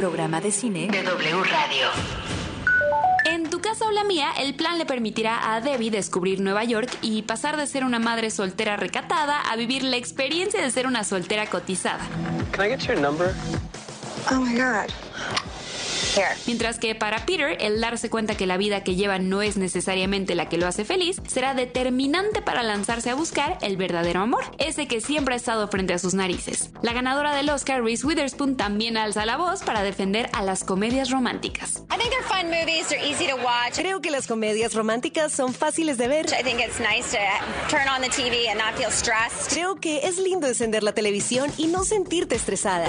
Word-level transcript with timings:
programa 0.00 0.40
de 0.40 0.50
cine 0.50 0.88
de 0.90 1.02
W 1.02 1.44
Radio. 1.44 1.88
En 3.26 3.50
tu 3.50 3.60
casa 3.60 3.86
o 3.86 3.90
la 3.90 4.02
mía, 4.02 4.30
el 4.38 4.54
plan 4.54 4.78
le 4.78 4.86
permitirá 4.86 5.54
a 5.54 5.60
Debbie 5.60 5.90
descubrir 5.90 6.40
Nueva 6.40 6.64
York 6.64 6.88
y 7.02 7.20
pasar 7.20 7.58
de 7.58 7.66
ser 7.66 7.84
una 7.84 7.98
madre 7.98 8.30
soltera 8.30 8.78
recatada 8.78 9.42
a 9.42 9.56
vivir 9.56 9.82
la 9.82 9.98
experiencia 9.98 10.62
de 10.62 10.70
ser 10.70 10.86
una 10.86 11.04
soltera 11.04 11.50
cotizada. 11.50 12.00
Can 12.50 12.64
I 12.64 12.70
get 12.70 12.86
your 12.86 12.98
number? 12.98 13.34
Oh 14.30 14.36
my 14.36 14.54
God. 14.54 14.88
Mientras 16.46 16.78
que 16.78 16.94
para 16.94 17.24
Peter, 17.26 17.56
el 17.60 17.80
darse 17.80 18.10
cuenta 18.10 18.36
que 18.36 18.46
la 18.46 18.56
vida 18.56 18.82
que 18.82 18.96
lleva 18.96 19.18
no 19.18 19.42
es 19.42 19.56
necesariamente 19.56 20.34
la 20.34 20.48
que 20.48 20.56
lo 20.56 20.66
hace 20.66 20.84
feliz, 20.84 21.20
será 21.28 21.54
determinante 21.54 22.42
para 22.42 22.62
lanzarse 22.62 23.10
a 23.10 23.14
buscar 23.14 23.58
el 23.62 23.76
verdadero 23.76 24.20
amor, 24.20 24.44
ese 24.58 24.86
que 24.86 25.00
siempre 25.00 25.34
ha 25.34 25.36
estado 25.36 25.68
frente 25.68 25.94
a 25.94 25.98
sus 25.98 26.14
narices. 26.14 26.70
La 26.82 26.92
ganadora 26.92 27.34
del 27.34 27.50
Oscar, 27.50 27.82
Reese 27.82 28.06
Witherspoon, 28.06 28.56
también 28.56 28.96
alza 28.96 29.24
la 29.26 29.36
voz 29.36 29.62
para 29.62 29.82
defender 29.82 30.28
a 30.32 30.42
las 30.42 30.64
comedias 30.64 31.10
románticas. 31.10 31.84
I 31.90 31.98
think 31.98 32.10
they're 32.10 32.22
fun 32.24 32.50
movies. 32.50 32.88
They're 32.88 33.04
easy 33.04 33.26
to 33.26 33.36
watch. 33.36 33.74
Creo 33.76 34.00
que 34.00 34.10
las 34.10 34.26
comedias 34.26 34.74
románticas 34.74 35.32
son 35.32 35.54
fáciles 35.54 35.98
de 35.98 36.08
ver. 36.08 36.26
I 36.26 36.42
think 36.42 36.60
it's 36.60 36.80
nice 36.80 37.10
to 37.10 37.18
turn 37.68 37.88
on 37.88 38.02
the 38.02 38.08
TV 38.08 38.48
and 38.48 38.58
not 38.58 38.74
feel 38.76 38.90
stressed. 38.90 39.50
Creo 39.52 39.76
que 39.76 40.06
es 40.06 40.18
lindo 40.18 40.46
encender 40.46 40.82
la 40.82 40.92
televisión 40.92 41.52
y 41.56 41.66
no 41.66 41.84
sentirte 41.84 42.34
estresada. 42.34 42.88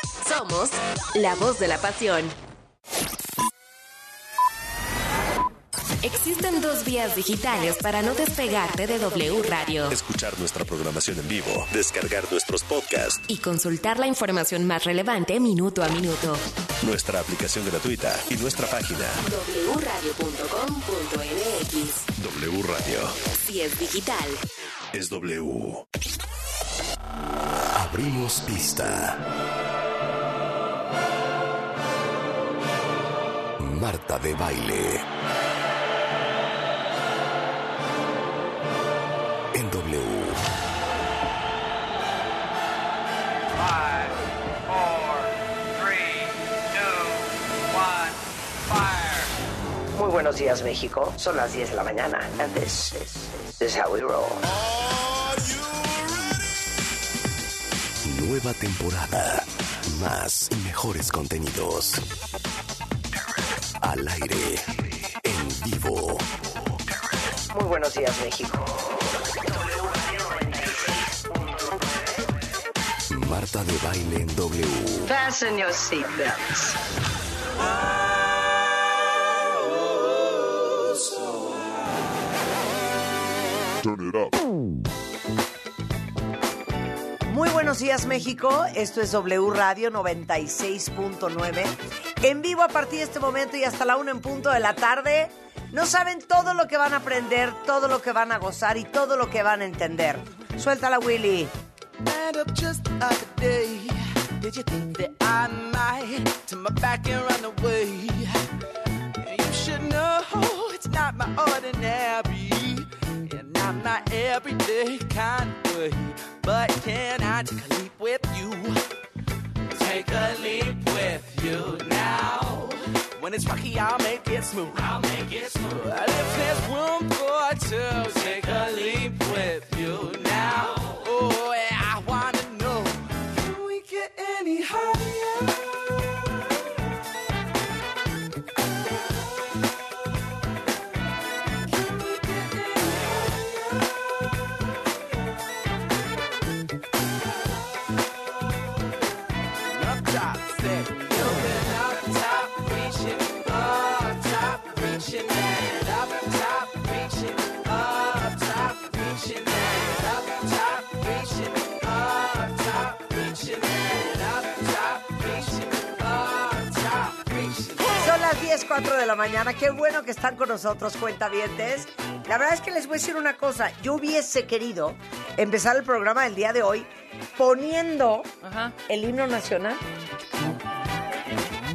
Somos 0.37 0.69
la 1.15 1.35
voz 1.35 1.59
de 1.59 1.67
la 1.67 1.77
pasión. 1.77 2.23
Existen 6.03 6.61
dos 6.61 6.85
vías 6.85 7.15
digitales 7.15 7.75
para 7.81 8.01
no 8.01 8.15
despegarte 8.15 8.87
de 8.87 8.97
W 8.97 9.43
Radio 9.43 9.91
Escuchar 9.91 10.39
nuestra 10.39 10.65
programación 10.65 11.19
en 11.19 11.27
vivo, 11.27 11.67
descargar 11.73 12.23
nuestros 12.31 12.63
podcasts, 12.63 13.21
y 13.27 13.37
consultar 13.37 13.99
la 13.99 14.07
información 14.07 14.65
más 14.65 14.85
relevante 14.85 15.39
minuto 15.39 15.83
a 15.83 15.89
minuto. 15.89 16.35
nuestra 16.83 17.19
aplicación 17.19 17.65
gratuita 17.65 18.17
y 18.29 18.35
nuestra 18.37 18.67
página 18.67 19.05
wradio.com.mx 19.75 20.41
W 22.23 22.63
Radio. 22.63 22.99
Si 23.45 23.61
es 23.61 23.77
digital. 23.79 24.29
Es 24.93 25.09
W. 25.09 25.85
Abrimos 27.75 28.41
pista. 28.47 29.50
Marta 33.81 34.19
de 34.19 34.35
baile. 34.35 35.01
En 39.55 39.71
W. 39.71 39.99
Five, 43.57 44.13
four, 44.67 45.17
three, 45.81 46.13
two, 46.75 47.01
one, 47.73 48.11
fire. 48.69 49.97
Muy 49.97 50.11
buenos 50.11 50.35
días, 50.35 50.61
México. 50.61 51.11
Son 51.17 51.35
las 51.35 51.51
10 51.51 51.71
de 51.71 51.75
la 51.75 51.83
mañana. 51.83 52.19
And 52.39 52.53
this 52.53 52.93
is, 52.93 53.31
this 53.57 53.73
is 53.73 53.75
how 53.75 53.91
we 53.91 54.01
roll. 54.01 54.29
Nueva 58.27 58.53
temporada. 58.53 59.43
Más 59.99 60.49
y 60.51 60.55
mejores 60.67 61.11
contenidos. 61.11 61.99
Al 63.91 64.07
aire. 64.07 64.55
En 65.21 65.49
vivo. 65.65 66.17
Muy 67.55 67.65
buenos 67.65 67.93
días, 67.93 68.17
México. 68.23 68.63
Marta 73.29 73.65
de 73.65 73.77
baile 73.83 74.21
en 74.21 74.35
W. 74.37 74.65
Fasten 75.09 75.57
your 75.57 75.73
seatbelts. 75.73 76.77
Muy 87.33 87.49
buenos 87.49 87.79
días, 87.79 88.05
México. 88.05 88.63
Esto 88.73 89.01
es 89.01 89.11
W 89.11 89.49
Radio 89.49 89.91
96.9. 89.91 92.10
En 92.23 92.43
vivo 92.43 92.61
a 92.61 92.67
partir 92.67 92.99
de 92.99 93.05
este 93.05 93.19
momento 93.19 93.57
y 93.57 93.63
hasta 93.63 93.83
la 93.83 93.97
1 93.97 94.11
en 94.11 94.21
punto 94.21 94.51
de 94.51 94.59
la 94.59 94.75
tarde. 94.75 95.29
No 95.71 95.85
saben 95.85 96.19
todo 96.19 96.53
lo 96.53 96.67
que 96.67 96.77
van 96.77 96.93
a 96.93 96.97
aprender, 96.97 97.51
todo 97.65 97.87
lo 97.87 98.01
que 98.01 98.11
van 98.11 98.31
a 98.31 98.37
gozar 98.37 98.77
y 98.77 98.83
todo 98.83 99.17
lo 99.17 99.29
que 99.29 99.41
van 99.41 99.61
a 99.61 99.65
entender. 99.65 100.19
Suéltala, 100.57 100.99
Willy. 100.99 101.47
And? 102.05 102.35
You 109.39 109.53
should 109.53 109.81
know 109.89 110.21
it's 110.73 110.87
not 110.89 111.15
my 111.15 111.27
ordinary, 111.37 112.49
and 113.31 113.57
I'm 113.57 113.81
not 113.83 114.11
everyday 114.11 114.97
kind 115.09 115.53
of 115.65 115.77
way. 115.77 115.91
But 116.41 116.69
can 116.83 117.21
I 117.23 117.43
take 117.43 117.61
a 117.65 117.73
leap 117.79 117.99
with 117.99 118.21
you? 118.35 118.90
When 123.31 123.39
it's 123.39 123.47
rocky, 123.47 123.79
I'll 123.79 123.97
make 123.99 124.27
it 124.27 124.43
smooth. 124.43 124.67
I'll 124.75 124.99
make 124.99 125.31
it 125.31 125.49
smooth. 125.49 125.85
And 125.85 126.09
if 126.09 126.35
there's 126.35 126.67
room 126.67 127.09
for 127.11 127.55
two, 127.69 128.19
take 128.19 128.45
a 128.45 128.71
leap 128.75 129.17
with 129.31 129.63
you 129.79 130.11
now. 130.23 130.75
Oh, 131.07 131.53
yeah, 131.55 131.70
4 168.71 168.95
de 168.95 169.05
la 169.05 169.17
mañana. 169.17 169.53
Qué 169.53 169.69
bueno 169.69 170.03
que 170.03 170.11
están 170.11 170.37
con 170.37 170.47
nosotros, 170.47 170.95
cuentavientes. 170.95 171.89
La 172.29 172.37
verdad 172.37 172.53
es 172.53 172.61
que 172.61 172.71
les 172.71 172.87
voy 172.87 172.95
a 172.95 172.99
decir 172.99 173.17
una 173.17 173.35
cosa. 173.35 173.69
Yo 173.83 173.95
hubiese 173.95 174.47
querido 174.47 174.95
empezar 175.35 175.75
el 175.75 175.83
programa 175.83 176.23
del 176.23 176.35
día 176.35 176.53
de 176.53 176.63
hoy 176.63 176.85
poniendo 177.37 178.23
el 178.87 179.03
himno 179.03 179.27
nacional. 179.27 179.75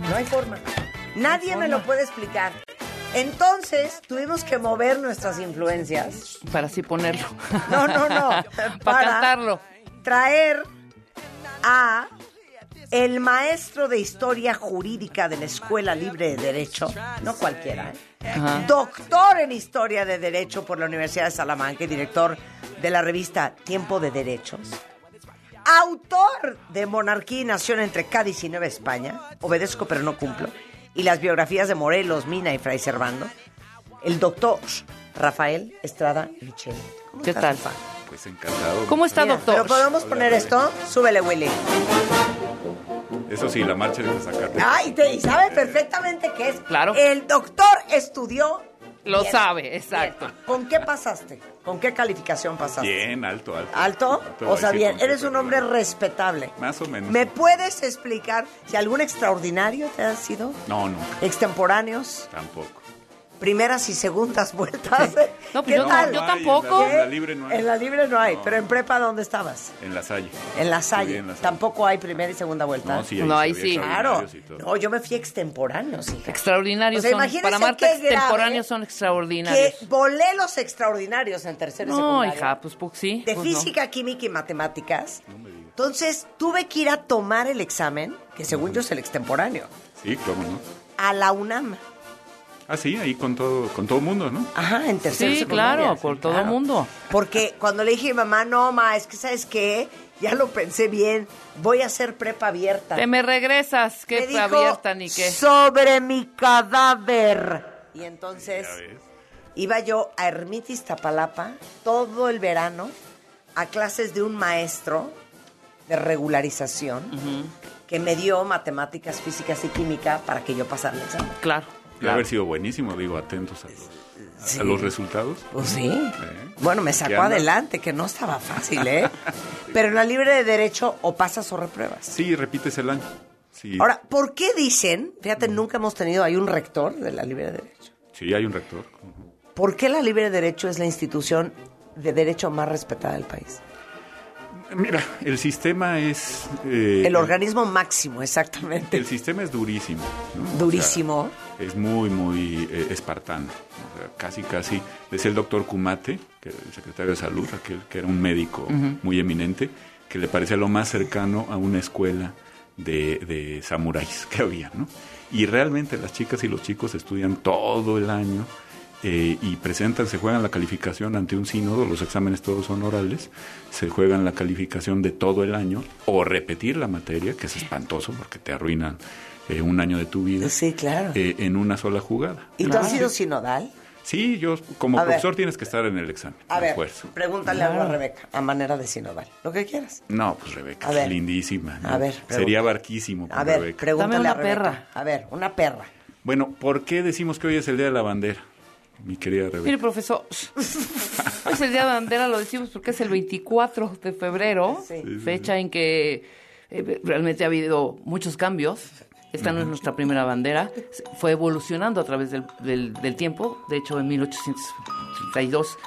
No 0.09 0.17
hay 0.17 0.25
forma. 0.25 0.57
Nadie 1.15 1.55
me 1.57 1.69
lo 1.69 1.83
puede 1.83 2.03
explicar. 2.03 2.53
Entonces, 3.13 4.01
tuvimos 4.09 4.43
que 4.43 4.57
mover 4.57 4.99
nuestras 4.99 5.39
influencias. 5.39 6.39
Para 6.51 6.69
así 6.69 6.81
ponerlo. 6.81 7.29
No, 7.71 7.87
no, 7.89 8.09
no. 8.09 8.31
Para 8.83 9.11
cantarlo. 9.11 9.61
Traer 10.03 10.63
a 11.63 12.09
el 12.91 13.21
maestro 13.21 13.89
de 13.89 13.99
historia 13.99 14.55
jurídica 14.55 15.29
de 15.29 15.37
la 15.37 15.47
Escuela 15.47 15.95
Libre 15.95 16.37
de 16.37 16.43
Derecho, 16.43 16.89
no 17.23 17.35
cualquiera, 17.35 17.93
¿eh? 18.21 18.65
Doctor 18.67 19.41
en 19.41 19.53
historia 19.53 20.05
de 20.05 20.19
Derecho 20.19 20.65
por 20.65 20.79
la 20.79 20.87
Universidad 20.87 21.27
de 21.27 21.31
Salamanca 21.31 21.85
y 21.85 21.87
director 21.87 22.37
de 22.81 22.91
la 22.91 23.03
revista 23.03 23.55
Tiempo 23.55 24.01
de 24.01 24.11
Derechos, 24.11 24.61
autor 25.65 26.59
de 26.71 26.87
Monarquía 26.87 27.41
y 27.41 27.45
Nación 27.45 27.81
entre 27.81 28.07
Cádiz 28.07 28.45
y 28.45 28.49
Nueva 28.49 28.67
España, 28.67 29.21
obedezco 29.41 29.87
pero 29.87 30.03
no 30.03 30.17
cumplo, 30.17 30.49
y 30.95 31.03
las 31.03 31.21
biografías 31.21 31.69
de 31.69 31.75
Morelos, 31.75 32.27
Mina 32.27 32.55
y 32.55 32.59
Fray 32.59 32.79
Servando, 32.79 33.27
el 34.05 34.21
doctor 34.21 34.61
Rafael 35.15 35.77
Estrada 35.83 36.29
Michel. 36.41 36.77
¿Cómo 37.11 37.23
¿Qué 37.23 37.35
tal? 37.35 37.57
Rafa? 37.57 37.71
Pues 38.09 38.25
encantado. 38.27 38.87
¿Cómo 38.87 39.05
está, 39.05 39.23
Mira, 39.23 39.37
doctor? 39.37 39.55
¿Pero 39.57 39.67
podemos 39.67 40.05
poner 40.05 40.33
esto? 40.33 40.71
Súbele, 40.89 41.21
Willy. 41.21 41.49
Eso 43.31 43.49
sí, 43.49 43.63
la 43.65 43.75
marcha 43.75 44.03
de 44.03 44.21
Zacate. 44.21 44.59
Ay, 44.65 44.93
te, 44.93 45.15
y 45.15 45.21
sabe 45.21 45.51
perfectamente 45.55 46.33
que 46.37 46.49
es. 46.51 46.61
Claro. 46.61 46.95
El 46.95 47.27
doctor 47.27 47.67
estudió. 47.91 48.63
Lo 49.05 49.21
Bien. 49.21 49.31
sabe, 49.33 49.77
exacto. 49.77 50.29
¿Con 50.47 50.69
qué 50.69 50.81
pasaste? 50.81 51.41
¿Con 51.65 51.79
qué 51.79 51.95
calificación 51.95 52.57
pasaste? 52.57 52.89
Bien, 52.89 53.25
alto, 53.25 53.57
alto. 53.57 53.71
¿Alto? 53.73 54.23
O 54.49 54.57
sea, 54.57 54.71
sí 54.73 54.79
bien, 54.79 54.99
eres 54.99 55.23
un 55.23 55.37
hombre 55.37 55.61
respetable. 55.61 56.51
Más 56.59 56.81
o 56.81 56.87
menos. 56.87 57.09
¿Me 57.13 57.25
puedes 57.25 57.85
explicar 57.85 58.47
si 58.67 58.75
algún 58.77 59.01
extraordinario 59.01 59.89
te 59.95 60.03
ha 60.03 60.17
sido? 60.17 60.53
No, 60.67 60.89
nunca. 60.89 61.05
¿Extemporáneos? 61.23 62.29
Tampoco. 62.33 62.83
¿Primeras 63.39 63.89
y 63.91 63.95
segundas 63.95 64.55
vueltas? 64.55 65.15
No, 65.55 65.63
pues 65.63 65.67
¿Qué 65.67 65.77
yo- 65.77 65.87
tal? 65.87 66.13
yo 66.13 66.21
No 66.21 66.27
hay, 66.27 66.45
tampoco. 66.45 66.83
En 66.85 66.89
la, 66.89 66.93
en 66.93 66.99
la 66.99 67.07
libre 67.07 67.35
no 67.37 67.47
hay. 67.49 67.59
En 67.59 67.67
la 67.67 67.77
libre 67.77 68.09
no 68.09 68.19
hay, 68.19 68.37
No. 68.37 68.43
pero 68.43 68.57
en 68.57 68.67
prepa, 68.67 68.99
¿dónde 68.99 69.23
estabas? 69.23 69.73
En 69.83 69.95
la 69.95 70.03
Salle. 70.03 70.29
En 70.59 70.71
la 70.71 70.81
Salle. 70.83 71.19
en 71.19 71.27
la 71.27 71.33
Salle. 71.35 71.43
Tampoco 71.43 71.87
hay 71.87 71.99
primera 71.99 72.31
y 72.31 72.35
segunda 72.35 72.65
vuelta. 72.65 72.97
No, 72.97 73.05
sí, 73.05 73.17
No, 73.23 73.39
ahí 73.39 73.55
sí. 73.55 73.77
Claro. 73.77 74.25
No, 74.59 74.77
yo 74.77 74.89
me 74.91 75.01
fui 75.01 75.17
extemporáneos, 75.17 76.09
hija. 76.13 76.31
Extraordinarios 76.31 77.01
O 77.01 77.03
sea, 77.03 77.11
son. 77.11 77.19
imagínense 77.21 77.43
Para 77.43 77.59
Marta, 77.59 77.77
qué 77.87 77.99
grave 77.99 78.15
extemporáneos 78.15 78.67
son 78.67 78.83
extraordinarios. 78.83 79.75
Que 79.81 79.87
volé 79.87 80.25
los 80.37 80.57
extraordinarios 80.59 81.45
en 81.45 81.57
tercero 81.57 81.93
y 81.95 81.97
No, 81.97 82.25
hija, 82.25 82.61
pues, 82.61 82.75
pues 82.75 82.93
sí. 82.99 83.23
De 83.27 83.35
pues 83.35 83.47
no. 83.49 83.59
física, 83.59 83.89
química 83.91 84.27
y 84.27 84.29
matemáticas. 84.29 85.23
Entonces, 85.29 86.27
tuve 86.39 86.67
que 86.69 86.81
ir 86.81 86.89
a 86.89 86.97
tomar 87.03 87.47
el 87.47 87.61
examen, 87.61 88.17
que 88.37 88.45
según 88.45 88.73
yo 88.73 88.81
es 88.81 88.91
el 88.91 88.99
extemporáneo, 88.99 89.67
Sí, 90.03 90.17
cómo 90.17 90.43
no. 90.43 90.59
a 90.97 91.13
la 91.13 91.33
UNAM. 91.33 91.77
Ah, 92.69 92.77
sí, 92.77 92.97
ahí 92.97 93.15
con 93.15 93.37
todo, 93.37 93.69
con 93.69 93.87
todo 93.87 94.01
mundo, 94.01 94.31
¿no? 94.31 94.45
Ajá, 94.55 94.89
en 94.91 94.99
tercero 94.99 95.33
Sí, 95.33 95.39
secundaria. 95.41 95.85
claro, 95.85 96.01
por 96.01 96.19
todo 96.19 96.39
el 96.39 96.47
mundo. 96.47 96.87
Porque 97.11 97.55
cuando 97.59 97.85
le 97.85 97.93
dije 97.93 98.09
a 98.11 98.13
mi 98.13 98.17
mamá, 98.17 98.45
no, 98.45 98.73
ma, 98.73 98.97
es 98.97 99.07
que, 99.07 99.17
¿sabes 99.17 99.47
qué? 99.47 99.89
Ya 100.21 100.35
lo 100.35 100.49
pensé 100.49 100.89
bien, 100.89 101.29
voy 101.63 101.83
a 101.83 101.87
hacer 101.87 102.17
prepa 102.17 102.49
abierta. 102.49 102.97
Te 102.97 103.07
me 103.07 103.23
regresas, 103.23 104.05
que 104.07 104.27
dijo, 104.27 104.41
abierta 104.41 104.95
ni 104.95 105.09
qué. 105.11 105.31
Sobre 105.31 106.01
mi 106.01 106.27
cadáver. 106.35 107.65
Y 107.95 108.03
entonces 108.03 108.67
iba 109.55 109.79
yo 109.81 110.11
a 110.17 110.29
Ermitis 110.29 110.85
Tapalapa 110.85 111.53
todo 111.85 112.29
el 112.29 112.39
verano 112.41 112.91
a 113.55 113.67
clases 113.67 114.13
de 114.15 114.23
un 114.23 114.35
maestro 114.35 115.11
de 115.89 115.97
regularización 115.97 117.03
que 117.87 117.99
me 118.01 118.17
dio 118.17 118.43
matemáticas, 118.45 119.21
físicas 119.21 119.65
y 119.65 119.69
química 119.69 120.21
para 120.27 120.43
que 120.43 120.55
yo 120.55 120.67
pasara 120.67 120.97
el 120.97 121.03
examen. 121.03 121.31
Claro. 121.41 121.67
Debe 122.01 122.13
haber 122.13 122.27
sido 122.27 122.45
buenísimo, 122.45 122.95
digo, 122.97 123.17
atentos 123.17 123.65
a 123.65 123.69
los, 123.69 123.79
Sí. 124.45 124.61
a 124.61 124.65
los 124.65 124.81
resultados. 124.81 125.39
Pues 125.53 125.69
sí. 125.71 125.89
Eh. 125.89 126.11
Bueno, 126.61 126.83
me 126.83 126.91
¿Qué 126.91 126.97
sacó 126.99 127.23
adelante, 127.23 127.79
que 127.81 127.93
no 127.93 128.07
estaba 128.07 128.39
fácil, 128.39 128.87
¿eh? 128.87 129.09
Pero 129.73 129.89
en 129.89 129.95
la 129.95 130.05
libre 130.05 130.33
de 130.35 130.45
derecho 130.45 130.97
o 131.03 131.17
pasas 131.17 131.51
o 131.53 131.57
repruebas. 131.57 132.05
Sí, 132.07 132.35
repites 132.37 132.77
el 132.79 132.91
año. 132.91 133.03
Sí, 133.53 133.79
Ahora, 133.81 134.01
¿por 134.09 134.35
qué 134.35 134.53
dicen, 134.55 135.13
fíjate, 135.23 135.49
nunca 135.49 135.79
hemos 135.79 135.95
tenido 135.95 136.23
ahí 136.23 136.37
un 136.37 136.47
rector 136.47 136.95
de 136.95 137.11
la 137.13 137.23
libre 137.25 137.47
de 137.47 137.53
derecho? 137.53 137.93
sí, 138.13 138.33
hay 138.35 138.45
un 138.45 138.53
rector. 138.53 138.85
¿Por 139.55 139.75
qué 139.77 139.89
la 139.89 140.03
libre 140.03 140.25
de 140.25 140.31
derecho 140.31 140.69
es 140.69 140.79
la 140.79 140.85
institución 140.85 141.53
de 141.97 142.13
derecho 142.13 142.51
más 142.51 142.69
respetada 142.69 143.15
del 143.15 143.25
país? 143.25 143.61
Mira, 144.75 145.03
el 145.25 145.39
sistema 145.39 145.99
es... 146.01 146.45
eh, 146.67 147.05
El 147.07 147.15
organismo 147.17 147.65
máximo, 147.65 148.23
exactamente. 148.23 148.97
El 148.97 149.07
sistema 149.07 149.43
es 149.43 149.53
durísimo. 149.53 150.03
¿no? 150.35 150.43
O 150.45 150.47
sea, 150.49 150.59
Durísimo. 150.59 151.31
Es 151.59 151.77
muy, 151.77 152.11
muy 152.11 152.69
eh, 152.71 152.89
espartano. 152.91 153.47
O 153.47 153.99
sea, 153.99 154.11
casi, 154.17 154.43
casi. 154.43 154.81
Es 155.11 155.25
el 155.27 155.35
doctor 155.35 155.67
Kumate, 155.67 156.19
que 156.41 156.51
era 156.51 156.59
el 156.67 156.73
secretario 156.73 157.11
de 157.11 157.17
salud, 157.17 157.49
aquel 157.55 157.81
que 157.89 157.99
era 157.99 158.07
un 158.07 158.21
médico 158.21 158.69
muy 159.03 159.19
eminente, 159.19 159.71
que 160.09 160.19
le 160.19 160.29
parecía 160.29 160.57
lo 160.57 160.69
más 160.69 160.89
cercano 160.89 161.47
a 161.51 161.57
una 161.57 161.79
escuela 161.79 162.33
de, 162.77 163.19
de 163.19 163.63
samuráis 163.63 164.27
que 164.31 164.43
había, 164.43 164.71
¿no? 164.75 164.87
Y 165.33 165.47
realmente 165.47 165.97
las 165.97 166.13
chicas 166.13 166.45
y 166.45 166.49
los 166.49 166.63
chicos 166.63 166.95
estudian 166.95 167.37
todo 167.37 167.99
el 167.99 168.11
año 168.11 168.47
eh, 169.03 169.37
y 169.43 169.57
presentan, 169.57 170.07
se 170.07 170.19
juegan 170.19 170.43
la 170.43 170.49
calificación 170.49 171.17
ante 171.17 171.37
un 171.37 171.47
sínodo, 171.47 171.85
los 171.85 172.01
exámenes 172.01 172.43
todos 172.43 172.67
son 172.67 172.83
orales, 172.83 173.31
se 173.71 173.89
juegan 173.89 174.25
la 174.25 174.33
calificación 174.33 175.03
de 175.03 175.11
todo 175.11 175.45
el 175.45 175.55
año 175.55 175.85
o 176.07 176.25
repetir 176.25 176.77
la 176.77 176.89
materia, 176.89 177.37
que 177.37 177.47
es 177.47 177.57
espantoso 177.57 178.13
porque 178.13 178.39
te 178.39 178.53
arruinan 178.53 178.97
eh, 179.49 179.63
un 179.63 179.81
año 179.81 179.99
de 179.99 180.07
tu 180.07 180.25
vida. 180.25 180.49
Sí, 180.49 180.73
claro. 180.73 181.13
eh, 181.15 181.35
en 181.39 181.57
una 181.57 181.77
sola 181.77 182.01
jugada. 182.01 182.49
¿Y 182.59 182.65
tú 182.65 182.77
has 182.77 182.91
sido 182.91 183.09
sinodal? 183.09 183.71
Sí, 184.03 184.39
yo 184.39 184.55
como 184.79 184.99
A 185.01 185.03
ver. 185.03 185.09
profesor 185.15 185.35
tienes 185.35 185.59
que 185.59 185.65
estar 185.65 185.85
en 185.85 185.99
el 185.99 186.09
examen. 186.09 186.39
A 186.49 186.59
a 186.59 186.61
ver, 186.61 186.77
pregúntale 187.13 187.63
algo 187.65 187.83
a 187.83 187.87
Rebeca, 187.89 188.29
a 188.33 188.41
manera 188.41 188.77
de 188.77 188.87
sinodal. 188.87 189.27
Lo 189.43 189.51
que 189.51 189.67
quieras. 189.67 190.05
No, 190.09 190.37
pues 190.41 190.55
Rebeca, 190.55 190.87
A 190.87 190.93
ver. 190.93 191.09
lindísima. 191.09 191.81
¿no? 191.81 191.89
A 191.89 191.99
ver, 191.99 192.15
Sería 192.29 192.63
barquísimo 192.63 193.29
con 193.29 193.37
A 193.37 193.43
ver, 193.43 193.59
Rebeca. 193.61 193.79
pregúntale 193.81 194.13
Dame 194.13 194.21
una 194.21 194.31
a 194.31 194.35
Rebeca. 194.35 194.55
perra. 194.63 194.87
A 194.95 195.03
ver, 195.05 195.27
una 195.33 195.57
perra. 195.57 195.87
Bueno, 196.23 196.51
¿por 196.53 196.85
qué 196.85 197.03
decimos 197.03 197.41
que 197.41 197.49
hoy 197.49 197.57
es 197.57 197.67
el 197.67 197.77
Día 197.79 197.87
de 197.87 197.93
la 197.93 198.03
Bandera? 198.03 198.45
Mi 199.05 199.17
querida 199.17 199.45
Rebeca. 199.47 199.63
Mire, 199.65 199.79
profesor, 199.79 200.25
hoy 200.57 201.53
es 201.53 201.61
el 201.61 201.71
Día 201.73 201.81
de 201.83 201.87
la 201.89 201.95
Bandera, 201.95 202.29
lo 202.29 202.39
decimos 202.39 202.71
porque 202.71 202.93
es 202.93 203.01
el 203.01 203.09
24 203.09 203.99
de 204.03 204.13
febrero, 204.13 204.85
fecha 205.25 205.59
en 205.59 205.69
que 205.69 206.25
eh, 206.71 207.01
realmente 207.03 207.43
ha 207.43 207.49
habido 207.49 207.99
muchos 208.05 208.37
cambios. 208.37 208.81
Esta 209.37 209.53
no 209.53 209.61
es 209.61 209.67
nuestra 209.67 209.95
primera 209.95 210.25
bandera, 210.25 210.71
fue 211.19 211.31
evolucionando 211.33 212.01
a 212.01 212.05
través 212.05 212.31
del, 212.31 212.45
del- 212.61 212.93
del 212.95 213.15
tiempo, 213.17 213.59
de 213.69 213.77
hecho 213.77 213.99
en 214.01 214.09
1832 214.09 215.79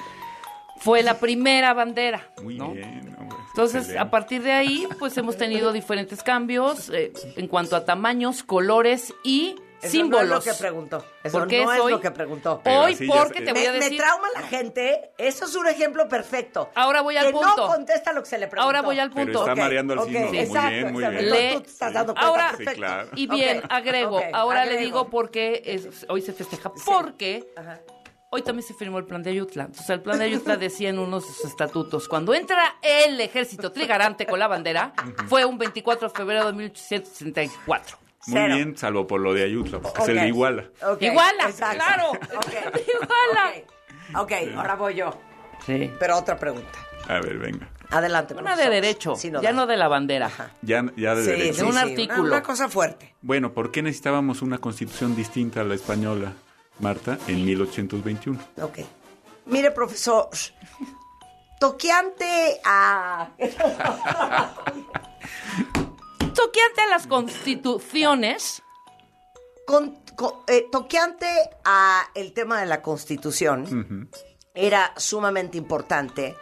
fue 0.78 1.02
la 1.02 1.18
primera 1.18 1.74
bandera. 1.74 2.32
Muy 2.42 2.56
¿no? 2.56 2.72
bien. 2.72 3.14
hombre. 3.18 3.36
Entonces, 3.50 3.80
Excelente. 3.82 3.98
a 3.98 4.10
partir 4.10 4.42
de 4.42 4.52
ahí, 4.52 4.88
pues 4.98 5.14
hemos 5.18 5.36
tenido 5.36 5.72
diferentes 5.72 6.22
cambios 6.22 6.88
eh, 6.88 7.12
en 7.36 7.48
cuanto 7.48 7.76
a 7.76 7.84
tamaños, 7.84 8.42
colores 8.42 9.12
y 9.22 9.56
Eso 9.82 9.90
símbolos. 9.92 10.28
no 10.28 10.36
es 10.38 10.46
lo 10.46 10.52
que 10.52 10.58
preguntó. 10.58 11.04
Eso 11.22 11.38
Porque 11.38 11.64
no 11.64 11.72
es 11.72 11.80
hoy- 11.80 11.92
lo 11.92 12.00
que 12.00 12.10
preguntó. 12.10 12.60
Pero 12.62 12.80
Hoy, 12.82 12.94
porque 13.08 13.40
te 13.42 13.52
voy 13.52 13.62
Me, 13.62 13.68
a 13.68 13.72
me 13.72 13.78
decir. 13.78 13.98
trauma 13.98 14.28
la 14.34 14.42
gente. 14.42 15.12
Eso 15.18 15.44
es 15.46 15.54
un 15.54 15.66
ejemplo 15.68 16.08
perfecto. 16.08 16.70
Ahora 16.74 17.00
voy 17.00 17.16
al 17.16 17.26
que 17.26 17.32
punto. 17.32 17.54
no 17.56 17.66
contesta 17.66 18.12
lo 18.12 18.22
que 18.22 18.28
se 18.28 18.38
le 18.38 18.46
preguntó. 18.46 18.66
Ahora 18.66 18.82
voy 18.82 18.98
al 18.98 19.10
Pero 19.10 19.24
punto. 19.26 19.40
está 19.40 19.52
Ok, 19.52 19.58
mareando 19.58 19.92
al 19.94 19.98
ok, 20.00 20.06
sínodo. 20.06 20.26
Muy 20.28 20.38
exacto, 20.38 20.68
bien, 20.70 20.92
muy 20.92 21.04
exacto. 21.04 21.20
bien. 21.22 21.30
Le- 21.32 21.54
tú 21.54 21.60
te 21.62 21.70
estás 21.70 21.92
dando 21.92 22.12
cuenta 22.14 22.28
Ahora- 22.28 22.48
perfecto. 22.48 22.70
Sí, 22.72 22.76
claro. 22.76 23.08
Y 23.16 23.26
bien, 23.26 23.58
Ok, 23.58 23.64
agrego. 23.70 24.20
Ahora 24.32 24.64
le 24.64 24.70
agrego. 24.72 24.84
digo 24.84 25.08
porque 25.10 25.62
es- 25.64 26.06
hoy 26.08 26.20
se 26.22 26.32
festeja. 26.32 26.70
Porque 26.84 27.46
Ajá. 27.56 27.80
hoy 28.30 28.42
también 28.42 28.66
se 28.66 28.74
firmó 28.74 28.98
el 28.98 29.04
plan 29.06 29.22
de 29.22 29.30
Ayutla. 29.30 29.64
Entonces, 29.64 29.88
el 29.90 30.02
plan 30.02 30.18
de 30.18 30.26
Ayutla 30.26 30.56
decía 30.56 30.90
en 30.90 30.98
unos 30.98 31.26
de 31.26 31.32
sus 31.32 31.46
estatutos: 31.46 32.06
cuando 32.08 32.34
entra 32.34 32.76
el 32.82 33.20
ejército 33.20 33.72
trigarante 33.72 34.26
con 34.26 34.38
la 34.38 34.46
bandera, 34.46 34.92
fue 35.28 35.44
un 35.44 35.56
24 35.58 36.08
de 36.08 36.14
febrero 36.14 36.46
de 36.46 36.52
1864. 36.52 37.98
Muy 38.26 38.38
Cero. 38.40 38.54
bien, 38.54 38.76
salvo 38.76 39.06
por 39.06 39.20
lo 39.20 39.32
de 39.32 39.44
Ayutla, 39.44 39.80
porque 39.80 40.02
es 40.02 40.08
el 40.08 40.16
Ok. 40.16 40.22
de 40.22 40.28
Iguala. 40.28 40.64
Ok, 40.86 41.02
Iguala, 41.02 41.44
exacto. 41.48 41.84
claro. 41.84 42.10
Ok, 42.36 42.86
Iguala. 44.12 44.22
ok. 44.22 44.32
Ahora 44.56 44.74
voy 44.76 44.94
yo. 44.94 45.18
Sí. 45.64 45.90
Pero 45.98 46.18
otra 46.18 46.38
pregunta. 46.38 46.78
A 47.08 47.14
ver, 47.20 47.38
venga. 47.38 47.68
Adelante, 47.90 48.34
Una 48.34 48.56
de 48.56 48.70
derecho, 48.70 49.16
Sí, 49.16 49.30
no 49.32 49.42
ya 49.42 49.50
da. 49.50 49.56
no 49.56 49.66
de 49.66 49.76
la 49.76 49.88
bandera. 49.88 50.30
Ya, 50.62 50.84
ya 50.96 51.14
de 51.16 51.24
Sí, 51.24 51.30
derecho. 51.30 51.54
sí, 51.54 51.62
un 51.62 51.72
sí, 51.72 51.78
artículo. 51.78 52.20
Una, 52.20 52.30
una 52.34 52.42
cosa 52.42 52.68
fuerte. 52.68 53.16
Bueno, 53.20 53.52
¿por 53.52 53.72
qué 53.72 53.82
necesitábamos 53.82 54.42
una 54.42 54.58
constitución 54.58 55.16
distinta 55.16 55.62
a 55.62 55.64
la 55.64 55.74
española, 55.74 56.34
Marta, 56.78 57.18
en 57.26 57.44
1821? 57.44 58.38
Ok. 58.62 58.78
Mire, 59.46 59.72
profesor, 59.72 60.28
toqueante 61.58 62.60
a... 62.64 63.30
Toqueante 66.34 66.80
a 66.82 66.86
las 66.86 67.06
constituciones. 67.06 68.62
con- 69.66 70.02
con- 70.16 70.34
eh, 70.48 70.66
toqueante 70.72 71.28
a 71.64 72.02
el 72.16 72.32
tema 72.32 72.58
de 72.60 72.66
la 72.66 72.82
Constitución, 72.82 74.10
era 74.52 74.92
sumamente 74.96 75.56
importante, 75.58 76.36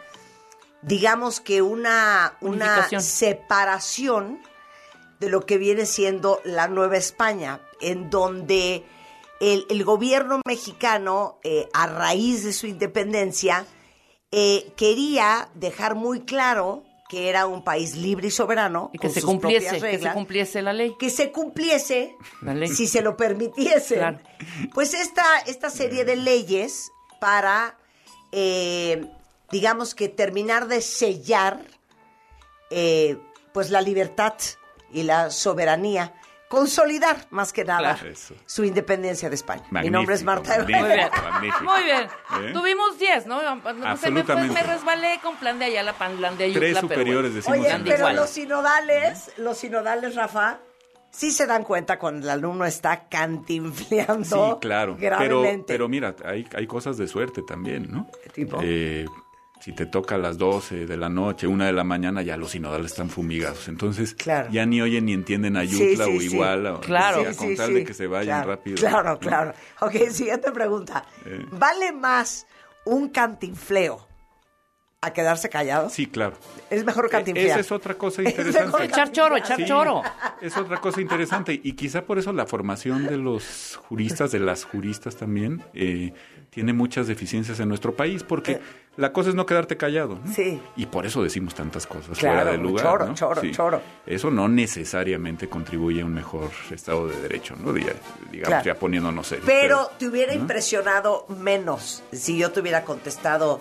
digamos 0.81 1.39
que 1.39 1.61
una, 1.61 2.37
una 2.41 2.75
separación 3.01 4.41
de 5.19 5.29
lo 5.29 5.45
que 5.45 5.59
viene 5.59 5.85
siendo 5.85 6.41
la 6.43 6.67
Nueva 6.67 6.97
España, 6.97 7.61
en 7.81 8.09
donde 8.09 8.83
el, 9.39 9.67
el 9.69 9.83
gobierno 9.83 10.41
mexicano, 10.47 11.39
eh, 11.43 11.69
a 11.73 11.85
raíz 11.85 12.43
de 12.43 12.53
su 12.53 12.65
independencia, 12.65 13.67
eh, 14.31 14.73
quería 14.75 15.49
dejar 15.53 15.93
muy 15.93 16.21
claro 16.21 16.83
que 17.09 17.27
era 17.27 17.47
un 17.47 17.63
país 17.63 17.95
libre 17.95 18.27
y 18.27 18.31
soberano, 18.31 18.91
Y 18.93 18.99
que 18.99 19.07
con 19.07 19.13
se 19.15 19.21
sus 19.21 19.29
cumpliese, 19.31 19.61
propias 19.67 19.73
que 19.73 19.79
se 19.79 19.91
reglas, 19.97 20.13
cumpliese 20.13 20.61
la 20.61 20.73
ley. 20.73 20.95
que 20.99 21.09
se 21.09 21.31
cumpliese 21.31 22.15
La 22.41 22.53
ley. 22.53 22.69
si 22.69 22.85
se 22.87 23.01
lo 23.01 23.17
permitiesen. 23.17 23.97
Claro. 23.97 24.19
Pues 24.75 24.93
esta, 24.93 25.23
esta 25.47 25.69
serie 25.71 26.05
de 26.05 26.15
leyes 26.15 26.91
para, 27.19 27.77
eh, 28.31 29.05
digamos 29.51 29.95
que 29.95 30.07
terminar 30.07 30.67
de 30.67 30.81
sellar, 30.81 31.59
eh, 32.69 33.17
pues 33.53 33.71
la 33.71 33.81
libertad 33.81 34.35
y 34.93 35.01
la 35.03 35.31
soberanía, 35.31 36.13
consolidar 36.49 37.27
más 37.29 37.53
que 37.53 37.63
nada 37.63 37.95
Claro. 37.95 38.13
Su 38.45 38.63
independencia 38.65 39.29
de 39.29 39.35
España. 39.35 39.61
Mi 39.67 39.71
Magnífico, 39.71 39.97
nombre 39.97 40.15
es 40.15 40.23
Marta 40.23 40.57
magnífico, 40.57 40.79
Muy 40.79 40.93
bien. 40.95 41.09
magnífico. 41.31 41.63
Muy 41.63 41.83
bien. 41.83 42.01
¿Eh? 42.49 42.53
Tuvimos 42.53 42.99
10, 42.99 43.25
¿no? 43.27 43.39
Sé, 43.39 43.55
me, 43.55 43.61
fue- 43.61 43.87
Absolutamente. 43.87 44.53
me 44.53 44.63
resbalé 44.63 45.19
con 45.23 45.37
plan 45.37 45.57
de 45.59 45.65
Ayala, 45.65 45.93
pan- 45.93 46.17
plan 46.17 46.37
de 46.37 46.43
Ayutla. 46.45 46.59
Tres 46.59 46.73
pero 46.75 46.81
superiores 46.87 47.31
bueno. 47.31 47.35
decimos 47.35 47.59
Oye, 47.59 47.83
pero 47.85 47.97
igual. 47.99 48.15
los 48.17 48.29
sinodales, 48.31 49.31
los 49.37 49.57
sinodales, 49.57 50.15
Rafa, 50.15 50.59
sí 51.11 51.31
se 51.31 51.45
dan 51.45 51.63
cuenta 51.63 51.97
cuando 51.99 52.25
el 52.25 52.29
alumno 52.31 52.65
está 52.65 53.07
cantinfleando 53.09 54.53
Sí, 54.53 54.57
claro. 54.59 54.97
Pero, 54.99 55.17
gravemente. 55.17 55.65
pero 55.73 55.87
mira, 55.87 56.15
hay, 56.25 56.47
hay 56.55 56.67
cosas 56.67 56.97
de 56.97 57.07
suerte 57.07 57.41
también, 57.43 57.87
¿no? 57.91 58.07
tipo? 58.33 58.59
Eh, 58.63 59.05
si 59.59 59.73
te 59.73 59.85
toca 59.85 60.15
a 60.15 60.17
las 60.17 60.37
12 60.37 60.85
de 60.85 60.97
la 60.97 61.09
noche, 61.09 61.45
una 61.47 61.65
de 61.65 61.73
la 61.73 61.83
mañana, 61.83 62.21
ya 62.21 62.37
los 62.37 62.51
sinodales 62.51 62.87
están 62.91 63.09
fumigados. 63.09 63.67
Entonces, 63.67 64.15
Claro. 64.15 64.49
ya 64.51 64.65
ni 64.65 64.81
oyen 64.81 65.05
ni 65.05 65.13
entienden 65.13 65.57
a 65.57 65.61
Sí, 65.67 65.89
Yutla 65.91 66.05
sí, 66.05 66.17
o 66.17 66.19
sí. 66.19 66.25
igual. 66.27 66.65
o- 66.67 66.79
Claro. 66.81 67.19
o 67.19 67.23
sea, 67.23 67.33
Sí, 67.33 67.37
con 67.39 67.47
sí, 67.49 67.55
tal 67.55 67.67
sí. 67.67 67.73
de 67.73 67.83
que 67.83 67.93
se 67.93 68.07
vayan 68.07 68.37
Claro, 68.43 68.49
rápido. 68.55 68.77
Claro, 68.77 69.09
¿no? 69.11 69.19
claro. 69.19 69.53
Ok, 69.81 69.93
siguiente 70.11 70.51
pregunta. 70.51 71.05
Eh. 71.25 71.45
¿Vale 71.51 71.91
más 71.91 72.47
un 72.85 73.09
cantinfleo 73.09 74.07
a 75.01 75.13
quedarse 75.13 75.47
callado? 75.49 75.89
Sí, 75.89 76.07
claro. 76.07 76.33
Es 76.69 76.83
mejor 76.83 77.09
cantinflear. 77.09 77.51
Esa 77.51 77.59
es 77.61 77.71
otra 77.71 77.93
cosa 77.93 78.21
Es 78.23 78.29
interesante. 78.31 78.65
mejor 78.67 78.81
Echar 78.83 79.11
choro, 79.11 79.37
echar 79.37 79.57
Sí, 79.57 79.65
choro. 79.65 80.01
Es 80.41 80.57
otra 80.57 80.77
cosa 80.81 80.99
interesante. 81.01 81.59
Y 81.63 81.73
quizá 81.73 82.03
por 82.03 82.19
eso 82.19 82.33
la 82.33 82.45
formación 82.45 83.05
de 83.07 83.17
los 83.17 83.79
juristas, 83.87 84.31
de 84.31 84.39
las 84.39 84.65
juristas 84.65 85.15
también, 85.15 85.63
eh, 85.73 86.13
tiene 86.49 86.73
muchas 86.73 87.07
deficiencias 87.07 87.59
en 87.61 87.69
nuestro 87.69 87.95
país, 87.95 88.23
porque 88.23 88.59
la 88.97 89.13
cosa 89.13 89.29
es 89.29 89.35
no 89.35 89.45
quedarte 89.45 89.77
callado. 89.77 90.19
¿no? 90.21 90.31
Eh. 90.31 90.33
Sí. 90.35 90.61
Y 90.75 90.87
por 90.87 91.05
eso 91.05 91.23
decimos 91.23 91.55
tantas 91.55 91.87
cosas 91.87 92.17
Claro, 92.17 92.35
fuera 92.37 92.51
de 92.51 92.57
lugar. 92.57 92.83
choro, 92.85 93.05
¿no? 93.05 93.13
choro, 93.13 93.41
choro. 93.51 93.81
Eso 94.05 94.29
no 94.31 94.49
necesariamente 94.49 95.47
contribuye 95.47 96.01
a 96.01 96.05
un 96.05 96.13
mejor 96.13 96.49
Estado 96.71 97.07
de 97.07 97.21
Derecho, 97.21 97.55
¿no? 97.55 97.71
Diga- 97.71 97.93
Digamos, 98.31 98.47
Claro. 98.49 98.65
ya 98.65 98.75
poniéndonos 98.75 99.27
serios. 99.27 99.45
Pero 99.45 99.91
te 99.97 100.07
hubiera 100.07 100.33
¿no? 100.33 100.41
impresionado 100.41 101.25
menos 101.29 102.03
si 102.11 102.37
yo 102.37 102.51
te 102.51 102.59
hubiera 102.59 102.83
contestado 102.83 103.59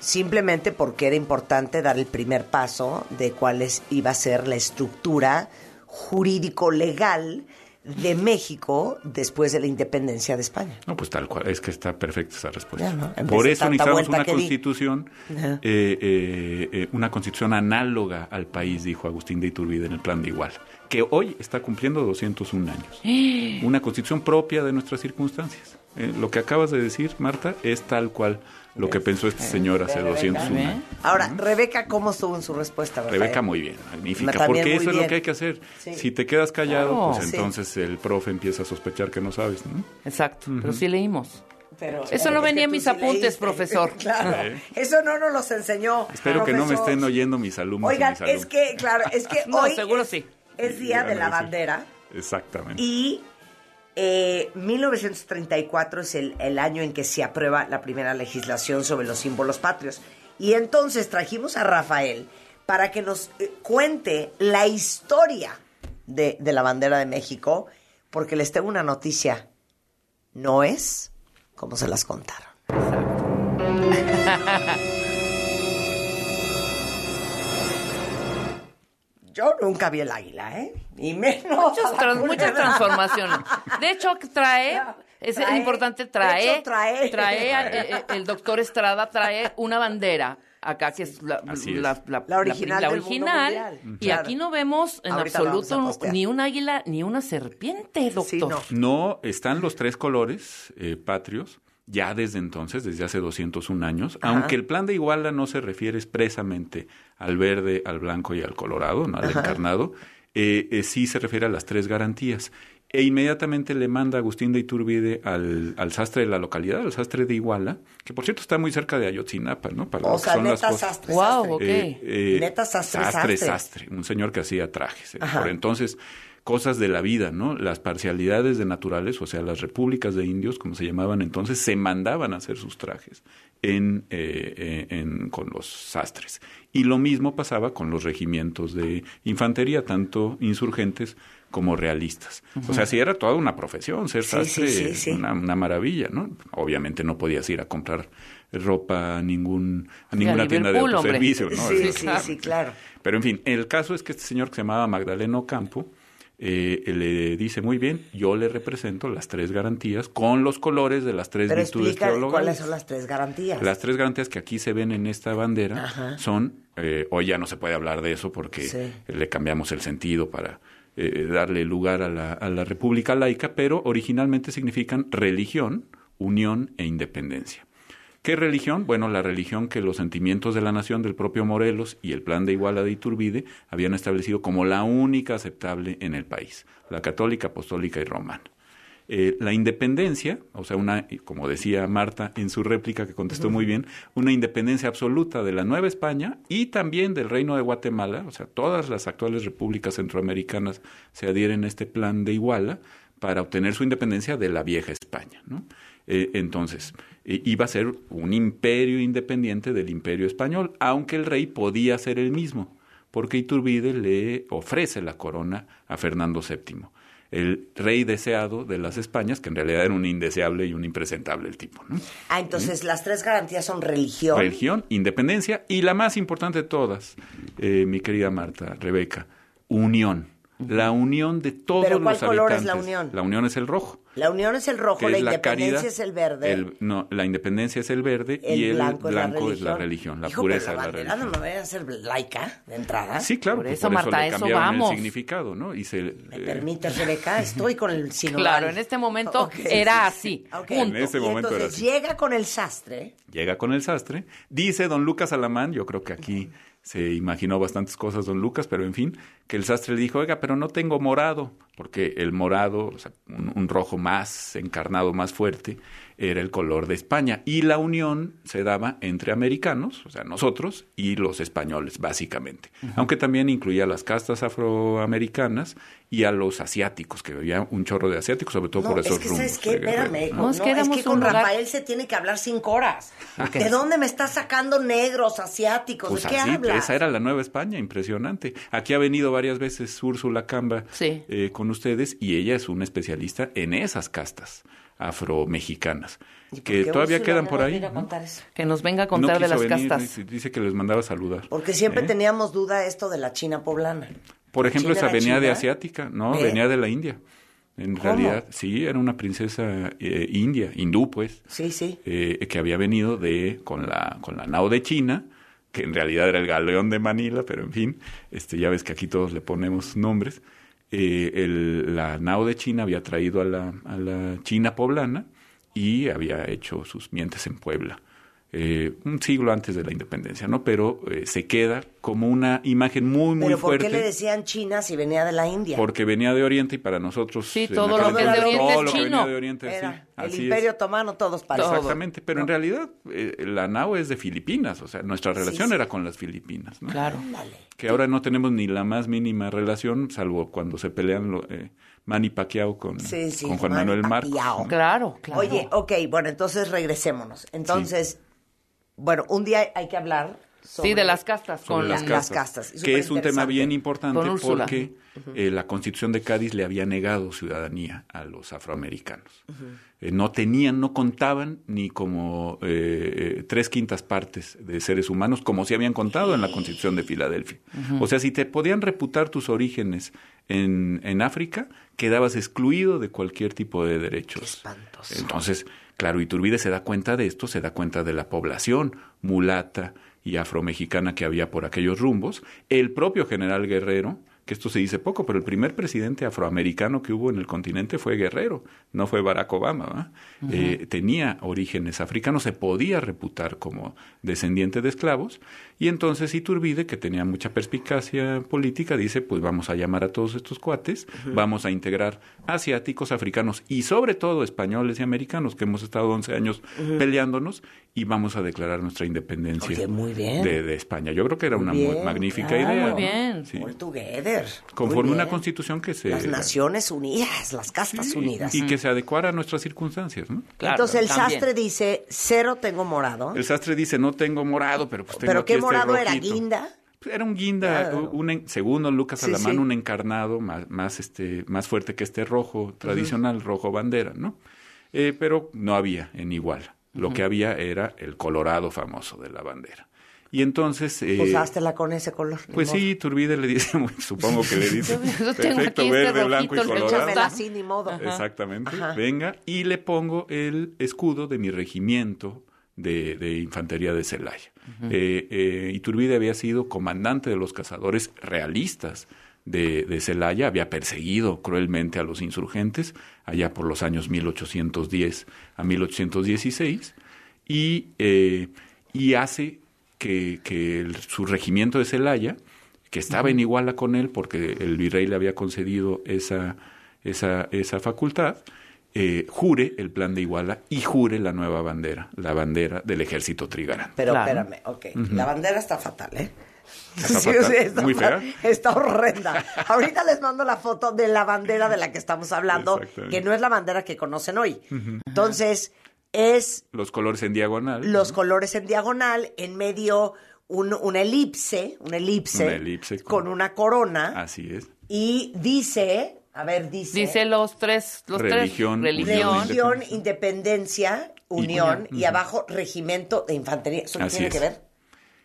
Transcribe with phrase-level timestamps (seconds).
[0.00, 4.56] simplemente porque era importante dar el primer paso de cuál es- iba a ser la
[4.56, 5.48] estructura
[5.86, 7.44] jurídico-legal
[7.82, 10.78] de México después de la independencia de España.
[10.86, 12.90] No, pues tal cual, es que está perfecta esa respuesta.
[12.90, 13.12] Ya, ¿no?
[13.16, 19.08] En Por eso necesitamos una constitución, eh, eh, eh, una constitución análoga al país, dijo
[19.08, 20.52] Agustín de Iturbide en el plan de Igual,
[20.90, 23.00] que hoy está cumpliendo 201 años.
[23.64, 25.76] Una constitución propia de nuestras circunstancias.
[25.96, 28.40] Eh, lo que acabas de decir, Marta, es tal cual
[28.76, 30.64] lo que pensó este señor hace 201 ¿eh?
[30.66, 30.84] años.
[31.02, 33.02] Ahora, Rebeca, ¿cómo estuvo en su respuesta?
[33.02, 33.20] Rafael?
[33.20, 35.60] Rebeca, muy bien, magnífica, También porque eso es lo que hay que hacer.
[35.78, 35.94] Sí.
[35.94, 37.36] Si te quedas callado, pues Sí.
[37.36, 39.82] entonces el profe empieza a sospechar que no sabes, ¿no?
[40.04, 41.42] Exacto, pero sí leímos.
[41.78, 43.40] Pero- Eso no venía en mis sí apuntes, leíste.
[43.40, 43.92] profesor.
[43.98, 44.60] Claro, ¿Eh?
[44.76, 46.08] eso no nos los enseñó.
[46.12, 47.90] Espero que no me estén oyendo mis alumnos.
[47.90, 48.40] y Oigan, mis alumnos.
[48.42, 50.26] es que, claro, es que No, hoy seguro es, sí.
[50.58, 51.28] es Día de la.
[51.30, 51.84] Bandera
[52.14, 52.82] Exactamente.
[52.82, 53.22] y
[54.02, 59.18] eh, 1934 es el, el año en que se aprueba la primera legislación sobre los
[59.18, 60.00] símbolos patrios.
[60.38, 62.26] Y entonces trajimos a Rafael
[62.64, 65.52] para que nos eh, cuente la historia
[66.06, 67.66] de, de la bandera de México,
[68.08, 69.50] porque les tengo una noticia.
[70.32, 71.12] No es
[71.54, 72.48] como se las contaron.
[79.40, 80.74] Yo nunca vi el águila, ¿eh?
[80.96, 81.42] Ni menos.
[81.70, 83.38] Muchas, trans- transformaciones.
[83.80, 84.82] De hecho, trae,
[85.20, 87.08] es Trae, importante, de trae, hecho, trae.
[87.10, 91.64] trae, a- eh, eh, el doctor Estrada trae una bandera acá que es la, es.
[91.66, 93.96] la- la- La original la del mundo original, mundial.
[94.00, 94.20] y Claro.
[94.22, 98.24] aquí no vemos en Ahorita absoluto ni un águila ni una serpiente, doctor.
[98.28, 98.60] Sí, no.
[98.70, 104.32] No, están los tres colores eh, patrios ya desde entonces, desde hace 201 años, Ajá.
[104.32, 108.54] aunque el plan de Iguala no se refiere expresamente al verde, al blanco y al
[108.54, 109.40] colorado, no al Ajá.
[109.40, 109.92] encarnado,
[110.34, 112.52] eh, eh, sí se refiere a las tres garantías.
[112.92, 117.24] E inmediatamente le manda Agustín de Iturbide al, al sastre de la localidad, al sastre
[117.24, 119.88] de Iguala, que por cierto está muy cerca de Ayotzinapa, ¿no?
[119.88, 120.88] Para O sea, son las neta cosas.
[120.96, 121.52] sastre, Wow, sastre.
[121.54, 121.60] ok.
[121.62, 123.46] Eh, eh, Neta sastre, sastre, sastre.
[123.46, 125.14] sastre, un señor que hacía trajes.
[125.14, 125.18] eh.
[125.38, 125.98] Por entonces,
[126.44, 127.54] cosas de la vida, ¿no?
[127.56, 131.76] Las parcialidades de naturales, o sea, las repúblicas de indios, como se llamaban entonces, se
[131.76, 133.22] mandaban a hacer sus trajes
[133.62, 136.40] en, eh, eh, en- con los sastres.
[136.72, 141.16] Y lo mismo pasaba con los regimientos de infantería, tanto insurgentes
[141.50, 142.42] como realistas.
[142.68, 145.10] O sea, sí era toda una profesión, ser Sí, sastre, sí, sí, sí.
[145.10, 146.30] Una, una maravilla, ¿no?
[146.52, 148.08] Obviamente no podías ir a comprar
[148.52, 151.68] ropa a, ningún, a a ninguna tienda de autoservicio, ¿no?
[151.68, 152.72] Sí, sí, sí, claro.
[153.02, 155.90] pero en fin, el caso es que este señor que se llamaba Magdaleno Campo
[156.42, 161.12] eh, le dice muy bien, yo le represento las tres garantías con los colores de
[161.12, 162.32] las tres Pero virtudes explica teologales.
[162.44, 163.62] cuáles son las tres garantías.
[163.62, 166.16] Las tres garantías que aquí se ven en esta bandera Ajá.
[166.18, 168.92] son, eh, hoy ya no se puede hablar de eso porque Sí.
[169.08, 170.60] le cambiamos el sentido para
[170.96, 175.84] eh, darle lugar a la, a la república laica, pero originalmente significan religión,
[176.18, 177.66] unión e independencia.
[178.22, 178.86] ¿Qué religión?
[178.86, 182.44] Bueno, la religión que los sentimientos de la nación del propio Morelos y el plan
[182.44, 187.46] de Iguala de Iturbide habían establecido como la única aceptable en el país, la católica,
[187.46, 188.42] apostólica y romana.
[189.08, 193.64] Eh, la independencia, o sea, una, como decía Marta en su réplica que contestó muy
[193.64, 198.32] bien, una independencia absoluta de la Nueva España y también del Reino de Guatemala, o
[198.32, 202.80] sea, todas las actuales repúblicas centroamericanas se adhieren a este plan de Iguala,
[203.20, 205.42] para obtener su independencia de la vieja España.
[205.46, 205.64] ¿no?
[206.08, 206.92] Eh, entonces,
[207.24, 212.18] eh, iba a ser un imperio independiente del imperio español, aunque el rey podía ser
[212.18, 212.76] el mismo,
[213.12, 216.86] porque Iturbide le ofrece la corona a Fernando VII
[217.30, 221.48] el rey deseado de las Españas, que en realidad era un indeseable y un impresentable
[221.48, 221.84] el tipo.
[221.88, 222.00] ¿no?
[222.28, 224.38] Ah, entonces las tres garantías son religión.
[224.38, 227.16] Religión, independencia y la más importante de todas,
[227.58, 229.26] eh, mi querida Marta, Rebeca,
[229.68, 230.28] unión.
[230.68, 232.60] La unión de todos ¿Pero cuál los color habitantes.
[232.60, 233.10] es la unión?
[233.12, 234.00] La unión es el rojo.
[234.16, 236.52] La unión es el rojo, la la independencia caridad, es el verde.
[236.52, 240.20] el- no, la independencia es el verde El y el blanco blanco, es la religión.
[240.20, 241.32] la Hijo, pureza pero la es la religión.
[241.32, 243.20] no me a ser laica de entrada.
[243.20, 244.90] Sí, claro, Por eso, por Marta, le eso vamos.
[244.90, 245.74] el significado, ¿no?
[245.76, 247.38] Y se, ¿Me eh, permites, Rebeca?
[247.40, 248.42] Estoy con el sinodal.
[248.42, 249.54] Claro, en este momento Ok.
[249.64, 250.44] era así.
[250.50, 250.74] Punto.
[250.74, 251.84] En ese Y momento era entonces así.
[251.84, 253.14] llega con el sastre.
[253.30, 256.50] llega con el sastre, dice don Lucas Alamán, yo creo que aquí
[256.82, 260.40] se imaginó bastantes cosas don Lucas, pero en fin, que el sastre le dijo, oiga,
[260.40, 265.32] pero no tengo morado, porque el morado, o sea, un, un rojo más encarnado, más
[265.32, 265.78] fuerte,
[266.20, 267.42] era el color de España.
[267.46, 272.70] Y la unión se daba entre americanos, o sea, nosotros, y los españoles, básicamente.
[272.94, 275.76] Aunque también incluía a las castas afroamericanas
[276.10, 279.06] y a los asiáticos, que había un chorro de asiáticos, sobre todo No, por es
[279.06, 279.38] esos que, rumbos.
[279.38, 279.70] ¿sabes qué?
[279.74, 280.30] Espérame.
[280.34, 280.50] ¿no?
[280.50, 283.12] Es es que que con lugar- Rafael se tiene que hablar cinco horas.
[283.52, 286.10] ¿De dónde me estás sacando negros, asiáticos?
[286.10, 286.84] Pues ¿De qué así, hablas?
[286.84, 288.54] esa era la Nueva España, impresionante.
[288.72, 291.22] Aquí ha venido varias veces Úrsula Camba Sí.
[291.28, 294.64] eh, con ustedes y ella es una especialista en esas castas
[295.08, 296.18] afromexicanas,
[296.52, 297.72] ¿Y por que todavía Úrsula quedan por ahí.
[297.72, 297.94] viene a ¿no?
[298.00, 298.42] contar eso?
[298.54, 300.20] Que nos venga a No contar de las venir, castas.
[300.26, 301.48] dice- que les mandaba a saludar.
[301.48, 302.06] Porque siempre ¿Eh?
[302.06, 304.08] teníamos duda esto de la China poblana.
[304.52, 306.42] Por ejemplo, ¿China esa venía de asiática, no, ¿Eh?
[306.42, 307.16] venía de la India.
[307.76, 308.02] En ¿Cómo?
[308.04, 311.40] realidad, sí, era una princesa eh, india, hindú, pues.
[311.48, 311.98] Sí, sí.
[312.04, 315.24] eh, que había venido de con la con la nao de China,
[315.72, 317.98] que en realidad era el galeón de Manila, pero en fin,
[318.32, 320.42] este ya ves que aquí todos le ponemos nombres.
[320.90, 325.26] Eh, el- la nao de China había traído a la, a la China poblana
[325.74, 328.00] y había hecho sus mientes en Puebla.
[328.52, 330.64] Eh, un siglo antes de la independencia, ¿no?
[330.64, 333.86] Pero eh, se queda como una imagen muy, muy Pero ¿por fuerte.
[333.86, 335.76] qué le decían China si venía de la India?
[335.76, 337.46] Porque venía de Oriente y para nosotros...
[337.48, 340.08] Sí, todo lo que es de todo es lo que venía de Oriente, sí, Era
[340.16, 340.40] el así es.
[340.44, 341.74] Imperio Otomano, todos parecen.
[341.74, 345.74] Exactamente, pero en realidad eh, la NAO es de Filipinas, o sea, nuestra relación sí.
[345.74, 346.88] era con las Filipinas, ¿no?
[346.90, 347.18] Claro.
[347.76, 351.70] Que ahora no tenemos ni la más mínima relación, salvo cuando se pelean lo- eh,
[352.06, 354.30] Manny Pacquiao con, Sí, sí, con Juan Manny Manuel Marcos.
[354.30, 354.58] Pacquiao.
[354.62, 354.68] ¿no?
[354.68, 355.40] Claro, claro.
[355.40, 357.46] Oye, ok, bueno, entonces regresémonos.
[357.52, 358.18] Entonces,
[359.00, 361.62] bueno, un día hay que hablar sobre Sí, de las castas.
[361.62, 362.82] Con las las castas, castas.
[362.82, 364.94] que es un tema bien importante porque
[365.34, 369.44] eh, la Constitución de Cádiz le había negado ciudadanía a los afroamericanos.
[370.00, 375.42] Eh, no tenían, no contaban ni como eh, eh, tres quintas partes de seres humanos,
[375.42, 377.58] como se habían contado en la Constitución de Filadelfia.
[378.00, 380.12] O sea, si te podían reputar tus orígenes
[380.48, 384.42] en, en África, quedabas excluido de cualquier tipo de derechos.
[384.42, 385.14] espantoso.
[385.18, 385.66] Entonces,
[386.00, 389.92] claro, Iturbide se da cuenta de esto, se da cuenta de la población mulata
[390.24, 392.42] y afromexicana que había por aquellos rumbos.
[392.70, 394.18] El propio general Guerrero,
[394.50, 397.98] que esto se dice poco, pero el primer presidente afroamericano que hubo en el continente
[397.98, 400.10] fue Guerrero, no fue Barack Obama.
[400.50, 405.40] Eh, tenía orígenes africanos, se podía reputar como descendiente de esclavos,
[405.78, 410.34] y entonces Iturbide, que tenía mucha perspicacia política, dice, pues vamos a llamar a todos
[410.34, 415.84] estos cuates, vamos a integrar asiáticos, africanos y sobre todo españoles y americanos, que hemos
[415.84, 416.60] estado 11 años
[416.98, 417.62] peleándonos,
[417.94, 420.42] y vamos a declarar nuestra independencia Oye, muy bien.
[420.44, 421.12] De, de España.
[421.12, 422.72] Yo creo que era Muy una bien, muy magnífica claro.
[422.72, 422.82] idea.
[422.82, 422.96] Muy ¿no?
[422.96, 423.46] bien.
[423.46, 423.58] Sí.
[423.62, 423.76] All
[424.44, 424.74] together.
[424.74, 426.08] Conforme una constitución que se...
[426.10, 428.54] Las Naciones Unidas, las castas Sí, unidas.
[428.54, 430.42] Y que se adecuara a nuestras circunstancias, ¿no?
[430.56, 431.30] Claro, Entonces el también.
[431.30, 433.34] sastre dice, cero tengo morado.
[433.34, 436.10] El sastre dice, no tengo morado, pero pues tengo ¿Pero aquí qué este morado era?
[436.14, 436.34] rojito".
[436.34, 436.68] ¿Guinda?
[437.00, 438.10] Pues Era un guinda, Claro.
[438.10, 439.58] un, según don Lucas Sí, Alamán, sí.
[439.58, 444.36] un encarnado más, más, este, más fuerte que este rojo tradicional, rojo bandera, ¿no?
[444.92, 446.74] Eh, pero no había en Iguala.
[446.92, 449.88] Lo que había era el colorado famoso de la bandera.
[450.32, 451.02] Y entonces...
[451.02, 452.38] eh, Usástela con ese color.
[452.52, 452.78] pues modo.
[452.78, 456.58] sí, Turbide le dice, supongo que le dice, Yo tengo perfecto, este verde, blanco y
[456.58, 457.20] colorado.
[457.20, 457.90] Así, ni modo.
[458.00, 458.70] Exactamente.
[458.74, 458.94] Ajá.
[458.94, 462.44] Venga, y le pongo el escudo de mi regimiento
[462.76, 464.52] de, de infantería de Celaya.
[464.90, 469.08] Eh, eh, Iturbide había sido comandante de los cazadores realistas
[469.44, 475.64] de, de Celaya, había perseguido cruelmente a los insurgentes allá por los años 1810 a
[475.64, 476.94] 1816
[477.48, 478.48] y, eh,
[478.92, 479.59] y hace
[480.00, 482.36] que, que el- su regimiento de Celaya,
[482.90, 486.56] que estaba en iguala con él porque el virrey le había concedido esa,
[487.04, 488.38] esa, esa facultad,
[488.94, 493.48] eh, jure el plan de Iguala y jure la nueva bandera, la bandera del ejército
[493.48, 493.92] trigarán.
[493.94, 494.40] Pero Claro.
[494.40, 494.86] espérame, ok.
[495.12, 496.30] La bandera está fatal, ¿eh?
[496.96, 498.20] Está Sí, fatal, sí, está, muy fea.
[498.42, 499.44] está horrenda.
[499.68, 503.32] Ahorita les mando la foto de la bandera de la que estamos hablando, que no
[503.32, 504.60] es la bandera que conocen hoy.
[505.06, 505.72] Entonces,
[506.12, 507.92] es Los colores en diagonal.
[507.92, 510.14] los colores en diagonal, en medio
[510.48, 514.68] un, una elipse, una elipse, Una elipse con una corona, Así es.
[514.88, 516.98] y dice, a ver, dice...
[516.98, 518.96] Dice los tres, los Religión, tres.
[518.96, 519.40] Religión.
[519.48, 523.82] Religión, independencia, unión, y, abajo regimiento de infantería.
[523.82, 524.32] ¿Eso qué Así tiene es.
[524.34, 524.69] que ver?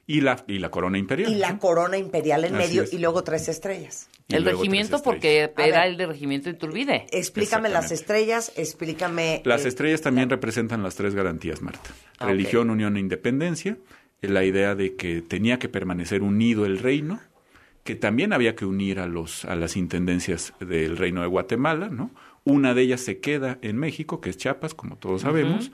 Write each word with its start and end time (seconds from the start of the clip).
Y 0.08 0.22
la, 0.22 0.44
y 0.48 0.60
la 0.60 0.70
corona 0.70 0.98
imperial. 1.00 1.32
Y 1.32 1.36
la 1.36 1.58
corona 1.58 1.98
imperial 1.98 2.46
en 2.46 2.56
Así 2.56 2.68
medio 2.68 2.84
es. 2.84 2.94
y 2.94 3.00
luego 3.00 3.24
tres 3.24 3.48
estrellas. 3.48 4.08
Y 4.28 4.36
El 4.36 4.46
regimiento 4.46 5.02
porque 5.02 5.52
A 5.56 5.64
era 5.66 5.80
ver. 5.82 5.88
el 5.92 5.98
de 5.98 6.06
regimiento 6.08 6.50
de 6.50 6.56
Iturbide. 6.56 7.06
Explícame 7.12 7.70
las 7.70 7.92
estrellas, 7.92 8.52
explícame... 8.56 9.42
Las 9.46 9.66
eh, 9.66 9.70
estrellas 9.70 10.02
también 10.02 10.30
representan 10.30 10.84
las 10.84 10.96
tres 10.96 11.16
garantías, 11.16 11.62
Marta. 11.62 11.90
Ah, 12.20 12.28
Religión, 12.28 12.70
unión 12.70 12.98
e 12.98 13.00
independencia. 13.00 13.78
eh, 14.22 14.28
La 14.28 14.44
idea 14.44 14.76
de 14.76 14.96
que 14.96 15.22
tenía 15.22 15.58
que 15.60 15.70
permanecer 15.70 16.22
unido 16.22 16.66
el 16.66 16.78
reino, 16.80 17.20
que 17.84 17.96
también 17.96 18.32
había 18.34 18.56
que 18.56 18.66
unir 18.66 19.00
a, 19.00 19.08
los, 19.08 19.46
a 19.46 19.56
las 19.56 19.76
intendencias 19.76 20.54
del 20.60 20.98
reino 20.98 21.22
de 21.22 21.28
Guatemala, 21.28 21.90
¿no? 21.90 22.12
Una 22.44 22.74
de 22.76 22.84
ellas 22.84 23.02
se 23.02 23.20
queda 23.20 23.58
en 23.64 23.78
México, 23.78 24.22
que 24.22 24.30
es 24.30 24.38
Chiapas, 24.38 24.74
como 24.76 24.98
todos 24.98 25.22
sabemos, 25.22 25.72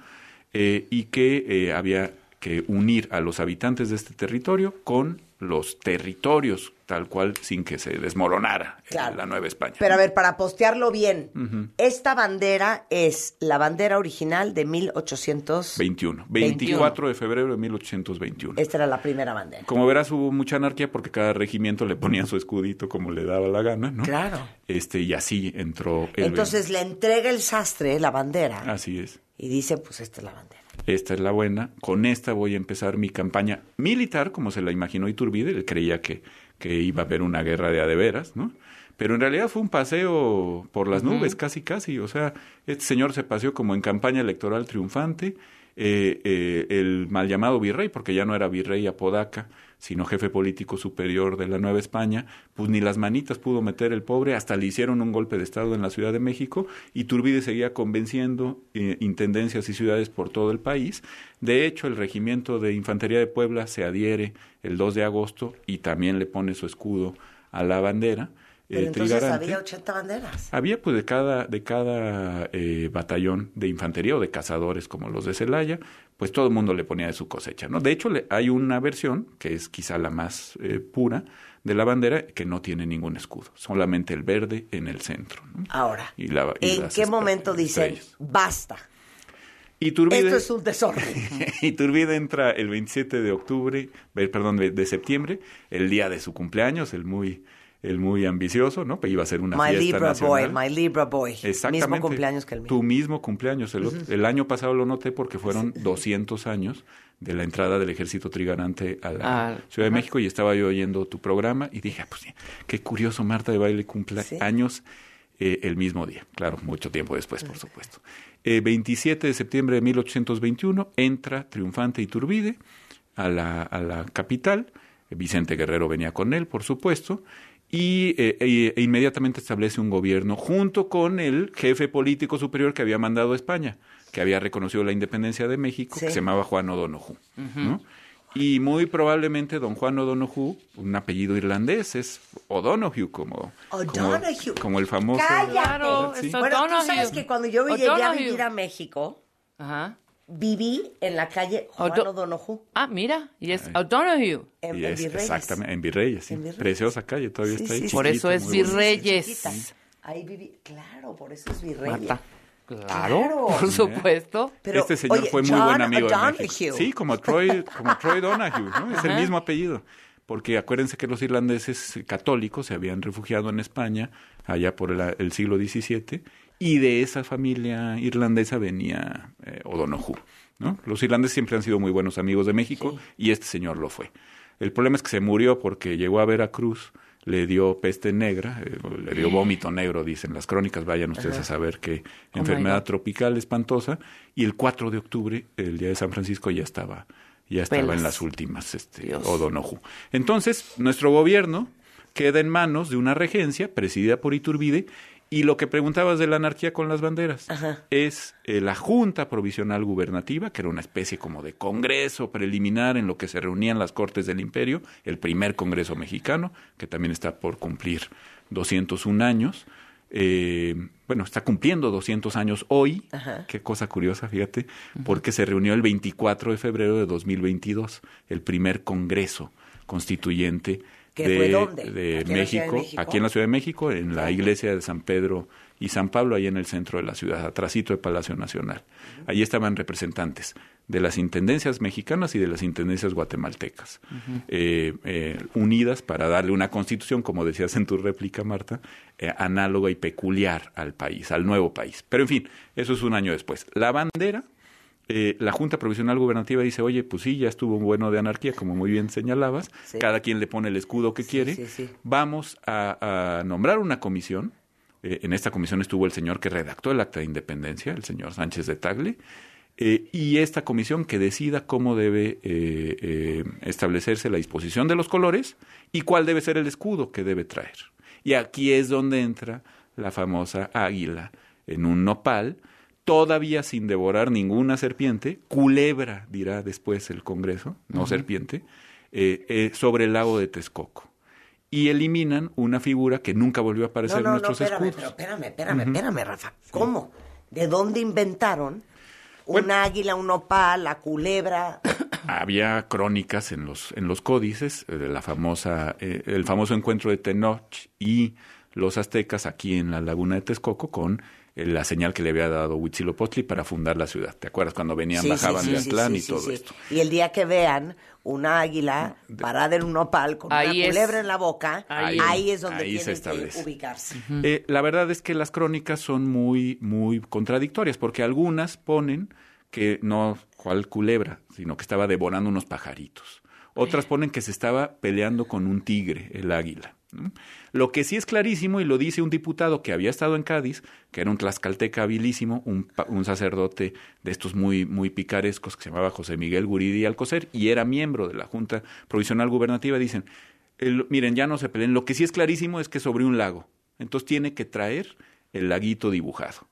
eh, 0.53 0.87
y 0.89 1.03
que 1.05 1.45
eh, 1.47 1.73
había 1.73 2.13
que 2.41 2.65
unir 2.67 3.07
a 3.11 3.21
los 3.21 3.39
habitantes 3.39 3.89
de 3.91 3.95
este 3.95 4.13
territorio 4.13 4.73
con 4.83 5.21
los 5.39 5.79
territorios, 5.79 6.73
tal 6.85 7.07
cual, 7.07 7.33
sin 7.41 7.63
que 7.63 7.79
se 7.79 7.91
desmoronara 7.97 8.77
Claro. 8.89 9.15
la 9.15 9.25
Nueva 9.25 9.47
España. 9.47 9.73
Pero 9.79 9.93
a 9.93 9.97
ver, 9.97 10.13
para 10.13 10.37
postearlo 10.37 10.91
bien, 10.91 11.71
esta 11.77 12.13
bandera 12.13 12.85
es 12.91 13.35
la 13.39 13.57
bandera 13.57 13.97
original 13.97 14.53
de 14.53 14.65
1800... 14.65 15.77
21. 15.79 16.25
24 16.29 17.07
de 17.07 17.13
febrero 17.15 17.51
de 17.51 17.57
1821. 17.57 18.53
Esta 18.57 18.77
era 18.77 18.87
la 18.87 19.01
primera 19.01 19.33
bandera. 19.33 19.63
Como 19.65 19.85
verás, 19.87 20.11
hubo 20.11 20.31
mucha 20.31 20.57
anarquía 20.57 20.91
porque 20.91 21.09
cada 21.09 21.33
regimiento 21.33 21.85
le 21.85 21.95
ponía 21.95 22.25
su 22.27 22.37
escudito 22.37 22.87
como 22.89 23.11
le 23.11 23.23
daba 23.23 23.47
la 23.47 23.61
gana, 23.63 23.89
¿no? 23.91 24.03
Claro. 24.03 24.39
Este, 24.67 24.99
y 24.99 25.13
así 25.13 25.51
entró 25.55 26.09
el 26.15 26.25
Entonces 26.25 26.69
le 26.69 26.81
entrega 26.81 27.29
el 27.29 27.41
sastre 27.41 27.99
la 27.99 28.11
bandera 28.11 28.59
Así 28.71 28.99
es. 28.99 29.19
y 29.37 29.47
dice, 29.49 29.77
pues 29.77 29.99
esta 30.01 30.21
es 30.21 30.25
la 30.25 30.33
bandera. 30.33 30.60
Esta 30.85 31.13
es 31.13 31.19
la 31.19 31.31
buena. 31.31 31.71
Con 31.81 32.05
esta 32.05 32.33
voy 32.33 32.53
a 32.53 32.57
empezar 32.57 32.97
mi 32.97 33.09
campaña 33.09 33.61
militar, 33.77 34.31
como 34.31 34.51
se 34.51 34.61
la 34.61 34.71
imaginó 34.71 35.07
Iturbide. 35.07 35.51
Él 35.51 35.65
creía 35.65 36.01
que, 36.01 36.23
que 36.59 36.73
iba 36.75 37.03
a 37.03 37.05
haber 37.05 37.21
una 37.21 37.43
guerra 37.43 37.71
de 37.71 37.81
a 37.81 37.87
de 37.87 37.95
veras, 37.95 38.35
¿no? 38.35 38.51
Pero 38.97 39.15
en 39.15 39.21
realidad 39.21 39.47
fue 39.47 39.63
un 39.63 39.69
paseo 39.69 40.67
por 40.71 40.87
las 40.87 41.03
nubes, 41.03 41.35
casi, 41.35 41.61
casi. 41.61 41.97
O 41.97 42.07
sea, 42.07 42.33
este 42.67 42.83
señor 42.83 43.13
se 43.13 43.23
paseó 43.23 43.53
como 43.53 43.73
en 43.73 43.81
campaña 43.81 44.21
electoral 44.21 44.65
triunfante. 44.65 45.35
Eh, 45.77 46.19
eh, 46.25 46.67
el 46.69 47.07
mal 47.09 47.27
llamado 47.27 47.59
virrey, 47.59 47.89
porque 47.89 48.13
ya 48.13 48.25
no 48.25 48.35
era 48.35 48.49
virrey 48.49 48.85
Apodaca, 48.87 49.47
sino 49.81 50.05
jefe 50.05 50.29
político 50.29 50.77
superior 50.77 51.37
de 51.37 51.47
la 51.47 51.57
Nueva 51.57 51.79
España, 51.79 52.27
pues 52.53 52.69
ni 52.69 52.81
las 52.81 52.99
manitas 52.99 53.39
pudo 53.39 53.63
meter 53.63 53.91
el 53.91 54.03
pobre, 54.03 54.35
hasta 54.35 54.55
le 54.55 54.67
hicieron 54.67 55.01
un 55.01 55.11
golpe 55.11 55.39
de 55.39 55.43
Estado 55.43 55.73
en 55.73 55.81
la 55.81 55.89
Ciudad 55.89 56.13
de 56.13 56.19
México 56.19 56.67
y 56.93 57.05
Turbide 57.05 57.41
seguía 57.41 57.73
convenciendo 57.73 58.61
eh, 58.75 58.97
intendencias 58.99 59.67
y 59.69 59.73
ciudades 59.73 60.09
por 60.09 60.29
todo 60.29 60.51
el 60.51 60.59
país. 60.59 61.01
De 61.39 61.65
hecho, 61.65 61.87
el 61.87 61.95
regimiento 61.95 62.59
de 62.59 62.73
Infantería 62.73 63.17
de 63.17 63.25
Puebla 63.25 63.65
se 63.65 63.83
adhiere 63.83 64.33
el 64.61 64.77
2 64.77 64.93
de 64.93 65.03
agosto 65.03 65.53
y 65.65 65.79
también 65.79 66.19
le 66.19 66.27
pone 66.27 66.53
su 66.53 66.67
escudo 66.67 67.15
a 67.51 67.63
la 67.63 67.81
bandera. 67.81 68.29
Pero 68.71 68.83
eh, 68.83 68.87
entonces 68.87 69.17
trigarante. 69.19 69.45
había 69.45 69.57
80 69.59 69.93
banderas. 69.93 70.53
Había 70.53 70.81
pues 70.81 70.95
de 70.95 71.05
cada, 71.05 71.45
de 71.45 71.61
cada 71.63 72.49
eh, 72.53 72.89
batallón 72.91 73.51
de 73.55 73.67
infantería 73.67 74.15
o 74.15 74.19
de 74.19 74.29
cazadores 74.31 74.87
como 74.87 75.09
los 75.09 75.25
de 75.25 75.33
Celaya, 75.33 75.79
pues 76.17 76.31
todo 76.31 76.47
el 76.47 76.53
mundo 76.53 76.73
le 76.73 76.83
ponía 76.83 77.07
de 77.07 77.13
su 77.13 77.27
cosecha, 77.27 77.67
¿no? 77.67 77.79
De 77.79 77.91
hecho, 77.91 78.09
le- 78.09 78.25
hay 78.29 78.49
una 78.49 78.79
versión, 78.79 79.27
que 79.39 79.53
es 79.53 79.69
quizá 79.69 79.97
la 79.97 80.09
más 80.09 80.57
eh, 80.61 80.79
pura, 80.79 81.25
de 81.63 81.75
la 81.75 81.83
bandera, 81.83 82.25
que 82.25 82.43
no 82.45 82.61
tiene 82.61 82.87
ningún 82.87 83.17
escudo, 83.17 83.51
solamente 83.53 84.13
el 84.15 84.23
verde 84.23 84.65
en 84.71 84.87
el 84.87 85.01
centro. 85.01 85.43
¿no? 85.55 85.63
Ahora, 85.69 86.11
Y 86.17 86.27
la- 86.29 86.53
y 86.59 86.77
¿en 86.77 86.89
qué 86.89 87.05
momento 87.05 87.53
dicen, 87.53 87.95
basta? 88.19 88.77
Iturbide, 89.79 90.19
Esto 90.27 90.37
es 90.37 90.49
un 90.51 90.63
desorden. 90.63 91.03
Iturbide 91.61 92.15
entra 92.15 92.51
el 92.51 92.69
27 92.69 93.21
de 93.21 93.31
octubre, 93.31 93.89
eh, 94.15 94.27
perdón, 94.27 94.57
de, 94.57 94.69
de 94.71 94.85
septiembre, 94.85 95.39
el 95.71 95.89
día 95.89 96.07
de 96.09 96.19
su 96.19 96.33
cumpleaños, 96.33 96.93
el 96.93 97.03
muy, 97.03 97.43
el 97.83 97.97
muy 97.97 98.25
ambicioso, 98.25 98.85
¿no? 98.85 98.99
Pues 98.99 99.11
iba 99.11 99.23
a 99.23 99.25
ser 99.25 99.41
una 99.41 99.57
My 99.57 99.69
fiesta 99.69 99.79
Libra 99.83 99.99
nacional. 100.09 100.51
Boy, 100.51 100.63
my 100.63 100.75
Libra 100.75 101.05
Boy. 101.05 101.31
Exactamente. 101.31 101.87
Mismo 101.87 102.01
cumpleaños 102.01 102.45
que 102.45 102.55
el 102.55 102.61
mío. 102.61 102.67
Tu 102.67 102.83
mismo 102.83 103.21
cumpleaños. 103.21 103.75
El, 103.75 104.25
año 104.25 104.47
pasado 104.47 104.73
lo 104.73 104.85
noté 104.85 105.11
porque 105.11 105.39
fueron 105.39 105.73
200 105.75 106.45
años 106.47 106.83
de 107.19 107.33
la 107.33 107.43
entrada 107.43 107.79
del 107.79 107.89
ejército 107.89 108.29
trigarante 108.29 108.99
a 109.01 109.11
la 109.11 109.19
Ah, 109.23 109.57
Ciudad 109.69 109.87
de. 109.87 109.91
México 109.91 110.19
y 110.19 110.25
estaba 110.25 110.53
yo 110.55 110.67
oyendo 110.67 111.05
tu 111.07 111.19
programa 111.19 111.69
y 111.71 111.81
dije, 111.81 112.03
ah, 112.03 112.07
pues 112.07 112.21
qué 112.67 112.81
curioso, 112.81 113.23
Marta 113.23 113.51
de 113.51 113.57
Baile 113.57 113.85
cumple 113.85 114.23
años 114.39 114.83
eh, 115.39 115.59
el 115.63 115.75
mismo 115.75 116.05
día. 116.05 116.25
Claro, 116.35 116.57
mucho 116.61 116.91
tiempo 116.91 117.15
después, 117.15 117.43
por 117.43 117.57
supuesto. 117.57 117.99
Eh, 118.43 118.61
27 118.61 119.25
de 119.27 119.33
septiembre 119.33 119.75
de 119.75 119.81
1821 119.81 120.91
entra 120.97 121.49
triunfante 121.49 122.01
Iturbide 122.01 122.57
a 123.15 123.27
la, 123.27 123.63
a 123.63 123.81
la 123.81 124.05
capital. 124.05 124.71
Vicente 125.09 125.55
Guerrero 125.57 125.87
venía 125.87 126.13
con 126.13 126.33
él, 126.33 126.47
por 126.47 126.63
supuesto, 126.63 127.23
y 127.71 128.15
eh, 128.17 128.37
e- 128.41 128.73
e 128.75 128.81
inmediatamente 128.81 129.39
establece 129.39 129.79
un 129.81 129.89
gobierno 129.89 130.35
junto 130.35 130.89
con 130.89 131.19
el 131.19 131.51
jefe 131.55 131.87
político 131.87 132.37
superior 132.37 132.73
que 132.73 132.81
había 132.81 132.97
mandado 132.97 133.31
a 133.33 133.35
España, 133.35 133.77
que 134.11 134.19
había 134.21 134.39
reconocido 134.39 134.83
la 134.83 134.91
independencia 134.91 135.47
de 135.47 135.57
México, 135.57 135.95
Sí. 135.97 136.05
que 136.07 136.11
se 136.11 136.19
llamaba 136.19 136.43
Juan 136.43 136.69
O'Donoghue. 136.69 137.15
Y 138.33 138.61
muy 138.61 138.85
probablemente 138.85 139.59
don 139.59 139.75
Juan 139.75 139.99
O'Donoghue, 139.99 140.55
un 140.77 140.95
apellido 140.95 141.35
irlandés, 141.35 141.95
es 141.95 142.21
O'Donoghue, 142.47 143.11
como, 143.11 143.51
como, 143.69 143.81
O'Donoghue. 143.83 144.55
como 144.61 144.79
el 144.79 144.87
famoso... 144.87 145.21
¡Cállate! 145.27 145.51
Claro, 145.51 146.13
Sí. 146.15 146.27
es 146.27 146.31
Bueno, 146.31 146.65
tú 146.67 146.85
sabes 146.85 147.11
que 147.11 147.25
cuando 147.25 147.49
yo 147.49 147.67
llegué 147.67 147.89
a 147.89 148.13
vivir 148.13 148.41
a 148.41 148.49
México, 148.49 149.21
Ajá. 149.57 149.97
Viví 150.33 150.93
en 151.01 151.15
la 151.15 151.27
calle 151.29 151.67
Juan 151.71 151.91
O'Do- 151.91 152.09
O'Donoghue. 152.11 152.59
Ah, 152.73 152.87
mira, 152.87 153.29
y 153.39 153.51
es 153.51 153.69
O'Donoghue. 153.73 154.45
En, 154.61 154.75
Y 154.77 154.85
en 154.85 154.93
es 154.93 154.99
Virreyes. 154.99 155.21
exactamente, 155.23 155.73
en 155.73 155.81
Virreyes, 155.81 156.25
sí. 156.25 156.33
En 156.33 156.39
Virreyes. 156.41 156.59
Preciosa 156.59 157.01
calle, 157.05 157.29
todavía 157.29 157.57
Sí, 157.57 157.63
está 157.63 157.73
ahí. 157.75 157.89
sí. 157.89 157.95
Por 157.95 158.07
eso 158.07 158.31
es 158.31 158.43
bonita. 158.45 158.67
Virreyes. 158.69 159.73
Ahí 160.03 160.23
viví, 160.23 160.59
claro, 160.63 161.15
por 161.15 161.31
eso 161.33 161.51
es 161.51 161.61
Virreyes. 161.61 161.99
Marta. 161.99 162.19
Claro, 162.65 162.85
Claro. 162.87 163.47
por 163.59 163.69
supuesto. 163.71 164.51
Pero, 164.61 164.79
este 164.79 164.95
señor 164.95 165.19
oye, 165.19 165.29
fue 165.29 165.41
muy 165.41 165.51
John 165.51 165.65
buen 165.65 165.81
amigo 165.81 166.07
de 166.07 166.13
O'Donoghue. 166.15 166.37
México. 166.43 166.75
Sí, 166.77 166.93
como 166.93 167.17
Troy, 167.17 167.63
como 167.77 167.97
Troy 167.97 168.21
Donahue, 168.21 168.69
¿no? 168.79 168.97
Es 168.97 169.03
el 169.03 169.15
mismo 169.15 169.35
apellido. 169.37 169.83
Porque 170.25 170.57
acuérdense 170.57 170.95
que 170.95 171.07
los 171.07 171.21
irlandeses 171.21 171.99
católicos 172.07 172.67
se 172.67 172.73
habían 172.73 173.01
refugiado 173.01 173.49
en 173.49 173.59
España 173.59 174.11
allá 174.45 174.73
por 174.77 174.91
el, 174.91 175.15
el 175.19 175.31
siglo 175.33 175.57
XVII 175.57 176.23
y 176.61 176.77
de 176.77 177.01
esa 177.01 177.23
familia 177.23 177.97
irlandesa 177.97 178.59
venía 178.59 179.31
eh, 179.43 179.61
O'Donoghue, 179.63 180.19
¿no? 180.59 180.77
Los 180.85 181.01
irlandeses 181.01 181.33
siempre 181.33 181.55
han 181.55 181.63
sido 181.63 181.79
muy 181.79 181.89
buenos 181.89 182.19
amigos 182.19 182.45
de 182.45 182.53
México 182.53 182.99
y 183.17 183.31
este 183.31 183.47
señor 183.47 183.77
lo 183.77 183.89
fue. 183.89 184.11
El 184.59 184.71
problema 184.71 184.95
es 184.95 185.01
que 185.01 185.09
se 185.09 185.21
murió 185.21 185.57
porque 185.57 185.97
llegó 185.97 186.19
a 186.19 186.25
Veracruz, 186.25 186.93
le 187.23 187.47
dio 187.47 187.79
peste 187.81 188.13
negra, 188.13 188.61
eh, 188.63 188.77
le 189.03 189.15
dio 189.15 189.31
vómito 189.31 189.71
negro, 189.71 190.03
dicen 190.03 190.35
las 190.35 190.45
crónicas, 190.45 190.85
vayan 190.85 191.09
ustedes 191.09 191.37
Ajá. 191.37 191.41
a 191.41 191.45
saber 191.45 191.79
qué 191.79 192.03
enfermedad 192.31 192.83
tropical 192.83 193.37
espantosa, 193.37 193.97
y 194.35 194.45
el 194.45 194.53
4 194.53 194.91
de 194.91 194.99
octubre, 194.99 195.45
el 195.57 195.79
día 195.79 195.87
de 195.87 195.95
San 195.95 196.11
Francisco, 196.11 196.51
ya 196.51 196.61
estaba, 196.61 197.07
ya 197.49 197.63
estaba 197.63 197.81
Pelas. 197.81 197.97
en 197.97 198.03
las 198.03 198.21
últimas, 198.21 198.75
este. 198.75 199.15
O'Donoghue. 199.15 199.79
Entonces, 200.11 200.75
nuestro 200.77 201.09
gobierno 201.09 201.69
queda 202.13 202.39
en 202.39 202.49
manos 202.49 202.91
de 202.91 202.97
una 202.97 203.15
regencia 203.15 203.73
presidida 203.73 204.17
por 204.17 204.35
Iturbide, 204.35 204.85
y 205.33 205.43
lo 205.43 205.55
que 205.55 205.65
preguntabas 205.65 206.19
de 206.19 206.27
la 206.27 206.35
anarquía 206.35 206.73
con 206.73 206.89
las 206.89 206.99
banderas 206.99 207.49
Ajá. 207.49 207.85
es 207.89 208.35
eh, 208.43 208.59
la 208.59 208.75
Junta 208.75 209.29
Provisional 209.29 209.85
Gubernativa, 209.85 210.51
que 210.51 210.61
era 210.61 210.67
una 210.67 210.81
especie 210.81 211.17
como 211.17 211.41
de 211.41 211.53
congreso 211.53 212.31
preliminar 212.31 212.97
en 212.97 213.07
lo 213.07 213.17
que 213.17 213.29
se 213.29 213.39
reunían 213.39 213.79
las 213.79 213.93
Cortes 213.93 214.25
del 214.25 214.41
Imperio, 214.41 214.81
el 215.05 215.17
primer 215.17 215.55
Congreso 215.55 215.95
mexicano, 215.95 216.51
que 216.77 216.85
también 216.85 217.13
está 217.13 217.39
por 217.39 217.57
cumplir 217.59 218.01
201 218.49 219.23
años. 219.23 219.65
Eh, 220.09 220.75
bueno, 221.07 221.23
está 221.23 221.45
cumpliendo 221.45 221.91
200 221.91 222.35
años 222.35 222.65
hoy, 222.67 223.03
Ajá. 223.13 223.45
qué 223.47 223.61
cosa 223.61 223.87
curiosa, 223.87 224.27
fíjate, 224.27 224.67
porque 225.05 225.31
se 225.31 225.45
reunió 225.45 225.73
el 225.73 225.81
24 225.81 226.51
de 226.51 226.57
febrero 226.57 226.97
de 226.97 227.05
2022, 227.05 228.01
el 228.27 228.41
primer 228.41 228.83
Congreso 228.83 229.53
constituyente 229.85 230.81
¿Que 231.13 231.27
de, 231.27 232.23
fue 232.25 232.33
México? 232.33 232.85
aquí 232.97 233.17
en 233.17 233.23
la 233.23 233.29
Ciudad 233.29 233.43
de 233.43 233.51
México, 233.51 233.91
en 233.91 234.15
la 234.15 234.31
iglesia 234.31 234.73
de 234.73 234.81
San 234.81 235.01
Pedro 235.01 235.49
y 235.77 235.89
San 235.89 236.09
Pablo, 236.09 236.35
ahí 236.35 236.47
en 236.47 236.55
el 236.55 236.65
centro 236.65 236.99
de 236.99 237.05
la 237.05 237.15
ciudad, 237.15 237.45
atrásito 237.45 237.91
de 237.91 237.97
Palacio 237.97 238.35
Nacional. 238.35 238.83
Allí 239.25 239.41
estaban 239.41 239.75
representantes 239.75 240.55
de 240.87 240.99
las 240.99 241.17
intendencias 241.17 241.81
mexicanas 241.81 242.35
y 242.35 242.39
de 242.39 242.47
las 242.47 242.61
intendencias 242.63 243.13
guatemaltecas, 243.13 243.99
eh, 244.47 244.93
eh, 245.03 245.37
unidas 245.53 246.01
para 246.01 246.27
darle 246.27 246.51
una 246.51 246.69
constitución, 246.69 247.21
como 247.21 247.43
decías 247.43 247.75
en 247.75 247.85
tu 247.85 247.97
réplica, 247.97 248.43
Marta, 248.43 248.79
eh, 249.17 249.33
análoga 249.37 249.89
y 249.89 249.95
peculiar 249.95 250.71
al 250.75 250.93
país, 250.93 251.31
al 251.31 251.45
nuevo 251.45 251.73
país. 251.73 252.05
Pero 252.07 252.23
en 252.23 252.29
fin, 252.29 252.49
eso 252.75 252.93
es 252.93 253.01
un 253.01 253.15
año 253.15 253.31
después. 253.31 253.65
La 253.73 253.91
bandera 253.91 254.43
eh, 255.07 255.35
la 255.39 255.51
Junta 255.51 255.77
Provisional 255.79 256.17
Gubernativa 256.17 256.63
dice, 256.63 256.81
oye, 256.81 257.03
pues 257.03 257.23
sí, 257.23 257.37
ya 257.37 257.49
estuvo 257.49 257.79
bueno 257.79 258.11
de 258.11 258.19
anarquía, 258.19 258.53
como 258.53 258.75
muy 258.75 258.89
bien 258.91 259.09
señalabas, 259.09 259.69
Sí. 259.85 259.99
cada 259.99 260.19
quien 260.21 260.39
le 260.39 260.47
pone 260.47 260.69
el 260.69 260.77
escudo 260.77 261.13
que 261.13 261.23
quiere, 261.23 261.55
sí, 261.67 261.89
vamos 262.03 262.57
a, 262.65 263.39
a 263.39 263.43
nombrar 263.43 263.79
una 263.79 263.99
comisión, 263.99 264.53
Eh, 265.03 265.21
en 265.23 265.33
esta 265.33 265.49
comisión 265.49 265.81
estuvo 265.81 266.05
el 266.05 266.11
señor 266.11 266.39
que 266.39 266.49
redactó 266.49 266.91
el 266.91 266.99
acta 267.01 267.21
de 267.21 267.25
independencia, 267.25 267.91
el 267.91 268.03
señor 268.03 268.33
Sánchez 268.33 268.67
de 268.67 268.75
Tagle, 268.75 269.17
eh, 269.77 270.07
y 270.11 270.37
esta 270.37 270.63
comisión 270.63 271.05
que 271.05 271.17
decida 271.17 271.65
cómo 271.65 271.95
debe 271.95 272.37
establecerse 273.61 274.29
la 274.29 274.37
disposición 274.37 274.87
de 274.87 274.95
los 274.95 275.07
colores 275.07 275.57
y 275.91 276.01
cuál 276.01 276.25
debe 276.25 276.41
ser 276.41 276.57
el 276.57 276.67
escudo 276.67 277.11
que 277.11 277.23
debe 277.23 277.45
traer. 277.45 277.77
Y 278.23 278.33
aquí 278.33 278.73
es 278.73 278.89
donde 278.89 279.21
entra 279.21 279.63
la 279.95 280.11
famosa 280.11 280.69
águila 280.73 281.31
en 281.67 281.85
un 281.85 282.03
nopal, 282.05 282.57
todavía 283.05 283.63
sin 283.63 283.87
devorar 283.87 284.31
ninguna 284.31 284.77
serpiente, 284.77 285.39
culebra, 285.47 286.27
dirá 286.29 286.61
después 286.63 287.09
el 287.09 287.23
Congreso, 287.23 287.75
no 287.87 288.07
serpiente, 288.07 288.63
eh, 289.11 289.45
eh, 289.49 289.71
sobre 289.73 290.05
el 290.05 290.13
lago 290.13 290.39
de 290.39 290.47
Texcoco. 290.47 291.09
Y 291.69 291.89
eliminan 291.89 292.51
una 292.55 292.79
figura 292.79 293.19
que 293.19 293.33
nunca 293.33 293.61
volvió 293.61 293.85
a 293.85 293.87
aparecer 293.87 294.21
No, 294.21 294.23
no, 294.23 294.35
en 294.35 294.41
no, 294.41 294.47
nuestros 294.47 294.61
espérame, 294.61 294.89
escudos. 294.89 294.95
pero 294.95 295.07
espérame, 295.09 295.43
espérame, 295.47 295.79
espérame, 295.87 296.23
Rafa. 296.25 296.53
¿Cómo? 296.69 297.11
¿De 297.49 297.67
dónde 297.67 297.99
inventaron 298.01 298.83
un 299.45 299.71
águila, 299.71 300.15
un 300.15 300.29
opal, 300.29 300.83
la 300.83 300.99
culebra? 300.99 301.81
había 302.27 302.87
crónicas 302.87 303.51
en 303.51 303.65
los 303.65 303.93
en 303.95 304.07
los 304.07 304.21
códices 304.21 304.85
eh, 304.87 304.97
de 304.97 305.07
la 305.09 305.21
famosa 305.21 305.95
eh, 305.99 306.21
el 306.25 306.45
famoso 306.45 306.73
encuentro 306.73 307.09
de 307.09 307.17
Tenoch 307.17 307.73
y 307.99 308.35
los 308.73 308.97
aztecas 308.97 309.45
aquí 309.45 309.77
en 309.77 309.91
la 309.91 310.01
laguna 310.01 310.35
de 310.35 310.41
Texcoco 310.41 310.91
con 310.91 311.21
la 311.55 311.83
señal 311.83 312.13
que 312.13 312.23
le 312.23 312.29
había 312.29 312.47
dado 312.49 312.75
Huitzilopochtli 312.77 313.43
para 313.43 313.63
fundar 313.63 313.97
la 313.97 314.07
ciudad. 314.07 314.33
¿Te 314.35 314.47
acuerdas 314.47 314.73
cuando 314.73 314.95
venían, 314.95 315.21
Sí, 315.23 315.29
bajaban 315.29 315.65
sí, 315.65 315.71
de 315.71 315.77
Atlán 315.79 316.11
sí, 316.13 316.17
y 316.19 316.21
todo 316.21 316.39
sí. 316.41 316.53
esto? 316.53 316.73
Y 316.89 316.99
el 317.01 317.09
día 317.09 317.29
que 317.33 317.45
vean 317.45 317.95
una 318.23 318.61
águila 318.61 319.15
parada 319.39 319.75
en 319.75 319.83
un 319.83 319.97
opal 319.97 320.37
con 320.37 320.53
Ahí 320.53 320.77
una 320.79 320.87
es- 320.87 320.87
culebra 320.95 321.19
en 321.19 321.27
la 321.27 321.37
boca, 321.37 321.85
ahí, 321.89 322.17
Ahí- 322.21 322.51
es 322.51 322.61
donde 322.61 322.83
ahí 322.83 322.91
se 322.97 322.97
tienen 322.99 323.13
establece. 323.15 323.57
que 323.57 323.63
ubicarse. 323.65 324.15
Eh, 324.43 324.63
la 324.67 324.81
verdad 324.81 325.09
es 325.11 325.21
que 325.21 325.33
las 325.33 325.51
crónicas 325.51 325.99
son 325.99 326.29
muy, 326.29 326.77
muy 326.81 327.19
contradictorias, 327.19 327.97
porque 327.97 328.23
algunas 328.23 328.77
ponen 328.77 329.33
que 329.71 329.99
no 330.03 330.37
cual 330.57 330.87
culebra, 330.87 331.39
sino 331.55 331.75
que 331.77 331.81
estaba 331.81 332.05
devorando 332.07 332.49
unos 332.49 332.65
pajaritos. 332.65 333.41
Otras 333.73 334.05
ponen 334.05 334.29
que 334.29 334.41
se 334.41 334.51
estaba 334.51 334.97
peleando 334.99 335.45
con 335.45 335.65
un 335.65 335.81
tigre, 335.81 336.29
el 336.33 336.51
águila. 336.51 336.95
¿No? 337.13 337.31
Lo 337.71 337.91
que 337.91 338.03
sí 338.03 338.15
es 338.15 338.25
clarísimo, 338.25 338.81
y 338.81 338.85
lo 338.85 338.97
dice 338.97 339.21
un 339.21 339.29
diputado 339.29 339.81
que 339.81 339.93
había 339.93 340.09
estado 340.09 340.35
en 340.35 340.43
Cádiz, 340.43 340.83
que 341.11 341.21
era 341.21 341.31
un 341.31 341.37
tlaxcalteca 341.37 342.03
habilísimo, 342.03 342.63
un 342.65 343.25
sacerdote 343.25 343.93
de 344.23 344.31
estos 344.31 344.55
muy, 344.55 344.85
muy 344.85 345.09
picarescos 345.09 345.77
que 345.77 345.83
se 345.83 345.89
llamaba 345.89 346.09
José 346.09 346.37
Miguel 346.37 346.65
Guridi 346.65 347.05
Alcocer, 347.05 347.47
y 347.53 347.69
era 347.69 347.85
miembro 347.85 348.27
de 348.27 348.33
la 348.33 348.45
Junta 348.45 348.83
Provisional 349.07 349.49
Gubernativa, 349.49 349.97
dicen, 349.97 350.25
el- 350.77 351.05
miren, 351.09 351.35
ya 351.35 351.47
no 351.47 351.57
se 351.57 351.69
peleen, 351.69 351.93
lo 351.93 352.05
que 352.05 352.13
sí 352.13 352.23
es 352.23 352.31
clarísimo 352.31 352.79
es 352.79 352.89
que 352.89 352.99
sobre 352.99 353.25
un 353.25 353.37
lago. 353.37 353.67
Entonces 353.99 354.25
tiene 354.25 354.53
que 354.53 354.65
traer 354.65 355.15
el 355.53 355.69
laguito 355.69 356.09
dibujado. 356.09 356.67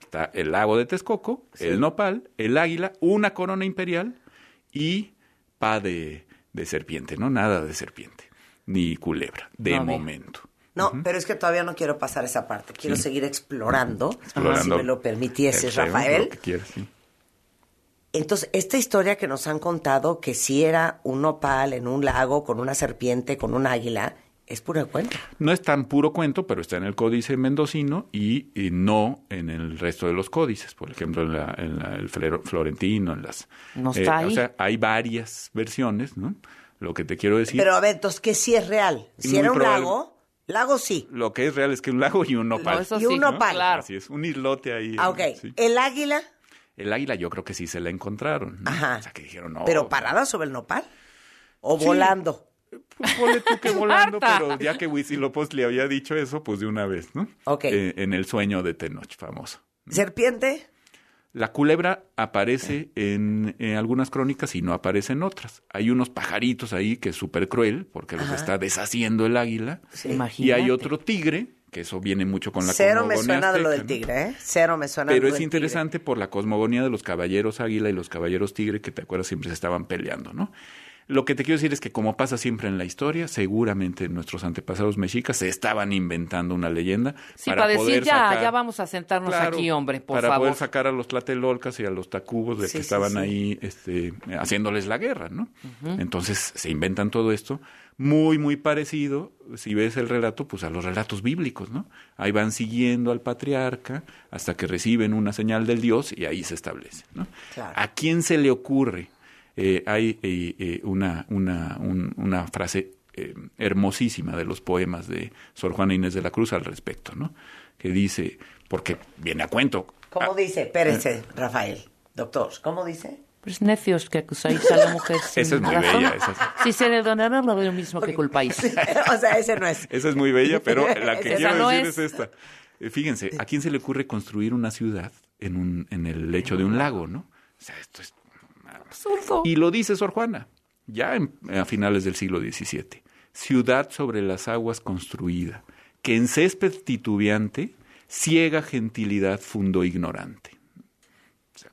Está 0.00 0.30
el 0.34 0.52
lago 0.52 0.76
de 0.76 0.86
Texcoco, 0.86 1.46
el 1.58 1.80
nopal, 1.80 2.30
el 2.38 2.56
águila, 2.56 2.92
una 3.00 3.34
corona 3.34 3.64
imperial 3.64 4.14
y 4.72 5.10
pa 5.58 5.78
de, 5.80 6.24
de 6.52 6.66
serpiente, 6.66 7.16
¿no? 7.16 7.30
Nada 7.30 7.64
de 7.64 7.74
serpiente, 7.74 8.29
ni 8.66 8.96
culebra, 8.96 9.50
de 9.58 9.76
No, 9.76 9.84
momento. 9.84 10.40
No, 10.74 10.92
pero 11.02 11.18
es 11.18 11.26
que 11.26 11.34
todavía 11.34 11.62
no 11.64 11.74
quiero 11.74 11.98
pasar 11.98 12.24
esa 12.24 12.46
parte. 12.46 12.72
Quiero 12.72 12.96
Sí. 12.96 13.02
seguir 13.02 13.24
explorando, 13.24 14.10
Explorando 14.22 14.62
si 14.62 14.70
me 14.70 14.82
lo 14.84 15.00
permitieses, 15.00 15.74
Rafael. 15.74 16.22
lo 16.24 16.28
que 16.30 16.38
quieras, 16.38 16.68
sí. 16.72 16.86
Entonces, 18.12 18.50
esta 18.52 18.76
historia 18.76 19.16
que 19.16 19.28
nos 19.28 19.46
han 19.46 19.58
contado, 19.60 20.20
que 20.20 20.34
si 20.34 20.64
era 20.64 21.00
un 21.04 21.22
nopal 21.22 21.72
en 21.74 21.86
un 21.86 22.04
lago 22.04 22.42
con 22.44 22.58
una 22.58 22.74
serpiente, 22.74 23.36
con 23.36 23.54
un 23.54 23.66
águila, 23.68 24.16
es 24.46 24.60
pura 24.60 24.84
cuenta. 24.84 25.16
No 25.38 25.52
es 25.52 25.62
tan 25.62 25.84
puro 25.84 26.12
cuento, 26.12 26.44
pero 26.44 26.60
está 26.60 26.76
en 26.76 26.82
el 26.82 26.96
códice 26.96 27.36
mendocino 27.36 28.08
y, 28.10 28.48
y 28.60 28.70
no 28.72 29.22
en 29.28 29.48
el 29.48 29.78
resto 29.78 30.08
de 30.08 30.12
los 30.12 30.28
códices. 30.28 30.74
Por 30.74 30.90
ejemplo, 30.90 31.22
en, 31.22 31.32
la, 31.34 31.54
en 31.56 31.78
la- 31.78 31.94
el 31.94 32.08
florentino, 32.08 33.12
en 33.12 33.22
las... 33.22 33.42
eh, 33.42 33.46
No 33.76 33.92
está 33.92 34.18
ahí. 34.18 34.26
O 34.26 34.30
sea, 34.32 34.54
hay 34.58 34.76
varias 34.76 35.50
versiones, 35.54 36.16
¿no? 36.16 36.34
Lo 36.80 36.92
que 36.94 37.04
te 37.04 37.16
quiero 37.16 37.38
decir... 37.38 37.56
Pero 37.60 37.74
a 37.74 37.80
ver, 37.80 37.94
entonces, 37.94 38.20
¿qué 38.20 38.34
sí 38.34 38.56
es 38.56 38.66
real? 38.66 39.08
Si 39.18 39.36
era 39.36 39.52
un 39.52 39.58
probable- 39.58 39.80
lago, 39.84 40.18
lago 40.46 40.78
sí. 40.78 41.06
Lo 41.12 41.32
que 41.32 41.46
es 41.46 41.54
real 41.54 41.72
es 41.72 41.80
que 41.82 41.90
un 41.92 42.00
lago 42.00 42.24
y 42.24 42.34
un 42.34 42.48
nopal. 42.48 42.76
No, 42.76 42.80
eso 42.80 42.98
Y 43.00 43.06
un 43.06 43.12
sí, 43.14 43.18
nopal. 43.20 43.54
claro. 43.54 43.80
Así 43.80 43.94
es, 43.94 44.10
un 44.10 44.24
islote 44.24 44.72
ahí. 44.72 44.96
Ah, 44.98 45.10
ok. 45.10 45.20
sí. 45.40 45.52
El 45.56 45.78
águila, 45.78 46.20
El 46.76 46.92
águila 46.92 47.14
yo 47.14 47.30
creo 47.30 47.44
que 47.44 47.54
sí 47.54 47.66
se 47.66 47.78
la 47.80 47.90
encontraron. 47.90 48.62
¿no? 48.64 48.70
Ajá. 48.70 48.96
O 48.98 49.02
sea, 49.02 49.12
que 49.12 49.22
dijeron, 49.22 49.52
no. 49.52 49.64
pero 49.66 49.88
parada 49.88 50.24
sobre 50.26 50.46
el 50.46 50.52
nopal. 50.52 50.84
O 51.60 51.78
Sí. 51.78 51.84
volando. 51.84 52.46
Pues 52.96 53.14
ponle 53.14 53.40
tú 53.40 53.58
que 53.60 53.70
volando, 53.72 54.18
pero 54.20 54.58
ya 54.58 54.78
que 54.78 54.86
Huitzilopochtli 54.86 55.62
había 55.64 55.86
dicho 55.88 56.14
eso, 56.16 56.42
pues 56.42 56.60
de 56.60 56.66
una 56.66 56.86
vez, 56.86 57.14
¿no? 57.14 57.28
Ok. 57.44 57.64
Eh, 57.64 57.94
en 57.96 58.14
el 58.14 58.24
sueño 58.24 58.62
de 58.62 58.72
Tenoch, 58.74 59.14
famoso. 59.18 59.58
¿Serpiente? 59.88 60.66
La 61.32 61.52
culebra 61.52 62.04
aparece 62.16 62.90
en, 62.96 63.54
en 63.60 63.76
algunas 63.76 64.10
crónicas 64.10 64.56
y 64.56 64.62
no 64.62 64.72
aparece 64.72 65.12
en 65.12 65.22
otras. 65.22 65.62
Hay 65.72 65.90
unos 65.90 66.10
pajaritos 66.10 66.72
ahí 66.72 66.96
que 66.96 67.10
es 67.10 67.16
súper 67.16 67.48
cruel 67.48 67.86
porque 67.86 68.16
los 68.16 68.30
está 68.30 68.58
deshaciendo 68.58 69.26
el 69.26 69.36
águila. 69.36 69.80
Sí. 69.92 70.08
Y 70.08 70.12
Imagínate. 70.12 70.60
hay 70.60 70.70
otro 70.70 70.98
tigre, 70.98 71.54
que 71.70 71.82
eso 71.82 72.00
viene 72.00 72.24
mucho 72.24 72.50
con 72.52 72.66
la 72.66 72.72
Cero 72.72 73.06
me 73.06 73.14
cosmogonía 73.14 73.40
suena 73.40 73.52
de 73.52 73.60
lo 73.60 73.70
del 73.70 73.80
¿no? 73.80 73.86
tigre, 73.86 74.22
¿eh? 74.22 74.34
Cero 74.38 74.76
me 74.76 74.88
suena 74.88 75.12
Pero 75.12 75.22
de 75.22 75.28
lo 75.28 75.28
es 75.28 75.34
del 75.34 75.44
interesante 75.44 76.00
por 76.00 76.18
la 76.18 76.30
cosmogonía 76.30 76.82
de 76.82 76.90
los 76.90 77.02
caballeros 77.04 77.60
águila 77.60 77.88
y 77.88 77.92
los 77.92 78.08
caballeros 78.08 78.52
tigre, 78.54 78.80
que 78.80 78.90
te 78.90 79.02
acuerdas 79.02 79.28
siempre 79.28 79.50
se 79.50 79.54
estaban 79.54 79.86
peleando, 79.86 80.32
¿no? 80.32 80.50
Lo 81.10 81.24
que 81.24 81.34
te 81.34 81.42
quiero 81.44 81.56
decir 81.58 81.72
es 81.72 81.80
que 81.80 81.90
como 81.90 82.16
pasa 82.16 82.38
siempre 82.38 82.68
en 82.68 82.78
la 82.78 82.84
historia, 82.84 83.26
seguramente 83.26 84.08
nuestros 84.08 84.44
antepasados 84.44 84.96
mexicas 84.96 85.38
se 85.38 85.48
estaban 85.48 85.92
inventando 85.92 86.54
una 86.54 86.70
leyenda 86.70 87.16
Sí, 87.34 87.50
para, 87.50 87.62
para, 87.62 87.72
decir 87.72 87.86
poder 87.86 88.04
ya, 88.04 88.12
sacar, 88.12 88.42
ya 88.42 88.50
vamos 88.52 88.78
a 88.78 88.86
sentarnos 88.86 89.30
Claro, 89.30 89.56
aquí, 89.56 89.70
hombre, 89.72 90.00
por 90.00 90.16
para 90.18 90.28
favor. 90.28 90.48
poder 90.48 90.54
sacar 90.54 90.86
a 90.86 90.92
los 90.92 91.08
tlatelolcas 91.08 91.80
y 91.80 91.84
a 91.84 91.90
los 91.90 92.08
tacubos 92.10 92.60
de 92.60 92.68
Sí, 92.68 92.74
que 92.74 92.78
estaban 92.78 93.10
sí. 93.10 93.18
ahí 93.18 93.58
este, 93.60 94.14
haciéndoles 94.38 94.86
la 94.86 94.98
guerra, 94.98 95.28
¿no? 95.30 95.48
Entonces 95.98 96.52
se 96.54 96.70
inventan 96.70 97.10
todo 97.10 97.32
esto 97.32 97.60
muy, 97.98 98.38
muy 98.38 98.56
parecido, 98.56 99.32
si 99.56 99.74
ves 99.74 99.98
el 99.98 100.08
relato, 100.08 100.48
pues 100.48 100.64
a 100.64 100.70
los 100.70 100.84
relatos 100.86 101.22
bíblicos, 101.22 101.70
¿no? 101.70 101.84
Ahí 102.16 102.30
van 102.32 102.50
siguiendo 102.50 103.12
al 103.12 103.20
patriarca 103.20 104.04
hasta 104.30 104.54
que 104.56 104.66
reciben 104.66 105.12
una 105.12 105.34
señal 105.34 105.66
del 105.66 105.82
Dios 105.82 106.14
y 106.16 106.24
ahí 106.24 106.42
se 106.42 106.54
establece, 106.54 107.04
¿no? 107.14 107.26
Claro. 107.52 107.72
¿A 107.76 107.88
quién 107.88 108.22
se 108.22 108.38
le 108.38 108.50
ocurre? 108.50 109.08
Eh, 109.56 109.82
hay 109.86 110.18
eh, 110.22 110.54
eh, 110.58 110.80
una, 110.84 111.26
una, 111.28 111.76
un- 111.80 112.12
una 112.16 112.46
frase 112.46 112.92
eh, 113.14 113.34
hermosísima 113.58 114.36
de 114.36 114.44
los 114.44 114.60
poemas 114.60 115.06
de 115.08 115.32
Sor 115.54 115.72
Juana 115.72 115.94
Inés 115.94 116.14
de 116.14 116.22
la 116.22 116.30
Cruz 116.30 116.52
al 116.52 116.64
respecto, 116.64 117.14
¿no? 117.14 117.34
Que 117.78 117.90
dice, 117.90 118.38
porque 118.68 118.96
viene 119.18 119.42
a 119.42 119.48
cuento, 119.48 119.86
¿Cómo 120.10 120.34
dice? 120.34 120.60
Eh. 120.60 120.64
Espérese, 120.64 121.22
Rafael. 121.36 121.84
Doctor, 122.14 122.50
¿cómo 122.62 122.84
dice? 122.84 123.20
Pues 123.42 123.62
necios 123.62 124.10
que 124.10 124.18
acusáis 124.18 124.70
a 124.70 124.76
la 124.76 124.88
mujer 124.92 125.16
sin 125.20 125.42
Esa 125.42 125.54
es 125.54 125.60
muy 125.62 125.74
razón. 125.74 126.02
bella, 126.02 126.14
esa 126.16 126.32
es- 126.32 126.38
Si 126.64 126.72
se 126.72 126.88
le 126.88 127.02
donará 127.02 127.40
lo 127.40 127.72
mismo 127.72 128.00
que 128.00 128.12
culpáis. 128.14 128.58
o 129.14 129.16
sea, 129.18 129.38
ese 129.38 129.56
no 129.56 129.66
es. 129.66 129.86
Esa 129.90 130.08
es 130.10 130.16
muy 130.16 130.32
bella, 130.32 130.60
pero 130.62 130.86
la 130.88 131.18
que 131.20 131.34
quiero 131.36 131.54
no 131.54 131.68
decir 131.70 131.86
es. 131.86 131.98
es. 131.98 132.12
esta. 132.12 132.30
Fíjense, 132.90 133.30
¿a 133.38 133.44
quién 133.44 133.62
se 133.62 133.70
le 133.70 133.78
ocurre 133.78 134.06
construir 134.06 134.52
una 134.54 134.70
ciudad 134.70 135.12
en, 135.38 135.56
un, 135.56 135.86
en 135.90 136.06
el 136.06 136.30
lecho 136.32 136.56
de 136.56 136.64
un 136.64 136.76
lago, 136.76 137.06
no? 137.06 137.20
O 137.20 137.62
sea, 137.62 137.78
esto 137.80 138.02
es 138.02 138.12
absurdo. 138.90 139.42
Y 139.44 139.56
lo 139.56 139.70
dice 139.70 139.96
Sor 139.96 140.10
Juana, 140.10 140.48
ya 140.86 141.16
en- 141.16 141.32
a 141.50 141.64
finales 141.64 142.04
del 142.04 142.14
siglo 142.14 142.40
XVII. 142.40 143.02
Ciudad 143.32 143.90
sobre 143.90 144.22
las 144.22 144.48
aguas 144.48 144.80
construida, 144.80 145.64
que 146.02 146.16
en 146.16 146.26
césped 146.28 146.72
titubeante, 146.84 147.74
ciega 148.08 148.60
gentilidad 148.62 149.40
fundó 149.40 149.84
ignorante. 149.84 150.50
O 151.54 151.58
sea, 151.58 151.72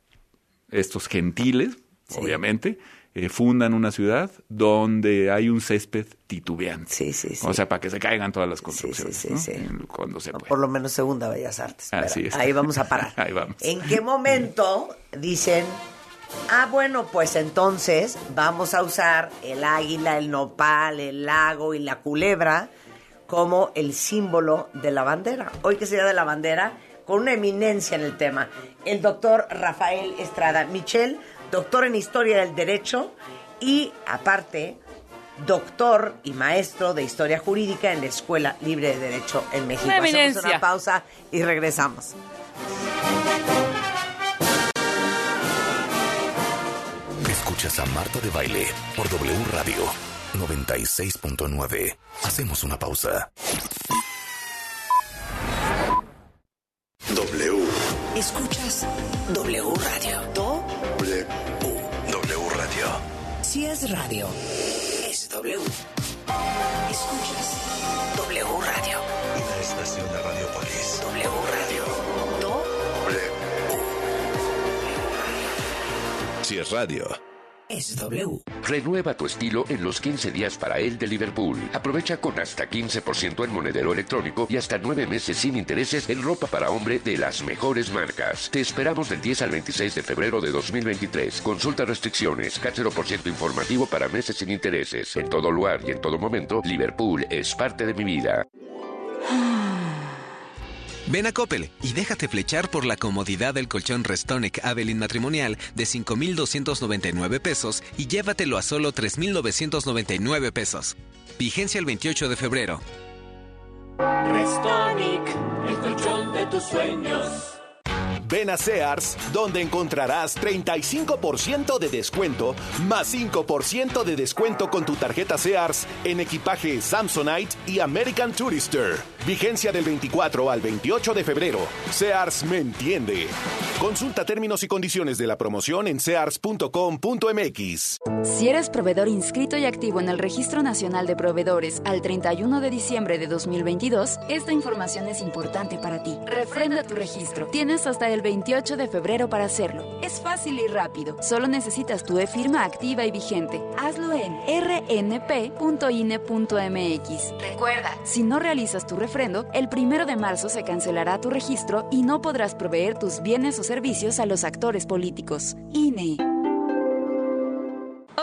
estos 0.69 1.07
gentiles, 1.07 1.77
obviamente, 2.15 2.77
eh, 3.15 3.29
fundan 3.29 3.73
una 3.73 3.91
ciudad 3.91 4.29
donde 4.47 5.31
hay 5.31 5.49
un 5.49 5.59
césped 5.61 6.05
titubeante. 6.27 6.93
Sí, 6.93 7.13
sí, 7.13 7.29
sí. 7.33 7.47
O 7.47 7.53
sea, 7.55 7.67
para 7.67 7.79
que 7.81 7.89
se 7.89 7.99
caigan 7.99 8.31
todas 8.31 8.47
las 8.47 8.61
construcciones, 8.61 9.17
sí, 9.17 9.29
¿no? 9.31 9.39
sí. 9.39 9.53
Cuando 9.87 10.19
se 10.19 10.31
puede. 10.31 10.45
Por 10.47 10.59
lo 10.59 10.67
menos 10.67 10.91
segunda 10.91 11.27
Bellas 11.27 11.59
Artes. 11.59 11.91
Así 11.91 12.19
Espera, 12.19 12.27
es. 12.27 12.35
Ahí 12.35 12.51
vamos 12.51 12.77
a 12.77 12.87
parar. 12.87 13.13
Ahí 13.17 13.33
vamos. 13.33 13.55
¿En 13.61 13.81
qué 13.81 14.01
momento 14.01 14.89
dicen 15.19 15.65
Ah, 16.49 16.67
bueno, 16.71 17.07
pues 17.07 17.35
entonces 17.35 18.17
vamos 18.33 18.73
a 18.73 18.83
usar 18.83 19.29
el 19.43 19.63
águila, 19.63 20.17
el 20.17 20.29
nopal, 20.29 20.99
el 20.99 21.25
lago 21.25 21.73
y 21.73 21.79
la 21.79 21.97
culebra 21.97 22.69
como 23.27 23.71
el 23.75 23.93
símbolo 23.93 24.69
de 24.73 24.91
la 24.91 25.03
bandera. 25.03 25.51
Hoy 25.61 25.75
que 25.75 25.85
sea 25.85 26.05
de 26.05 26.13
la 26.13 26.23
bandera, 26.23 26.73
con 27.05 27.21
una 27.21 27.33
eminencia 27.33 27.95
en 27.95 28.01
el 28.01 28.17
tema, 28.17 28.49
el 28.85 29.01
doctor 29.01 29.47
Rafael 29.49 30.15
Estrada 30.19 30.65
Michel, 30.65 31.19
doctor 31.51 31.85
en 31.85 31.95
Historia 31.95 32.39
del 32.39 32.55
Derecho 32.55 33.13
y 33.59 33.91
aparte 34.05 34.77
doctor 35.45 36.15
y 36.23 36.33
maestro 36.33 36.93
de 36.93 37.03
Historia 37.03 37.39
Jurídica 37.39 37.91
en 37.91 38.01
la 38.01 38.07
Escuela 38.07 38.55
Libre 38.61 38.89
de 38.89 38.99
Derecho 38.99 39.43
en 39.53 39.67
México. 39.67 39.85
Una 39.85 39.97
Hacemos 39.97 40.43
una 40.43 40.59
pausa 40.59 41.03
y 41.31 41.43
regresamos. 41.43 42.15
Escuchas 47.57 47.79
a 47.79 47.85
Marta 47.87 48.19
de 48.19 48.29
Baile 48.29 48.67
por 48.95 49.09
W 49.09 49.45
Radio 49.51 49.77
96.9. 50.35 51.97
Hacemos 52.23 52.63
una 52.63 52.77
pausa. 52.77 53.31
W. 57.15 57.67
Escuchas 58.15 58.85
W 59.33 59.73
Radio. 59.73 60.21
Do 60.35 60.63
W. 60.99 61.25
W 62.11 62.49
Radio. 62.55 62.85
si 63.41 63.65
es 63.65 63.89
radio, 63.89 64.27
es 65.09 65.27
W. 65.29 65.57
Escuchas 66.91 67.57
W 68.17 68.45
Radio. 68.61 68.99
Una 69.33 69.57
estación 69.61 70.07
de 70.11 70.21
Radiopolis. 70.21 71.01
W 71.01 71.29
Radio. 71.49 71.83
Do 72.39 72.63
Si 76.43 76.59
es 76.59 76.69
radio. 76.69 77.26
Renueva 78.67 79.15
tu 79.15 79.25
estilo 79.25 79.65
en 79.69 79.83
los 79.83 80.01
15 80.01 80.31
días 80.31 80.57
para 80.57 80.79
él 80.79 80.97
de 80.97 81.07
Liverpool. 81.07 81.57
Aprovecha 81.73 82.17
con 82.17 82.39
hasta 82.39 82.69
15% 82.69 83.45
en 83.45 83.53
monedero 83.53 83.93
electrónico 83.93 84.47
y 84.49 84.57
hasta 84.57 84.77
9 84.77 85.07
meses 85.07 85.37
sin 85.37 85.55
intereses 85.57 86.09
en 86.09 86.21
ropa 86.21 86.47
para 86.47 86.69
hombre 86.69 86.99
de 86.99 87.17
las 87.17 87.43
mejores 87.43 87.91
marcas. 87.91 88.49
Te 88.51 88.61
esperamos 88.61 89.09
del 89.09 89.21
10 89.21 89.41
al 89.43 89.51
26 89.51 89.95
de 89.95 90.03
febrero 90.03 90.41
de 90.41 90.51
2023. 90.51 91.41
Consulta 91.41 91.85
restricciones, 91.85 92.59
ciento 93.05 93.29
informativo 93.29 93.85
para 93.85 94.09
meses 94.09 94.35
sin 94.37 94.51
intereses. 94.51 95.15
En 95.15 95.29
todo 95.29 95.49
lugar 95.51 95.79
y 95.87 95.91
en 95.91 96.01
todo 96.01 96.17
momento, 96.17 96.61
Liverpool 96.65 97.25
es 97.29 97.55
parte 97.55 97.85
de 97.85 97.93
mi 97.93 98.03
vida. 98.03 98.45
Ven 101.09 101.25
a 101.25 101.31
Coppel 101.31 101.69
y 101.81 101.93
déjate 101.93 102.27
flechar 102.27 102.69
por 102.69 102.85
la 102.85 102.97
comodidad 102.97 103.53
del 103.53 103.69
colchón 103.69 104.03
Restonic 104.03 104.63
Avelin 104.65 104.99
matrimonial 104.99 105.57
de 105.73 105.85
5,299 105.85 107.39
pesos 107.39 107.81
y 107.97 108.07
llévatelo 108.07 108.57
a 108.57 108.61
solo 108.61 108.91
3,999 108.91 110.51
pesos. 110.51 110.97
Vigencia 111.39 111.79
el 111.79 111.85
28 111.85 112.27
de 112.27 112.35
febrero. 112.35 112.81
Restonic, 113.97 115.21
el 115.69 115.75
colchón 115.77 116.33
de 116.33 116.45
tus 116.47 116.63
sueños. 116.63 117.56
Ven 118.29 118.49
a 118.49 118.57
Sears, 118.57 119.17
donde 119.31 119.61
encontrarás 119.61 120.37
35% 120.37 121.79
de 121.79 121.89
descuento 121.89 122.55
más 122.87 123.13
5% 123.13 124.03
de 124.03 124.15
descuento 124.15 124.69
con 124.69 124.85
tu 124.85 124.95
tarjeta 124.95 125.37
Sears 125.37 125.87
en 126.03 126.19
equipaje 126.19 126.81
Samsonite 126.81 127.55
y 127.65 127.79
American 127.79 128.33
Tourister. 128.33 128.95
Vigencia 129.25 129.71
del 129.71 129.83
24 129.83 130.49
al 130.49 130.61
28 130.61 131.13
de 131.13 131.23
febrero. 131.23 131.59
Sears 131.91 132.43
me 132.43 132.59
entiende. 132.59 133.27
Consulta 133.79 134.25
términos 134.25 134.63
y 134.63 134.67
condiciones 134.67 135.17
de 135.17 135.27
la 135.27 135.37
promoción 135.37 135.87
en 135.87 135.99
sears.com.mx. 135.99 137.99
Si 138.23 138.49
eres 138.49 138.69
proveedor 138.69 139.07
inscrito 139.07 139.57
y 139.57 139.65
activo 139.65 139.99
en 139.99 140.09
el 140.09 140.17
Registro 140.17 140.63
Nacional 140.63 141.07
de 141.07 141.15
Proveedores 141.15 141.81
al 141.85 142.01
31 142.01 142.59
de 142.59 142.69
diciembre 142.69 143.19
de 143.19 143.27
2022, 143.27 144.19
esta 144.29 144.51
información 144.51 145.07
es 145.07 145.21
importante 145.21 145.77
para 145.77 146.03
ti. 146.03 146.17
Refrenda 146.25 146.83
tu 146.83 146.95
registro. 146.95 147.47
Tienes 147.47 147.85
hasta 147.85 148.09
el 148.09 148.16
28 148.21 148.77
de 148.77 148.87
febrero 148.87 149.29
para 149.29 149.45
hacerlo. 149.45 149.83
Es 150.01 150.21
fácil 150.21 150.59
y 150.59 150.67
rápido. 150.67 151.17
Solo 151.21 151.47
necesitas 151.47 152.03
tu 152.03 152.19
e-firma 152.19 152.63
activa 152.63 153.05
y 153.05 153.11
vigente. 153.11 153.61
Hazlo 153.77 154.13
en 154.13 154.37
rnp.ine.mx. 154.47 155.61
Recuerda, 157.39 157.97
si 158.03 158.23
no 158.23 158.39
realizas 158.39 158.87
tu 158.87 158.95
refrendo, 158.95 159.47
el 159.53 159.67
1 159.71 160.05
de 160.05 160.15
marzo 160.15 160.49
se 160.49 160.63
cancelará 160.63 161.19
tu 161.19 161.29
registro 161.29 161.87
y 161.91 162.03
no 162.03 162.21
podrás 162.21 162.55
proveer 162.55 162.97
tus 162.97 163.21
bienes 163.21 163.59
o 163.59 163.63
servicios 163.63 164.19
a 164.19 164.25
los 164.25 164.43
actores 164.43 164.85
políticos. 164.85 165.55
INE. 165.73 166.36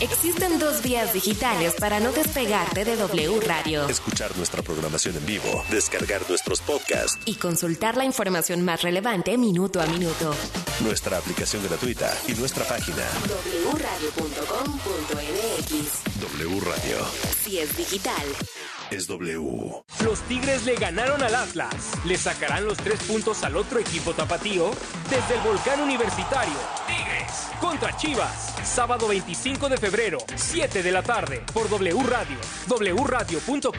Existen 0.00 0.58
dos 0.58 0.82
vías 0.82 1.12
digitales 1.12 1.74
para 1.78 2.00
no 2.00 2.12
despegarte 2.12 2.84
de 2.84 2.96
W 2.96 3.40
Radio. 3.40 3.88
Escuchar 3.88 4.36
nuestra 4.36 4.62
programación 4.62 5.16
en 5.16 5.26
vivo, 5.26 5.64
descargar 5.70 6.22
nuestros 6.28 6.60
podcasts 6.60 7.18
y 7.24 7.36
consultar 7.36 7.96
la 7.96 8.04
información 8.04 8.62
más 8.62 8.82
relevante 8.82 9.38
minuto 9.38 9.80
a 9.80 9.86
minuto. 9.86 10.34
Nuestra 10.80 11.18
aplicación 11.18 11.62
gratuita 11.64 12.12
y 12.26 12.32
nuestra 12.32 12.64
página 12.64 13.04
wradio.com.mx. 13.72 16.20
W 16.20 16.60
Radio. 16.60 16.96
Si 17.42 17.58
es 17.58 17.76
digital. 17.76 18.24
Es 18.90 19.06
W. 19.06 19.82
Los 20.04 20.20
Tigres 20.22 20.64
le 20.64 20.74
ganaron 20.76 21.22
al 21.22 21.34
Atlas. 21.34 21.74
Le 22.04 22.16
sacarán 22.16 22.66
los 22.66 22.76
tres 22.78 23.00
puntos 23.04 23.42
al 23.42 23.56
otro 23.56 23.78
equipo 23.78 24.12
tapatío 24.12 24.70
desde 25.10 25.34
el 25.34 25.40
volcán 25.40 25.80
universitario. 25.80 26.54
Contra 27.60 27.96
Chivas. 27.96 28.54
Sábado 28.64 29.08
25 29.08 29.68
de 29.68 29.76
febrero, 29.76 30.18
7 30.34 30.82
de 30.82 30.92
la 30.92 31.02
tarde, 31.02 31.44
por 31.52 31.68
W 31.68 32.02
Radio, 32.02 32.38
wradio.com.mx. 32.68 33.74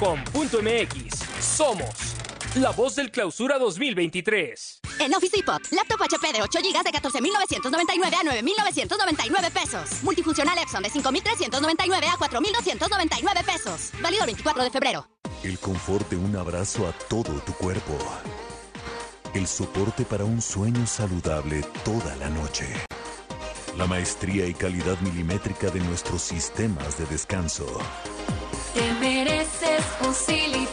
Somos 1.40 2.16
la 2.56 2.72
voz 2.72 2.96
del 2.96 3.12
clausura 3.12 3.60
2023. 3.60 4.80
En 5.00 5.14
Office 5.14 5.36
Depot, 5.36 5.62
laptop 5.72 6.02
HP 6.02 6.34
de 6.34 6.42
8 6.42 6.60
GB 6.60 6.84
de 6.84 6.92
14.999 6.92 8.14
a 8.14 8.24
9.999 8.24 9.52
pesos. 9.52 10.04
Multifuncional 10.04 10.58
Epson 10.58 10.84
de 10.84 10.90
5.399 10.90 12.06
a 12.06 12.18
4.299 12.18 13.44
pesos. 13.46 13.92
Válido 14.02 14.24
el 14.24 14.28
24 14.28 14.64
de 14.64 14.72
febrero. 14.72 15.08
El 15.44 15.60
confort 15.60 16.10
de 16.10 16.16
un 16.16 16.36
abrazo 16.38 16.88
a 16.88 16.94
todo 16.94 17.34
tu 17.42 17.54
cuerpo. 17.54 17.98
El 19.34 19.48
soporte 19.48 20.06
para 20.06 20.24
un 20.24 20.42
sueño 20.42 20.88
saludable 20.88 21.62
toda 21.84 22.16
la 22.16 22.30
noche. 22.30 22.66
La 23.78 23.86
maestría 23.88 24.48
y 24.48 24.54
calidad 24.54 25.00
milimétrica 25.02 25.70
de 25.70 25.80
nuestros 25.82 26.22
sistemas 26.22 26.98
de 26.98 27.06
descanso. 27.08 27.66
Te 28.74 28.94
mereces 29.00 29.84
un 30.02 30.14
Silly 30.14 30.66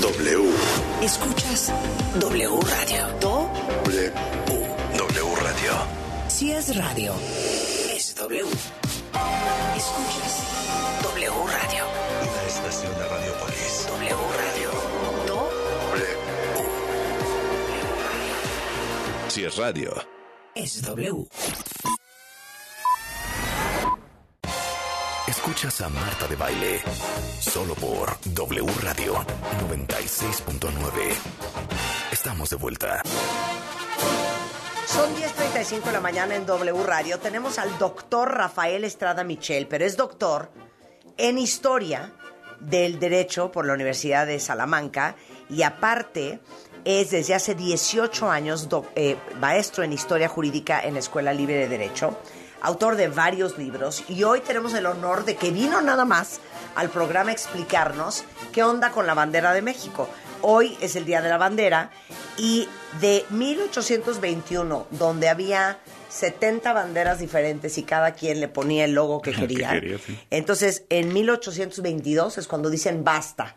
W. 0.00 0.42
Escuchas 1.02 1.72
W 2.18 2.60
Radio. 2.60 3.06
W. 3.20 4.12
W 4.96 5.34
Radio. 5.36 5.72
Si 6.28 6.50
es 6.50 6.76
radio, 6.76 7.14
es 7.94 8.14
W. 8.16 8.42
Escuchas 9.76 10.42
W 11.02 11.30
Radio. 11.46 11.84
Una 12.22 12.42
estación 12.48 12.92
de 12.98 13.08
Radiopolis. 13.08 13.86
W 13.88 14.16
Radio. 14.38 14.71
Si 19.32 19.42
es 19.42 19.56
radio. 19.56 19.94
Es 20.54 20.82
W. 20.82 21.26
Escuchas 25.26 25.80
a 25.80 25.88
Marta 25.88 26.26
de 26.26 26.36
Baile. 26.36 26.82
Solo 27.40 27.74
por 27.76 28.10
W 28.26 28.66
Radio 28.82 29.14
96.9. 29.70 31.14
Estamos 32.12 32.50
de 32.50 32.56
vuelta. 32.56 33.02
Son 34.86 35.08
10.35 35.16 35.82
de 35.84 35.92
la 35.92 36.00
mañana 36.00 36.36
en 36.36 36.44
W 36.44 36.82
Radio. 36.84 37.18
Tenemos 37.18 37.58
al 37.58 37.78
doctor 37.78 38.34
Rafael 38.34 38.84
Estrada 38.84 39.24
Michel, 39.24 39.66
pero 39.66 39.86
es 39.86 39.96
doctor 39.96 40.50
en 41.16 41.38
historia 41.38 42.12
del 42.60 42.98
derecho 42.98 43.50
por 43.50 43.64
la 43.64 43.72
Universidad 43.72 44.26
de 44.26 44.38
Salamanca 44.38 45.16
y 45.48 45.62
aparte 45.62 46.40
es 46.84 47.10
desde 47.10 47.34
hace 47.34 47.54
18 47.54 48.30
años 48.30 48.68
eh, 48.94 49.16
maestro 49.40 49.84
en 49.84 49.92
historia 49.92 50.28
jurídica 50.28 50.80
en 50.80 50.94
la 50.94 51.00
Escuela 51.00 51.32
Libre 51.32 51.56
de 51.56 51.68
Derecho, 51.68 52.18
autor 52.60 52.96
de 52.96 53.08
varios 53.08 53.58
libros 53.58 54.04
y 54.08 54.22
hoy 54.24 54.40
tenemos 54.40 54.74
el 54.74 54.86
honor 54.86 55.24
de 55.24 55.36
que 55.36 55.50
vino 55.50 55.80
nada 55.80 56.04
más 56.04 56.40
al 56.74 56.88
programa 56.90 57.30
a 57.30 57.32
explicarnos 57.32 58.24
qué 58.52 58.62
onda 58.62 58.90
con 58.90 59.06
la 59.06 59.14
bandera 59.14 59.52
de 59.52 59.62
México. 59.62 60.08
Hoy 60.40 60.76
es 60.80 60.96
el 60.96 61.04
Día 61.04 61.22
de 61.22 61.28
la 61.28 61.38
Bandera 61.38 61.90
y 62.36 62.68
de 63.00 63.24
1821, 63.30 64.86
donde 64.90 65.28
había 65.28 65.78
70 66.08 66.72
banderas 66.72 67.18
diferentes 67.18 67.78
y 67.78 67.84
cada 67.84 68.12
quien 68.12 68.40
le 68.40 68.48
ponía 68.48 68.84
el 68.84 68.92
logo 68.92 69.22
que 69.22 69.32
Que 69.32 69.40
quería. 69.40 69.70
quería, 69.70 69.98
sí. 69.98 70.18
Entonces, 70.30 70.84
en 70.88 71.12
1822 71.12 72.38
es 72.38 72.48
cuando 72.48 72.70
dicen 72.70 73.04
basta. 73.04 73.56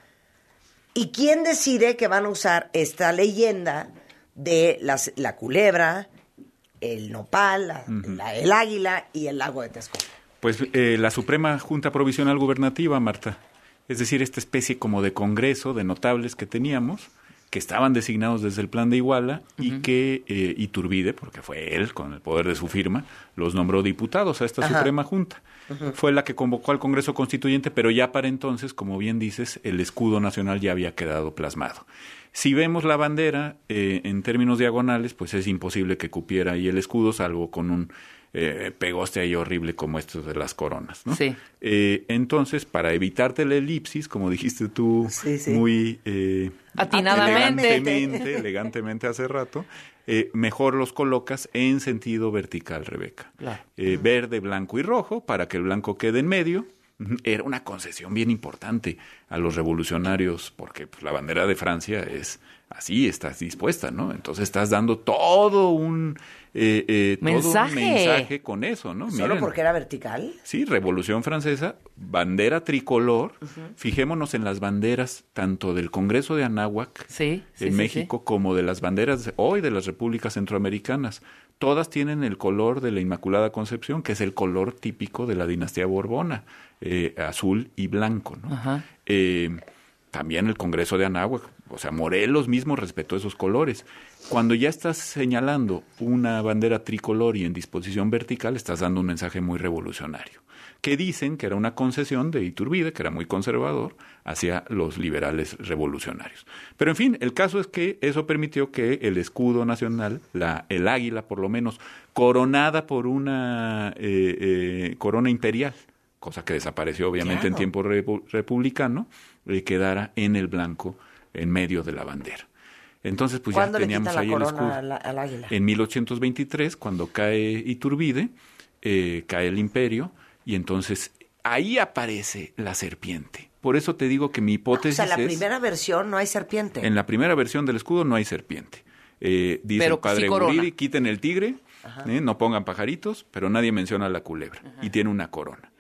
¿Y 0.96 1.10
quién 1.12 1.44
decide 1.44 1.96
que 1.98 2.08
van 2.08 2.26
a 2.26 2.30
usar 2.30 2.70
esta 2.74 3.12
leyenda 3.12 3.90
de 4.34 4.80
las- 4.82 5.12
la 5.18 5.36
culebra, 5.36 6.08
el 6.82 7.12
nopal, 7.12 7.68
la- 7.68 7.84
la- 7.88 8.34
el 8.36 8.52
águila 8.52 9.08
y 9.14 9.28
el 9.28 9.38
lago 9.38 9.62
de 9.62 9.70
Texcoco? 9.70 10.04
Pues 10.40 10.58
eh, 10.74 10.96
la 11.00 11.12
Suprema 11.12 11.60
Junta 11.60 11.92
Provisional 11.92 12.38
Gubernativa, 12.38 13.00
Marta. 13.00 13.38
Es 13.88 14.00
decir, 14.00 14.22
esta 14.22 14.40
especie 14.40 14.80
como 14.80 15.02
de 15.02 15.14
congreso 15.14 15.74
de 15.74 15.84
notables 15.84 16.36
que 16.36 16.46
teníamos, 16.46 17.08
que 17.50 17.60
estaban 17.60 17.94
designados 17.94 18.42
desde 18.42 18.62
el 18.62 18.70
plan 18.70 18.90
de 18.90 18.98
Iguala 18.98 19.42
y 19.58 19.80
que 19.82 20.24
eh, 20.28 20.56
Iturbide, 20.58 21.14
porque 21.14 21.42
fue 21.42 21.76
él, 21.76 21.94
con 21.94 22.14
el 22.14 22.22
poder 22.22 22.48
de 22.48 22.56
su 22.56 22.68
firma, 22.68 23.06
los 23.36 23.54
nombró 23.54 23.84
diputados 23.84 24.42
a 24.42 24.46
esta 24.46 24.66
Ajá. 24.66 24.78
Suprema 24.78 25.04
Junta. 25.04 25.42
Fue 25.94 26.12
la 26.12 26.24
que 26.24 26.36
convocó 26.36 26.72
al 26.72 26.80
Congreso 26.80 27.14
Constituyente, 27.14 27.72
pero 27.72 27.90
ya 27.92 28.12
para 28.12 28.28
entonces, 28.28 28.74
como 28.74 28.98
bien 28.98 29.20
dices, 29.20 29.60
el 29.64 29.80
escudo 29.80 30.20
nacional 30.20 30.60
ya 30.60 30.72
había 30.72 30.96
quedado 30.96 31.36
plasmado. 31.36 31.86
Si 32.32 32.54
vemos 32.54 32.84
la 32.84 32.98
bandera 32.98 33.56
eh, 33.70 34.02
en 34.04 34.22
términos 34.22 34.60
diagonales, 34.60 35.14
pues 35.14 35.34
es 35.34 35.48
imposible 35.48 35.98
que 35.98 36.10
cupiera 36.10 36.52
ahí 36.54 36.68
el 36.68 36.78
escudo, 36.78 37.14
salvo 37.14 37.50
con 37.50 37.72
un 37.72 37.90
eh, 38.38 38.74
pegoste 38.78 39.22
ahí 39.22 39.34
horrible 39.34 39.76
como 39.76 39.98
estos 39.98 40.26
de 40.26 40.36
las 40.36 40.54
coronas. 40.54 41.04
¿no? 41.06 41.16
Sí. 41.16 41.34
Eh, 41.62 42.04
entonces, 42.10 42.66
para 42.66 42.92
evitarte 42.92 43.46
la 43.46 43.56
elipsis, 43.56 44.10
como 44.10 44.30
dijiste 44.30 44.68
tú 44.68 45.08
muy 45.48 46.02
eh, 46.04 46.52
Atinadamente. 46.76 47.78
elegantemente, 47.78 48.36
elegantemente 48.36 49.08
hace 49.08 49.30
rato, 49.30 49.64
eh, 50.08 50.30
mejor 50.34 50.76
los 50.76 50.94
colocas 50.94 51.50
en 51.54 51.80
sentido 51.80 52.32
vertical, 52.32 52.86
Rebeca. 52.86 53.32
Claro. 53.38 53.64
Eh, 53.78 53.98
Verde, 54.02 54.40
blanco 54.40 54.80
y 54.80 54.82
rojo, 54.82 55.26
para 55.26 55.48
que 55.48 55.58
el 55.58 55.64
blanco 55.64 55.98
quede 55.98 56.20
en 56.20 56.28
medio. 56.28 56.66
Era 57.24 57.44
una 57.44 57.64
concesión 57.64 58.14
bien 58.14 58.32
importante 58.32 58.98
a 59.28 59.38
los 59.38 59.56
revolucionarios, 59.56 60.52
porque 60.56 60.88
pues, 60.88 61.04
la 61.04 61.12
bandera 61.12 61.46
de 61.46 61.56
Francia 61.56 62.00
es 62.02 62.40
así, 62.70 63.08
estás 63.08 63.40
dispuesta, 63.40 63.92
¿no? 63.92 64.12
Entonces 64.12 64.44
estás 64.44 64.70
dando 64.70 64.98
todo 64.98 65.70
un, 65.72 66.18
eh, 66.54 66.84
eh, 66.88 67.18
todo 67.20 67.30
un 67.30 67.36
Mensaje. 67.36 67.76
mensaje 67.76 68.42
con 68.42 68.64
eso, 68.64 68.94
¿no? 68.94 69.10
¿Solo 69.12 69.24
Miren, 69.28 69.40
porque 69.40 69.62
era 69.62 69.72
vertical? 69.72 70.34
Sí, 70.44 70.66
Revolución 70.66 71.24
Francesa, 71.24 71.76
bandera 71.96 72.64
tricolor. 72.64 73.34
Fijémonos 73.76 74.34
en 74.34 74.44
las 74.44 74.60
banderas 74.60 75.24
tanto 75.34 75.74
del 75.74 75.92
Congreso 75.92 76.36
de 76.36 76.44
Anáhuac 76.44 77.06
sí, 77.08 77.44
en 77.60 77.72
sí, 77.72 77.72
México 77.72 78.24
como 78.26 78.56
de 78.56 78.64
las 78.64 78.82
banderas 78.82 79.26
de- 79.26 79.34
hoy 79.38 79.62
de 79.62 79.72
las 79.72 79.86
repúblicas 79.86 80.34
centroamericanas. 80.34 81.22
Todas 81.60 81.90
tienen 81.90 82.24
el 82.26 82.38
color 82.38 82.82
de 82.82 82.92
la 82.92 83.00
Inmaculada 83.00 83.52
Concepción, 83.52 84.02
que 84.04 84.12
es 84.12 84.20
el 84.22 84.34
color 84.34 84.74
típico 84.74 85.26
de 85.26 85.36
la 85.36 85.48
dinastía 85.48 85.86
Borbona, 85.86 86.44
eh, 86.82 87.16
azul 87.18 87.70
y 87.78 87.88
blanco. 87.88 88.36
¿no? 88.44 88.54
Ajá. 88.54 88.84
Eh, 89.06 89.58
también 90.12 90.48
el 90.48 90.58
Congreso 90.58 90.98
de 90.98 91.06
Anáhuac, 91.06 91.44
o 91.70 91.78
sea, 91.78 91.92
Morelos 91.92 92.48
mismo 92.48 92.76
respetó 92.76 93.16
esos 93.16 93.36
colores. 93.36 93.86
Cuando 94.30 94.54
ya 94.54 94.70
estás 94.70 94.98
señalando 94.98 95.84
una 96.00 96.42
bandera 96.42 96.84
tricolor 96.84 97.38
y 97.38 97.46
en 97.46 97.54
disposición 97.54 98.10
vertical, 98.10 98.56
estás 98.56 98.80
dando 98.80 99.02
un 99.02 99.08
mensaje 99.08 99.42
muy 99.42 99.58
revolucionario, 99.60 100.42
que 100.82 100.98
dicen 100.98 101.38
que 101.38 101.48
era 101.48 101.56
una 101.56 101.76
concesión 101.76 102.32
de 102.32 102.44
Iturbide, 102.44 102.94
que 102.94 103.02
era 103.04 103.12
muy 103.12 103.26
conservador, 103.26 103.96
hacia 104.24 104.64
los 104.70 104.98
liberales 104.98 105.58
revolucionarios. 105.60 106.46
Pero 106.78 106.92
en 106.92 106.98
fin, 106.98 107.18
el 107.22 107.34
caso 107.34 107.60
es 107.60 107.68
que 107.68 107.98
eso 108.02 108.26
permitió 108.26 108.72
que 108.72 109.00
el 109.04 109.18
escudo 109.18 109.66
nacional, 109.66 110.22
la, 110.34 110.66
el 110.70 110.88
águila 110.88 111.24
por 111.24 111.40
lo 111.40 111.50
menos, 111.50 111.80
coronada 112.14 112.88
por 112.88 113.06
una 113.06 113.94
eh, 113.98 114.38
eh, 114.40 114.96
corona 114.98 115.30
imperial, 115.30 115.74
cosa 116.20 116.44
que 116.44 116.54
desapareció 116.54 117.10
obviamente 117.10 117.46
en 117.46 117.54
tiempo 117.54 117.84
repu- 117.84 118.24
republicano, 118.32 119.08
eh, 119.46 119.64
quedara 119.64 120.12
en 120.16 120.36
el 120.36 120.48
blanco, 120.48 120.96
en 121.36 121.50
medio 121.52 121.84
de 121.84 121.92
la 121.92 122.04
bandera. 122.04 122.48
Entonces, 123.04 123.40
pues 123.40 123.56
ya 123.56 123.62
¿Cuándo 123.62 123.78
le 123.80 123.86
teníamos 123.86 124.16
ahí 124.16 124.28
la 124.30 124.36
el 124.36 124.42
escudo. 124.42 124.74
al, 124.74 124.92
al 124.92 125.20
águila? 125.20 125.48
En 125.52 125.66
1823, 125.66 126.76
cuando 126.76 127.08
cae 127.08 127.52
Iturbide, 127.66 128.30
eh, 128.82 129.24
cae 129.28 129.48
el 129.48 129.60
imperio, 129.60 130.12
y 130.44 130.56
entonces 130.56 131.12
ahí 131.44 131.78
aparece 131.78 132.54
la 132.58 132.74
serpiente. 132.74 133.52
Por 133.62 133.76
eso 133.76 133.96
te 133.96 134.08
digo 134.08 134.32
que 134.32 134.42
mi 134.42 134.54
O 134.54 134.56
hipótesis 134.56 134.96
sea, 134.96 135.06
en 135.06 135.10
la 135.10 135.16
es... 135.18 135.28
primera 135.28 135.60
versión 135.60 136.10
no 136.10 136.18
hay 136.18 136.28
serpiente. 136.28 136.86
En 136.86 136.96
la 136.96 137.06
primera 137.06 137.36
versión 137.36 137.66
del 137.66 137.76
escudo 137.76 138.06
no 138.06 138.16
hay 138.16 138.26
serpiente. 138.26 138.84
Eh, 139.22 139.62
dice 139.64 139.84
Pero 139.84 139.96
el 139.96 140.02
padre 140.02 140.30
sí 140.62 140.72
quiten 140.74 141.06
el 141.06 141.20
tigre, 141.20 141.56
eh, 142.06 142.22
no 142.22 142.38
pongan 142.38 142.66
pajaritos, 142.66 143.26
pero 143.32 143.50
nadie 143.50 143.72
menciona 143.72 144.10
la 144.10 144.22
culebra. 144.22 144.62
Y 144.82 144.90
tiene 144.90 145.10
una 145.10 145.30
corona. 145.32 145.72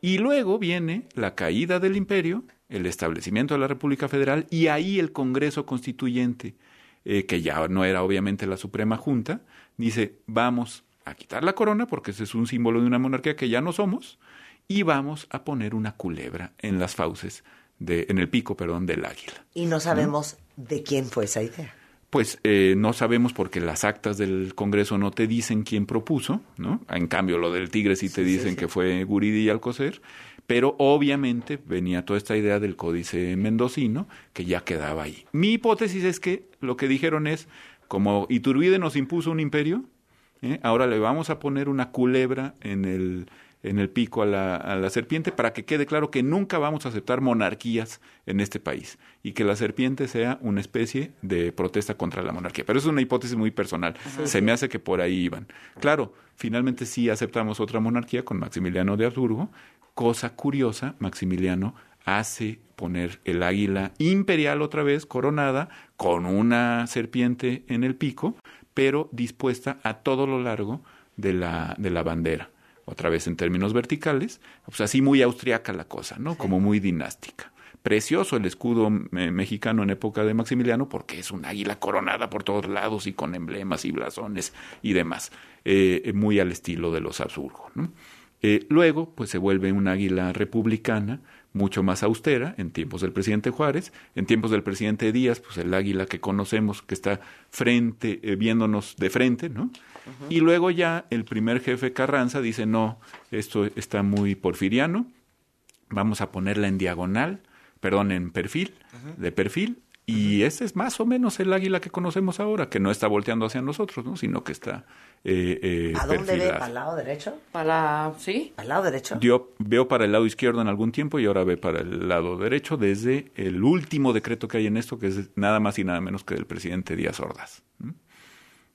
Y 0.00 0.18
luego 0.18 0.58
viene 0.58 1.06
la 1.14 1.34
caída 1.34 1.80
del 1.80 1.96
imperio, 1.96 2.44
el 2.74 2.86
establecimiento 2.86 3.54
de 3.54 3.60
la 3.60 3.68
República 3.68 4.08
Federal 4.08 4.46
y 4.50 4.66
ahí 4.66 4.98
el 4.98 5.12
Congreso 5.12 5.64
Constituyente, 5.64 6.56
eh, 7.04 7.24
que 7.24 7.40
ya 7.40 7.68
no 7.68 7.84
era 7.84 8.02
obviamente 8.02 8.46
la 8.46 8.56
Suprema 8.56 8.96
Junta, 8.96 9.42
dice, 9.76 10.16
vamos 10.26 10.84
a 11.04 11.14
quitar 11.14 11.44
la 11.44 11.54
corona 11.54 11.86
porque 11.86 12.10
ese 12.10 12.24
es 12.24 12.34
un 12.34 12.46
símbolo 12.46 12.80
de 12.80 12.86
una 12.86 12.98
monarquía 12.98 13.36
que 13.36 13.48
ya 13.48 13.60
no 13.60 13.72
somos 13.72 14.18
y 14.66 14.82
vamos 14.82 15.26
a 15.30 15.44
poner 15.44 15.74
una 15.74 15.92
culebra 15.92 16.52
en 16.58 16.78
las 16.78 16.94
fauces, 16.94 17.44
de, 17.78 18.06
en 18.08 18.18
el 18.18 18.28
pico, 18.28 18.56
perdón, 18.56 18.86
del 18.86 19.04
águila. 19.04 19.44
Y 19.54 19.66
no 19.66 19.78
sabemos 19.78 20.36
de 20.56 20.82
quién 20.82 21.06
fue 21.06 21.26
esa 21.26 21.42
idea. 21.42 21.74
Pues 22.10 22.38
eh, 22.44 22.74
no 22.76 22.92
sabemos 22.92 23.32
porque 23.32 23.60
las 23.60 23.84
actas 23.84 24.16
del 24.16 24.54
Congreso 24.54 24.98
no 24.98 25.10
te 25.10 25.26
dicen 25.26 25.64
quién 25.64 25.84
propuso, 25.84 26.40
¿no? 26.56 26.80
En 26.88 27.08
cambio, 27.08 27.38
lo 27.38 27.52
del 27.52 27.70
tigre 27.70 27.96
sí 27.96 28.08
te 28.08 28.22
dicen 28.22 28.54
que 28.54 28.68
fue 28.68 29.02
Guridi 29.02 29.42
y 29.42 29.48
Alcocer, 29.50 30.00
Pero 30.46 30.76
obviamente 30.78 31.58
venía 31.64 32.04
toda 32.04 32.18
esta 32.18 32.36
idea 32.36 32.60
del 32.60 32.76
códice 32.76 33.36
mendocino 33.36 34.06
que 34.32 34.44
ya 34.44 34.60
quedaba 34.60 35.04
ahí. 35.04 35.24
Mi 35.32 35.52
hipótesis 35.52 36.04
es 36.04 36.20
que 36.20 36.48
lo 36.60 36.76
que 36.76 36.88
dijeron 36.88 37.26
es, 37.26 37.48
como 37.88 38.26
Iturbide 38.28 38.78
nos 38.78 38.96
impuso 38.96 39.30
un 39.30 39.40
imperio, 39.40 39.84
¿eh? 40.42 40.60
ahora 40.62 40.86
le 40.86 40.98
vamos 40.98 41.30
a 41.30 41.38
poner 41.38 41.68
una 41.68 41.90
culebra 41.90 42.54
en 42.60 42.84
el, 42.84 43.26
en 43.62 43.78
el 43.78 43.88
pico 43.88 44.22
a 44.22 44.26
la, 44.26 44.56
a 44.56 44.76
la 44.76 44.90
serpiente 44.90 45.32
para 45.32 45.52
que 45.52 45.64
quede 45.64 45.86
claro 45.86 46.10
que 46.10 46.22
nunca 46.22 46.58
vamos 46.58 46.84
a 46.84 46.90
aceptar 46.90 47.20
monarquías 47.20 48.00
en 48.26 48.40
este 48.40 48.60
país 48.60 48.98
y 49.22 49.32
que 49.32 49.42
la 49.42 49.56
serpiente 49.56 50.06
sea 50.06 50.38
una 50.42 50.60
especie 50.60 51.12
de 51.22 51.50
protesta 51.50 51.96
contra 51.96 52.22
la 52.22 52.32
monarquía. 52.32 52.64
Pero 52.66 52.78
es 52.78 52.84
una 52.84 53.00
hipótesis 53.00 53.36
muy 53.36 53.50
personal. 53.50 53.94
Se 54.24 54.42
me 54.42 54.52
hace 54.52 54.68
que 54.68 54.78
por 54.78 55.00
ahí 55.00 55.14
iban. 55.14 55.48
Claro, 55.80 56.12
finalmente 56.36 56.84
sí 56.84 57.08
aceptamos 57.08 57.58
otra 57.58 57.80
monarquía 57.80 58.24
con 58.24 58.38
Maximiliano 58.38 58.96
de 58.98 59.06
Habsburgo. 59.06 59.50
Cosa 59.94 60.34
curiosa, 60.34 60.96
Maximiliano 60.98 61.74
hace 62.04 62.58
poner 62.76 63.20
el 63.24 63.42
águila 63.44 63.92
imperial 63.98 64.60
otra 64.60 64.82
vez 64.82 65.06
coronada 65.06 65.68
con 65.96 66.26
una 66.26 66.86
serpiente 66.88 67.64
en 67.68 67.84
el 67.84 67.94
pico, 67.94 68.34
pero 68.74 69.08
dispuesta 69.12 69.78
a 69.84 69.94
todo 69.98 70.26
lo 70.26 70.42
largo 70.42 70.82
de 71.16 71.32
la, 71.32 71.76
de 71.78 71.90
la 71.90 72.02
bandera 72.02 72.50
otra 72.86 73.08
vez 73.08 73.26
en 73.28 73.36
términos 73.36 73.72
verticales, 73.72 74.40
pues 74.66 74.80
así 74.82 75.00
muy 75.00 75.22
austriaca 75.22 75.72
la 75.72 75.84
cosa, 75.84 76.16
¿no? 76.18 76.36
Como 76.36 76.60
muy 76.60 76.80
dinástica. 76.80 77.50
Precioso 77.82 78.36
el 78.36 78.44
escudo 78.44 78.90
me- 78.90 79.30
mexicano 79.30 79.82
en 79.82 79.90
época 79.90 80.24
de 80.24 80.34
Maximiliano 80.34 80.88
porque 80.88 81.18
es 81.20 81.30
un 81.30 81.44
águila 81.46 81.78
coronada 81.78 82.28
por 82.28 82.42
todos 82.42 82.66
lados 82.66 83.06
y 83.06 83.12
con 83.12 83.34
emblemas 83.34 83.84
y 83.84 83.92
blasones 83.92 84.52
y 84.82 84.92
demás, 84.92 85.32
eh, 85.64 86.12
muy 86.14 86.40
al 86.40 86.50
estilo 86.50 86.92
de 86.92 87.00
los 87.00 87.20
Habsburgo, 87.20 87.70
¿no? 87.74 87.90
Eh, 88.42 88.66
luego, 88.68 89.14
pues 89.14 89.30
se 89.30 89.38
vuelve 89.38 89.72
un 89.72 89.88
águila 89.88 90.32
republicana, 90.32 91.20
mucho 91.52 91.82
más 91.82 92.02
austera, 92.02 92.54
en 92.58 92.70
tiempos 92.70 93.00
del 93.00 93.12
presidente 93.12 93.50
Juárez, 93.50 93.92
en 94.16 94.26
tiempos 94.26 94.50
del 94.50 94.62
presidente 94.62 95.12
Díaz, 95.12 95.40
pues 95.40 95.56
el 95.56 95.72
águila 95.72 96.06
que 96.06 96.20
conocemos, 96.20 96.82
que 96.82 96.94
está 96.94 97.20
frente, 97.50 98.20
eh, 98.22 98.36
viéndonos 98.36 98.96
de 98.96 99.08
frente, 99.08 99.48
¿no? 99.48 99.70
Y 100.28 100.40
luego 100.40 100.70
ya 100.70 101.06
el 101.08 101.24
primer 101.24 101.60
jefe 101.60 101.94
Carranza 101.94 102.42
dice, 102.42 102.66
no, 102.66 103.00
esto 103.30 103.64
está 103.76 104.02
muy 104.02 104.34
porfiriano, 104.34 105.06
vamos 105.88 106.20
a 106.20 106.30
ponerla 106.30 106.68
en 106.68 106.76
diagonal, 106.76 107.40
perdón, 107.80 108.12
en 108.12 108.30
perfil, 108.30 108.74
de 109.16 109.32
perfil, 109.32 109.78
y 110.06 110.42
ese 110.42 110.64
es 110.64 110.76
más 110.76 111.00
o 111.00 111.06
menos 111.06 111.40
el 111.40 111.52
águila 111.52 111.80
que 111.80 111.90
conocemos 111.90 112.40
ahora, 112.40 112.68
que 112.68 112.80
no 112.80 112.90
está 112.90 113.06
volteando 113.06 113.46
hacia 113.46 113.62
nosotros, 113.62 114.04
¿no? 114.04 114.16
sino 114.16 114.44
que 114.44 114.52
está 114.52 114.84
eh, 115.26 115.58
eh, 115.62 115.94
¿A 115.98 116.06
dónde 116.06 116.36
ve? 116.36 116.50
¿Para 116.50 116.66
el 116.66 116.74
lado 116.74 116.96
derecho? 116.96 117.38
Para, 117.50 118.12
¿sí? 118.18 118.52
¿Para 118.54 118.64
el 118.64 118.68
lado 118.68 118.82
derecho? 118.82 119.18
Yo 119.20 119.54
veo 119.58 119.88
para 119.88 120.04
el 120.04 120.12
lado 120.12 120.26
izquierdo 120.26 120.60
en 120.60 120.68
algún 120.68 120.92
tiempo 120.92 121.18
y 121.18 121.24
ahora 121.24 121.44
ve 121.44 121.56
para 121.56 121.80
el 121.80 122.08
lado 122.08 122.36
derecho 122.36 122.76
desde 122.76 123.32
el 123.34 123.64
último 123.64 124.12
decreto 124.12 124.48
que 124.48 124.58
hay 124.58 124.66
en 124.66 124.76
esto, 124.76 124.98
que 124.98 125.06
es 125.06 125.30
nada 125.34 125.60
más 125.60 125.78
y 125.78 125.84
nada 125.84 126.02
menos 126.02 126.24
que 126.24 126.34
del 126.34 126.44
presidente 126.44 126.94
Díaz 126.94 127.20
Ordaz. 127.20 127.62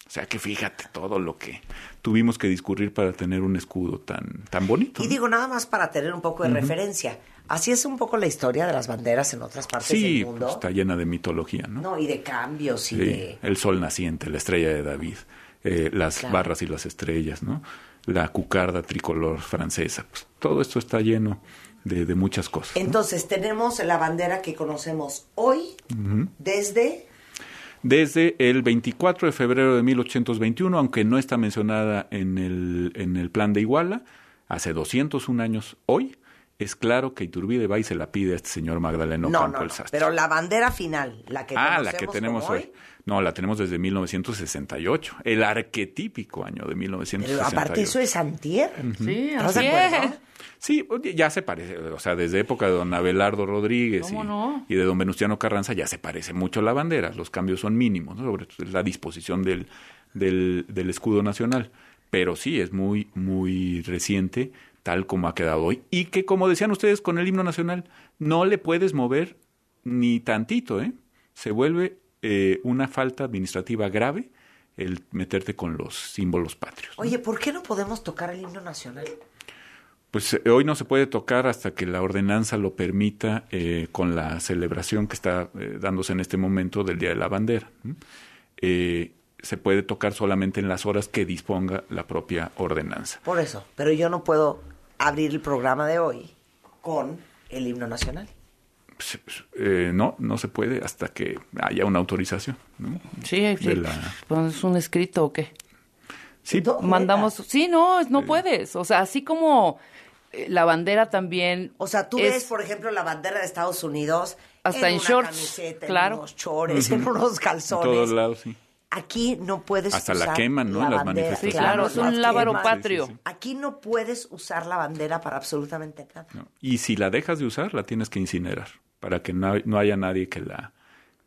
O 0.09 0.11
sea 0.11 0.25
que 0.25 0.39
fíjate 0.39 0.85
todo 0.91 1.19
lo 1.19 1.37
que 1.37 1.61
tuvimos 2.01 2.39
que 2.39 2.47
discurrir 2.47 2.91
para 2.91 3.13
tener 3.13 3.41
un 3.41 3.55
escudo 3.55 3.99
tan, 3.99 4.43
tan 4.49 4.65
bonito. 4.65 5.03
Y 5.03 5.05
¿no? 5.05 5.09
digo 5.11 5.29
nada 5.29 5.47
más 5.47 5.67
para 5.67 5.91
tener 5.91 6.11
un 6.15 6.21
poco 6.21 6.41
de 6.43 6.49
referencia. 6.49 7.19
Así 7.47 7.71
es 7.71 7.85
un 7.85 7.95
poco 7.97 8.17
la 8.17 8.25
historia 8.25 8.65
de 8.65 8.73
las 8.73 8.87
banderas 8.87 9.33
en 9.35 9.43
otras 9.43 9.67
partes 9.67 9.87
Sí, 9.89 10.17
del 10.17 10.25
mundo. 10.25 10.45
pues, 10.47 10.53
está 10.55 10.71
llena 10.71 10.95
de 10.95 11.05
mitología, 11.05 11.67
¿no? 11.69 11.81
No, 11.81 11.99
y 11.99 12.07
de 12.07 12.23
cambios 12.23 12.91
y 12.91 12.95
Sí, 12.95 13.01
de... 13.05 13.37
el 13.43 13.55
sol 13.57 13.79
naciente, 13.79 14.29
la 14.31 14.37
estrella 14.37 14.69
de 14.69 14.81
David, 14.81 15.17
eh, 15.63 15.91
las 15.93 16.17
Claro. 16.19 16.33
barras 16.33 16.61
y 16.63 16.65
las 16.67 16.87
estrellas, 16.87 17.43
¿no? 17.43 17.61
La 18.05 18.29
cucarda 18.29 18.81
tricolor 18.81 19.39
francesa. 19.41 20.05
Pues, 20.09 20.25
todo 20.39 20.61
esto 20.61 20.79
está 20.79 21.01
lleno 21.01 21.39
de, 21.83 22.05
de 22.05 22.15
muchas 22.15 22.49
cosas. 22.49 22.75
¿no? 22.75 22.81
Entonces 22.81 23.27
tenemos 23.27 23.77
la 23.83 23.97
bandera 23.99 24.41
que 24.41 24.55
conocemos 24.55 25.27
hoy 25.35 25.75
desde... 26.39 27.08
Desde 27.83 28.35
el 28.39 28.61
24 28.61 29.27
de 29.27 29.31
febrero 29.31 29.75
de 29.75 29.83
1821, 29.83 30.77
aunque 30.77 31.05
no 31.05 31.17
está 31.17 31.37
mencionada 31.37 32.07
en 32.11 32.37
el, 32.37 32.91
en 32.95 33.15
el 33.15 33.31
plan 33.31 33.53
de 33.53 33.61
Iguala, 33.61 34.03
hace 34.49 34.73
201 34.73 35.41
años 35.41 35.77
hoy, 35.85 36.17
es 36.59 36.75
claro 36.75 37.13
que 37.13 37.23
Iturbide 37.23 37.67
va 37.67 37.79
y 37.79 37.83
se 37.83 37.95
la 37.95 38.11
pide 38.11 38.33
a 38.33 38.35
este 38.35 38.49
señor 38.49 38.81
Magdaleno 38.81 39.29
No, 39.29 39.39
Campo 39.39 39.57
no, 39.59 39.63
el 39.63 39.69
no, 39.69 39.73
Sastre. 39.73 39.97
pero 39.97 40.11
la 40.11 40.27
bandera 40.27 40.71
final, 40.71 41.23
la 41.27 41.47
que 41.47 41.55
ah, 41.57 41.77
conocemos 41.77 41.93
la 41.93 41.97
que 41.97 42.07
tenemos 42.07 42.49
hoy. 42.49 42.71
No, 43.05 43.21
la 43.21 43.33
tenemos 43.33 43.57
desde 43.57 43.79
1968, 43.79 45.15
el 45.23 45.41
arquetípico 45.43 46.43
año 46.45 46.63
de 46.63 46.75
Pero 46.75 46.77
1968. 46.77 47.47
aparte 47.57 47.81
eso 47.81 47.99
es 47.99 48.15
antier. 48.15 48.71
Sí. 48.99 49.31
Sí, 50.59 50.85
ya 51.15 51.29
se 51.29 51.41
parece, 51.41 51.77
o 51.77 51.99
sea, 51.99 52.17
desde 52.17 52.39
época 52.39 52.65
de 52.65 52.73
don 52.73 52.93
Abelardo 52.93 53.45
Rodríguez 53.45 54.07
y, 54.09 54.13
¿Cómo 54.13 54.23
no? 54.25 54.65
y 54.67 54.75
de 54.75 54.83
don 54.83 54.97
Venustiano 54.97 55.39
Carranza 55.39 55.71
ya 55.71 55.87
se 55.87 55.97
parece 55.97 56.33
mucho 56.33 56.61
la 56.61 56.73
bandera, 56.73 57.13
los 57.13 57.29
cambios 57.29 57.61
son 57.61 57.77
mínimos, 57.77 58.17
¿no? 58.17 58.23
sobre 58.25 58.45
todo 58.45 58.67
la 58.69 58.83
disposición 58.83 59.41
del, 59.43 59.67
del, 60.13 60.65
del 60.67 60.89
escudo 60.89 61.23
nacional, 61.23 61.71
pero 62.09 62.35
sí 62.35 62.59
es 62.59 62.73
muy, 62.73 63.07
muy 63.15 63.81
reciente, 63.83 64.51
tal 64.83 65.05
como 65.05 65.27
ha 65.27 65.35
quedado 65.35 65.63
hoy, 65.63 65.83
y 65.89 66.05
que 66.05 66.25
como 66.25 66.47
decían 66.47 66.71
ustedes 66.71 67.01
con 67.01 67.17
el 67.17 67.27
himno 67.27 67.43
nacional, 67.43 67.85
no 68.17 68.45
le 68.45 68.57
puedes 68.57 68.93
mover 68.93 69.37
ni 69.83 70.19
tantito, 70.19 70.81
¿eh? 70.81 70.93
Se 71.33 71.51
vuelve 71.51 71.97
eh, 72.21 72.59
una 72.63 72.87
falta 72.87 73.23
administrativa 73.23 73.89
grave 73.89 74.29
el 74.79 75.03
meterte 75.11 75.55
con 75.55 75.77
los 75.77 75.95
símbolos 75.95 76.55
patrios. 76.55 76.93
Oye, 76.97 77.19
¿por 77.19 77.39
qué 77.39 77.51
no 77.51 77.61
podemos 77.63 78.03
tocar 78.03 78.31
el 78.31 78.41
himno 78.41 78.61
nacional? 78.61 79.05
Pues 80.11 80.33
eh, 80.33 80.49
hoy 80.49 80.63
no 80.63 80.75
se 80.75 80.85
puede 80.85 81.05
tocar 81.05 81.47
hasta 81.47 81.71
que 81.71 81.85
la 81.85 82.01
ordenanza 82.01 82.57
lo 82.57 82.75
permita 82.75 83.45
eh, 83.51 83.87
con 83.91 84.15
la 84.15 84.39
celebración 84.39 85.07
que 85.07 85.13
está 85.13 85.49
eh, 85.59 85.77
dándose 85.79 86.13
en 86.13 86.19
este 86.19 86.37
momento 86.37 86.83
del 86.83 86.97
Día 86.97 87.09
de 87.09 87.15
la 87.15 87.27
Bandera. 87.27 87.69
se 89.41 89.57
puede 89.57 89.83
tocar 89.83 90.13
solamente 90.13 90.59
en 90.59 90.67
las 90.67 90.85
horas 90.85 91.07
que 91.07 91.25
disponga 91.25 91.83
la 91.89 92.07
propia 92.07 92.51
ordenanza. 92.57 93.19
Por 93.23 93.39
eso, 93.39 93.65
pero 93.75 93.91
yo 93.91 94.09
no 94.09 94.23
puedo 94.23 94.61
abrir 94.99 95.31
el 95.31 95.41
programa 95.41 95.87
de 95.87 95.97
hoy 95.99 96.29
con 96.81 97.17
el 97.49 97.67
himno 97.67 97.87
nacional. 97.87 98.27
Eh, 99.57 99.91
no, 99.93 100.15
no 100.19 100.37
se 100.37 100.49
puede 100.49 100.83
hasta 100.83 101.07
que 101.07 101.39
haya 101.61 101.85
una 101.85 101.99
autorización. 101.99 102.57
¿no? 102.77 102.99
Sí, 103.23 103.55
sí. 103.57 103.75
La- 103.75 104.13
Pues, 104.27 104.55
¿Es 104.55 104.63
un 104.63 104.75
escrito 104.75 105.25
o 105.25 105.33
qué? 105.33 105.53
Sí. 106.43 106.61
Mandamos... 106.81 107.33
Sí, 107.47 107.67
no, 107.67 108.01
no 108.03 108.25
puedes. 108.25 108.75
O 108.75 108.83
sea, 108.83 108.99
así 108.99 109.23
como 109.23 109.79
eh, 110.33 110.47
la 110.49 110.65
bandera 110.65 111.09
también... 111.09 111.73
O 111.77 111.87
sea, 111.87 112.09
tú 112.09 112.17
es- 112.19 112.31
ves, 112.33 112.43
por 112.45 112.61
ejemplo, 112.61 112.91
la 112.91 113.03
bandera 113.03 113.39
de 113.39 113.45
Estados 113.45 113.83
Unidos 113.83 114.37
Hasta 114.63 114.89
en 114.89 114.95
una 114.95 115.03
shorts, 115.03 115.29
camiseta, 115.29 115.87
claro. 115.87 116.15
en 116.15 116.19
unos 116.19 116.35
chores, 116.35 116.91
en 116.91 117.01
Ujú. 117.01 117.11
unos 117.11 117.31
En 117.33 117.37
calzones. 117.37 117.85
todos 117.85 118.09
lados, 118.09 118.39
sí. 118.43 118.55
Aquí 118.91 119.37
no 119.39 119.61
puedes 119.63 119.93
Hasta 119.93 120.13
la 120.15 120.25
usar 120.25 120.35
queman, 120.35 120.71
¿no? 120.71 120.83
En 120.83 120.89
las 120.91 121.05
bandera. 121.05 121.29
manifestaciones. 121.29 121.53
Sí, 121.53 121.59
claro, 121.59 121.87
es 121.87 121.97
un 121.97 122.21
la 122.21 122.27
lábaro 122.29 122.51
queman. 122.51 122.63
patrio. 122.63 123.05
Sí, 123.05 123.11
sí, 123.11 123.15
sí. 123.17 123.21
Aquí 123.25 123.53
no 123.55 123.79
puedes 123.81 124.27
usar 124.31 124.65
la 124.65 124.77
bandera 124.77 125.21
para 125.21 125.37
absolutamente 125.37 126.07
nada. 126.15 126.27
Y 126.59 126.79
si 126.79 126.95
la 126.95 127.09
dejas 127.11 127.37
de 127.39 127.45
usar, 127.45 127.73
la 127.73 127.83
tienes 127.83 128.09
que 128.09 128.19
incinerar 128.19 128.67
para 128.99 129.21
que 129.21 129.31
no, 129.31 129.53
no 129.65 129.77
haya 129.77 129.95
nadie 129.95 130.27
que 130.27 130.41
la 130.41 130.73